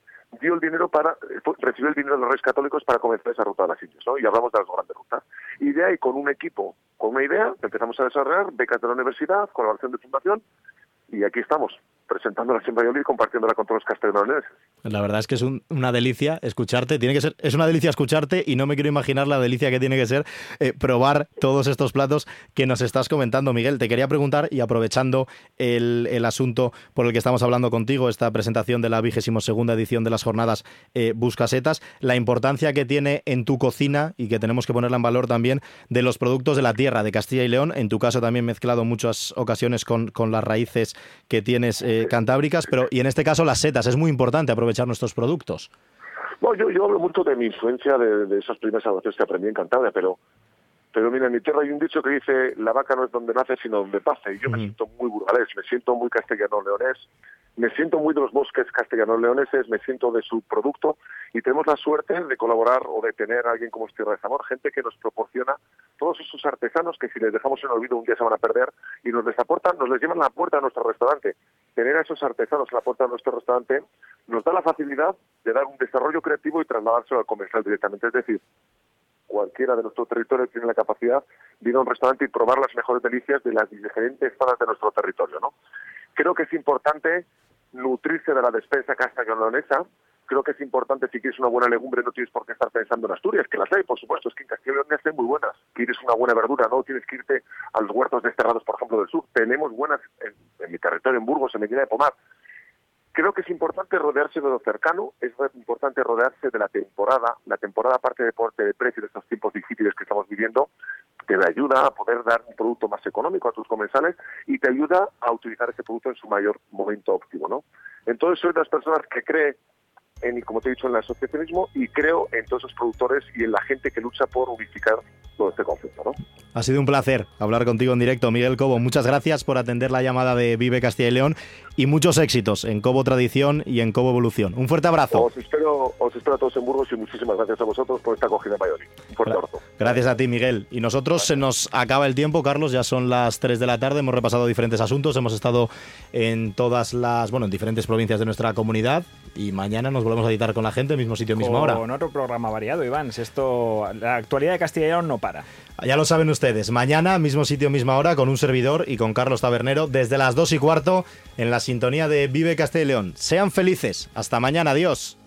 dio 0.41 0.53
el 0.53 0.59
dinero 0.59 0.89
para, 0.89 1.11
eh, 1.11 1.39
recibió 1.59 1.89
el 1.89 1.95
dinero 1.95 2.15
de 2.15 2.21
los 2.21 2.29
reyes 2.29 2.41
católicos 2.41 2.83
para 2.83 2.99
comenzar 2.99 3.33
esa 3.33 3.43
ruta 3.43 3.63
de 3.63 3.69
las 3.69 3.83
Indias, 3.83 4.03
¿no? 4.05 4.17
Y 4.17 4.25
hablamos 4.25 4.51
de 4.51 4.59
las 4.59 4.67
grandes 4.67 4.95
rutas. 4.95 5.23
Y 5.59 5.71
de 5.71 5.86
ahí, 5.86 5.97
con 5.97 6.15
un 6.15 6.29
equipo, 6.29 6.75
con 6.97 7.11
una 7.15 7.23
idea, 7.23 7.53
empezamos 7.61 7.99
a 7.99 8.05
desarrollar 8.05 8.51
becas 8.53 8.81
de 8.81 8.88
la 8.88 8.93
universidad, 8.93 9.49
colaboración 9.51 9.91
de 9.91 9.97
fundación, 9.97 10.41
y 11.09 11.23
aquí 11.23 11.39
estamos, 11.39 11.79
presentándola 12.08 12.62
siempre 12.62 12.86
y 12.99 13.03
compartiéndola 13.03 13.53
con 13.53 13.66
todos 13.66 13.82
los 13.82 13.86
castellanos. 13.86 14.43
La 14.84 15.01
verdad 15.01 15.20
es 15.20 15.28
que 15.28 15.36
es 15.36 15.41
una 15.41 15.91
delicia 15.91 16.39
escucharte, 16.41 16.99
tiene 16.99 17.14
que 17.14 17.22
ser, 17.22 17.36
es 17.39 17.53
una 17.53 17.66
delicia 17.66 17.89
escucharte 17.89 18.43
y 18.45 18.56
no 18.56 18.68
me 18.68 18.76
quiero 18.76 18.89
imaginar 18.89 19.28
la 19.28 19.39
delicia 19.39 19.72
que 19.72 19.80
tiene 19.80 19.95
que 19.95 20.06
ser 20.06 20.26
eh, 20.60 20.74
probar 20.74 21.28
todos 21.39 21.68
estos 21.68 21.91
platos 21.91 22.28
que 22.53 22.66
nos 22.68 22.82
estás 22.82 23.10
comentando, 23.10 23.53
Miguel. 23.53 23.80
Te 23.80 23.89
quería 23.89 24.08
preguntar, 24.08 24.47
y 24.51 24.60
aprovechando 24.60 25.28
el, 25.58 26.24
asunto 26.26 26.74
por 26.93 27.06
el 27.06 27.12
que 27.12 27.18
estamos 27.18 27.43
hablando 27.43 27.70
contigo, 27.72 28.10
esta 28.10 28.32
presentación 28.32 28.82
de 28.82 28.89
la 28.89 29.01
vigésimo 29.01 29.41
segunda 29.41 29.74
edición 29.74 30.03
de 30.03 30.10
las 30.10 30.24
jornadas 30.24 30.64
eh, 30.93 31.14
Buscasetas, 31.16 31.82
la 31.99 32.16
importancia 32.16 32.74
que 32.74 32.86
tiene 32.86 33.24
en 33.26 33.45
tu 33.45 33.58
cocina 33.58 34.14
y 34.18 34.28
que 34.28 34.39
tenemos 34.39 34.66
que 34.66 34.74
ponerla 34.74 34.97
en 34.97 35.03
valor 35.03 35.28
también 35.28 35.62
de 35.89 36.01
los 36.01 36.18
productos 36.18 36.58
de 36.58 36.64
la 36.64 36.74
tierra, 36.74 37.03
de 37.03 37.12
Castilla 37.12 37.43
y 37.43 37.47
León, 37.47 37.74
en 37.76 37.89
tu 37.89 37.99
caso 37.99 38.22
también 38.22 38.45
mezclado 38.45 38.86
muchas 38.86 39.34
ocasiones 39.36 39.86
con, 39.86 40.10
con 40.10 40.32
las 40.32 40.43
raíces 40.43 40.95
que 41.28 41.41
tienes 41.41 41.82
eh, 41.82 41.95
cantábricas, 42.10 42.66
pero 42.70 42.88
y 42.89 43.00
en 43.00 43.08
este 43.08 43.24
caso 43.24 43.43
las 43.46 43.60
setas, 43.60 43.88
es 43.88 43.96
muy 43.96 44.10
importante 44.10 44.52
aprovechar 44.52 44.88
nuestros 44.88 45.14
productos. 45.14 45.72
Bueno, 46.41 46.70
yo, 46.70 46.86
hablo 46.86 47.00
mucho 47.00 47.24
de 47.24 47.36
mi 47.36 47.46
influencia 47.48 47.98
de, 47.98 48.39
esas 48.39 48.58
primeras 48.58 48.86
adaptaciones 48.86 49.18
que 49.18 49.24
aprendí 49.24 49.48
en 49.48 49.54
Cantabria, 49.54 49.91
pero 49.91 50.18
pero 50.93 51.12
mira, 51.12 51.28
en 51.28 51.34
mi 51.34 51.41
tierra 51.41 51.62
hay 51.62 51.72
un 51.72 51.80
dicho 51.80 52.02
que 52.02 52.10
dice 52.10 52.54
la 52.58 52.72
vaca 52.72 52.96
no 52.96 53.04
es 53.04 53.12
donde 53.12 53.34
nace, 53.34 53.58
sino 53.62 53.80
donde 53.80 54.00
pase. 54.00 54.34
Y 54.34 54.39
yo 54.39 54.50
me 54.50 54.60
siento 54.60 54.88
muy 54.98 55.10
burgalés, 55.10 55.50
me 55.56 55.64
siento 55.64 55.93
muy 55.93 56.10
castellano-leonés, 56.10 56.98
me 57.58 57.70
siento 57.70 57.99
muy 57.99 58.14
de 58.14 58.22
los 58.22 58.32
bosques 58.32 58.70
castellanos-leoneses, 58.72 59.70
me 59.70 59.80
siento 59.80 60.12
de 60.12 60.22
su 60.22 60.41
producto 60.41 60.97
y 61.34 61.41
tenemos 61.41 61.66
la 61.66 61.78
suerte 61.78 62.22
de 62.22 62.38
colaborar 62.38 62.82
o 62.88 63.01
de 63.01 63.14
tener 63.14 63.47
a 63.47 63.51
alguien 63.51 63.72
como 63.72 63.88
Tierra 63.88 64.12
de 64.12 64.18
Zamor, 64.18 64.43
gente 64.45 64.72
que 64.72 64.82
nos 64.82 64.95
proporciona 64.97 65.56
todos 65.97 66.20
esos 66.20 66.45
artesanos 66.45 66.97
que 66.99 67.08
si 67.10 67.20
les 67.20 67.32
dejamos 67.32 67.64
en 67.64 67.70
olvido 67.70 67.95
un 67.95 68.03
día 68.03 68.16
se 68.16 68.24
van 68.24 68.34
a 68.34 68.38
perder 68.38 68.74
y 69.03 69.10
nos 69.10 69.24
les 69.26 69.38
aportan, 69.39 69.78
nos 69.78 69.89
les 69.89 70.01
llevan 70.01 70.18
a 70.20 70.26
la 70.26 70.30
puerta 70.30 70.58
de 70.58 70.62
nuestro 70.62 70.84
restaurante. 70.84 71.36
Tener 71.74 71.95
a 71.95 72.01
esos 72.01 72.22
artesanos 72.24 72.68
a 72.72 72.76
la 72.76 72.82
puerta 72.82 73.06
de 73.06 73.12
nuestro 73.12 73.32
restaurante 73.34 73.84
nos 74.28 74.43
da 74.43 74.51
la 74.51 74.62
facilidad 74.62 75.16
de 75.45 75.53
dar 75.53 75.66
un 75.66 75.78
desarrollo 75.78 76.22
creativo 76.22 76.62
y 76.62 76.66
trasladárselo 76.66 77.22
al 77.22 77.26
comercial 77.26 77.64
directamente. 77.64 78.08
Es 78.08 78.14
decir, 78.14 78.41
cualquiera 79.28 79.76
de 79.76 79.84
nuestro 79.84 80.06
territorio 80.06 80.47
tiene 80.47 80.68
la 80.68 80.74
capacidad 80.74 81.24
de 81.60 81.70
ir 81.70 81.76
a 81.76 81.80
un 81.80 81.86
restaurante 81.86 82.26
y 82.26 82.28
probar 82.28 82.60
las 82.60 82.76
mejores 82.76 83.01
delicias 83.01 83.41
de 83.43 83.53
las 83.53 83.70
diferentes 83.70 84.34
zonas 84.38 84.60
de 84.60 84.66
nuestro 84.66 84.91
territorio. 84.91 85.39
¿no? 85.39 85.53
Creo 86.14 86.34
que 86.34 86.43
es 86.43 86.53
importante 86.53 87.26
nutrirse 87.76 88.34
de 88.34 88.41
la 88.41 88.51
despensa 88.51 88.95
castellonesa. 88.95 89.86
Creo 90.26 90.41
que 90.41 90.51
es 90.51 90.61
importante, 90.61 91.07
si 91.09 91.21
quieres 91.21 91.39
una 91.39 91.49
buena 91.49 91.69
legumbre, 91.69 92.01
no 92.03 92.11
tienes 92.11 92.32
por 92.32 92.45
qué 92.47 92.53
estar 92.53 92.71
pensando 92.71 93.05
en 93.05 93.13
Asturias, 93.13 93.47
que 93.47 93.59
las 93.59 93.71
hay, 93.71 93.84
por 93.84 93.99
supuesto, 93.99 94.30
es 94.30 94.36
que 94.36 94.41
en 94.41 94.49
Castilla 94.49 94.78
y 94.89 95.07
hay 95.07 95.13
muy 95.13 95.26
buenas. 95.26 95.51
Quieres 95.73 96.01
una 96.03 96.15
buena 96.15 96.34
verdura, 96.34 96.67
no 96.69 96.82
tienes 96.82 97.05
que 97.05 97.17
irte 97.17 97.43
a 97.73 97.82
los 97.82 97.91
huertos 97.91 98.23
desterrados, 98.23 98.63
por 98.63 98.76
ejemplo, 98.76 98.97
del 98.97 99.07
sur. 99.07 99.26
Tenemos 99.34 99.71
buenas 99.71 100.01
en, 100.21 100.34
en 100.65 100.71
mi 100.71 100.80
territorio, 100.80 101.19
en 101.19 101.26
Burgos, 101.26 101.53
en 101.53 101.61
Medina 101.61 101.82
de 101.82 101.88
Pomar. 101.88 102.13
Creo 103.11 103.32
que 103.32 103.41
es 103.41 103.49
importante 103.49 103.97
rodearse 103.97 104.41
de 104.41 104.49
lo 104.49 104.59
cercano, 104.59 105.13
es 105.21 105.32
importante 105.53 106.03
rodearse 106.03 106.49
de 106.49 106.59
la 106.59 106.67
temporada. 106.67 107.38
La 107.45 107.55
temporada, 107.55 107.95
aparte 107.95 108.23
de, 108.23 108.34
de 108.57 108.73
precio 108.73 109.01
de 109.01 109.07
estos 109.07 109.26
tiempos 109.28 109.53
difíciles 109.53 109.93
que 109.93 110.03
estamos 110.03 110.28
viviendo, 110.28 110.69
te 111.26 111.36
ayuda 111.36 111.86
a 111.86 111.91
poder 111.91 112.23
dar 112.23 112.43
un 112.47 112.55
producto 112.55 112.88
más 112.88 113.05
económico 113.05 113.49
a 113.49 113.51
tus 113.51 113.67
comensales 113.67 114.15
y 114.47 114.57
te 114.59 114.69
ayuda 114.69 115.09
a 115.21 115.32
utilizar 115.32 115.69
ese 115.69 115.84
producto 115.84 116.09
en 116.09 116.15
su 116.15 116.28
mayor 116.28 116.59
momento 116.71 117.13
óptimo, 117.13 117.47
¿no? 117.47 117.63
Entonces 118.05 118.39
soy 118.39 118.53
de 118.53 118.59
las 118.59 118.69
personas 118.69 119.01
que 119.11 119.23
cree 119.23 119.57
en, 120.21 120.41
como 120.41 120.61
te 120.61 120.69
he 120.69 120.76
dicho, 120.76 120.88
en 120.88 120.93
el 120.93 120.99
asociacionismo 120.99 121.69
y 121.73 121.88
creo 121.88 122.28
en 122.32 122.45
todos 122.45 122.63
esos 122.63 122.73
productores 122.73 123.23
y 123.36 123.43
en 123.43 123.51
la 123.51 123.61
gente 123.61 123.91
que 123.91 124.01
lucha 124.01 124.26
por 124.28 124.49
unificar 124.49 124.95
todo 125.38 125.49
este 125.49 125.63
concepto, 125.63 126.03
¿no? 126.05 126.11
Ha 126.53 126.63
sido 126.63 126.80
un 126.80 126.86
placer 126.86 127.28
hablar 127.38 127.65
contigo 127.65 127.91
en 127.91 127.99
directo, 127.99 128.32
Miguel 128.32 128.55
Cobo. 128.55 128.80
Muchas 128.80 129.05
gracias 129.05 129.43
por 129.43 129.57
atender 129.57 129.91
la 129.91 130.01
llamada 130.01 130.36
de 130.36 130.55
Vive 130.55 130.80
Castilla 130.80 131.09
y 131.09 131.11
León 131.11 131.36
y 131.76 131.86
muchos 131.86 132.17
éxitos 132.17 132.63
en 132.63 132.80
Cobo 132.80 133.03
Tradición 133.03 133.61
y 133.65 133.82
en 133.82 133.91
Cobo 133.91 134.11
Evolución. 134.11 134.53
Un 134.55 134.69
fuerte 134.69 134.88
abrazo. 134.88 135.23
Os 135.23 135.36
espero, 135.36 135.93
os 135.99 136.15
espero 136.15 136.36
a 136.36 136.39
todos 136.39 136.55
en 136.55 136.63
Burgos 136.63 136.88
y 136.93 136.95
muchísimas 136.95 137.36
gracias 137.36 137.59
a 137.59 137.65
vosotros 137.65 137.99
por 137.99 138.13
esta 138.13 138.28
acogida 138.28 138.55
en 139.09 139.15
fuerte 139.15 139.34
abrazo. 139.34 139.59
Gracias 139.78 140.07
a 140.07 140.15
ti, 140.15 140.28
Miguel. 140.28 140.67
Y 140.71 140.80
nosotros 140.80 141.23
se 141.23 141.36
nos 141.36 141.67
acaba 141.71 142.05
el 142.07 142.15
tiempo, 142.15 142.43
Carlos, 142.43 142.71
ya 142.71 142.84
son 142.84 143.09
las 143.09 143.39
3 143.39 143.59
de 143.59 143.65
la 143.65 143.78
tarde, 143.78 143.99
hemos 143.99 144.13
repasado 144.13 144.47
diferentes 144.47 144.80
asuntos, 144.80 145.15
hemos 145.17 145.34
estado 145.34 145.69
en 146.13 146.53
todas 146.53 146.93
las, 146.93 147.32
bueno, 147.32 147.45
en 147.45 147.51
diferentes 147.51 147.86
provincias 147.86 148.19
de 148.19 148.26
nuestra 148.26 148.53
comunidad 148.53 149.03
y 149.36 149.51
mañana 149.51 149.91
nos 149.91 150.03
volvemos 150.03 150.26
a 150.26 150.30
editar 150.30 150.53
con 150.53 150.63
la 150.63 150.71
gente, 150.71 150.95
mismo 150.95 151.15
sitio, 151.15 151.36
misma 151.36 151.59
hora. 151.59 151.76
Con 151.76 151.91
otro 151.91 152.09
programa 152.09 152.49
variado, 152.49 152.84
Iván. 152.86 153.11
Si 153.11 153.21
esto, 153.21 153.86
la 153.99 154.15
actualidad 154.15 154.53
de 154.53 154.59
Castilla 154.59 154.86
y 154.86 154.89
León 154.89 155.07
no 155.07 155.17
para. 155.17 155.43
Ya 155.86 155.97
lo 155.97 156.05
saben 156.05 156.30
ustedes, 156.30 156.71
mañana, 156.71 157.19
mismo 157.19 157.43
sitio, 157.43 157.69
misma 157.69 157.97
hora, 157.97 158.15
con 158.15 158.30
un 158.30 158.38
servidor 158.38 158.86
y 158.88 158.95
con 158.95 159.13
Carlos 159.13 159.41
Tabernero, 159.41 159.88
desde 159.88 160.17
las 160.17 160.36
2 160.36 160.53
y 160.53 160.57
cuarto, 160.57 161.05
en 161.38 161.51
la 161.51 161.59
sintonía 161.59 162.07
de 162.07 162.28
Vive 162.28 162.55
Castilla 162.55 162.84
y 162.84 162.88
León. 162.88 163.13
Sean 163.17 163.51
felices. 163.51 164.09
Hasta 164.15 164.39
mañana, 164.39 164.71
adiós. 164.71 165.17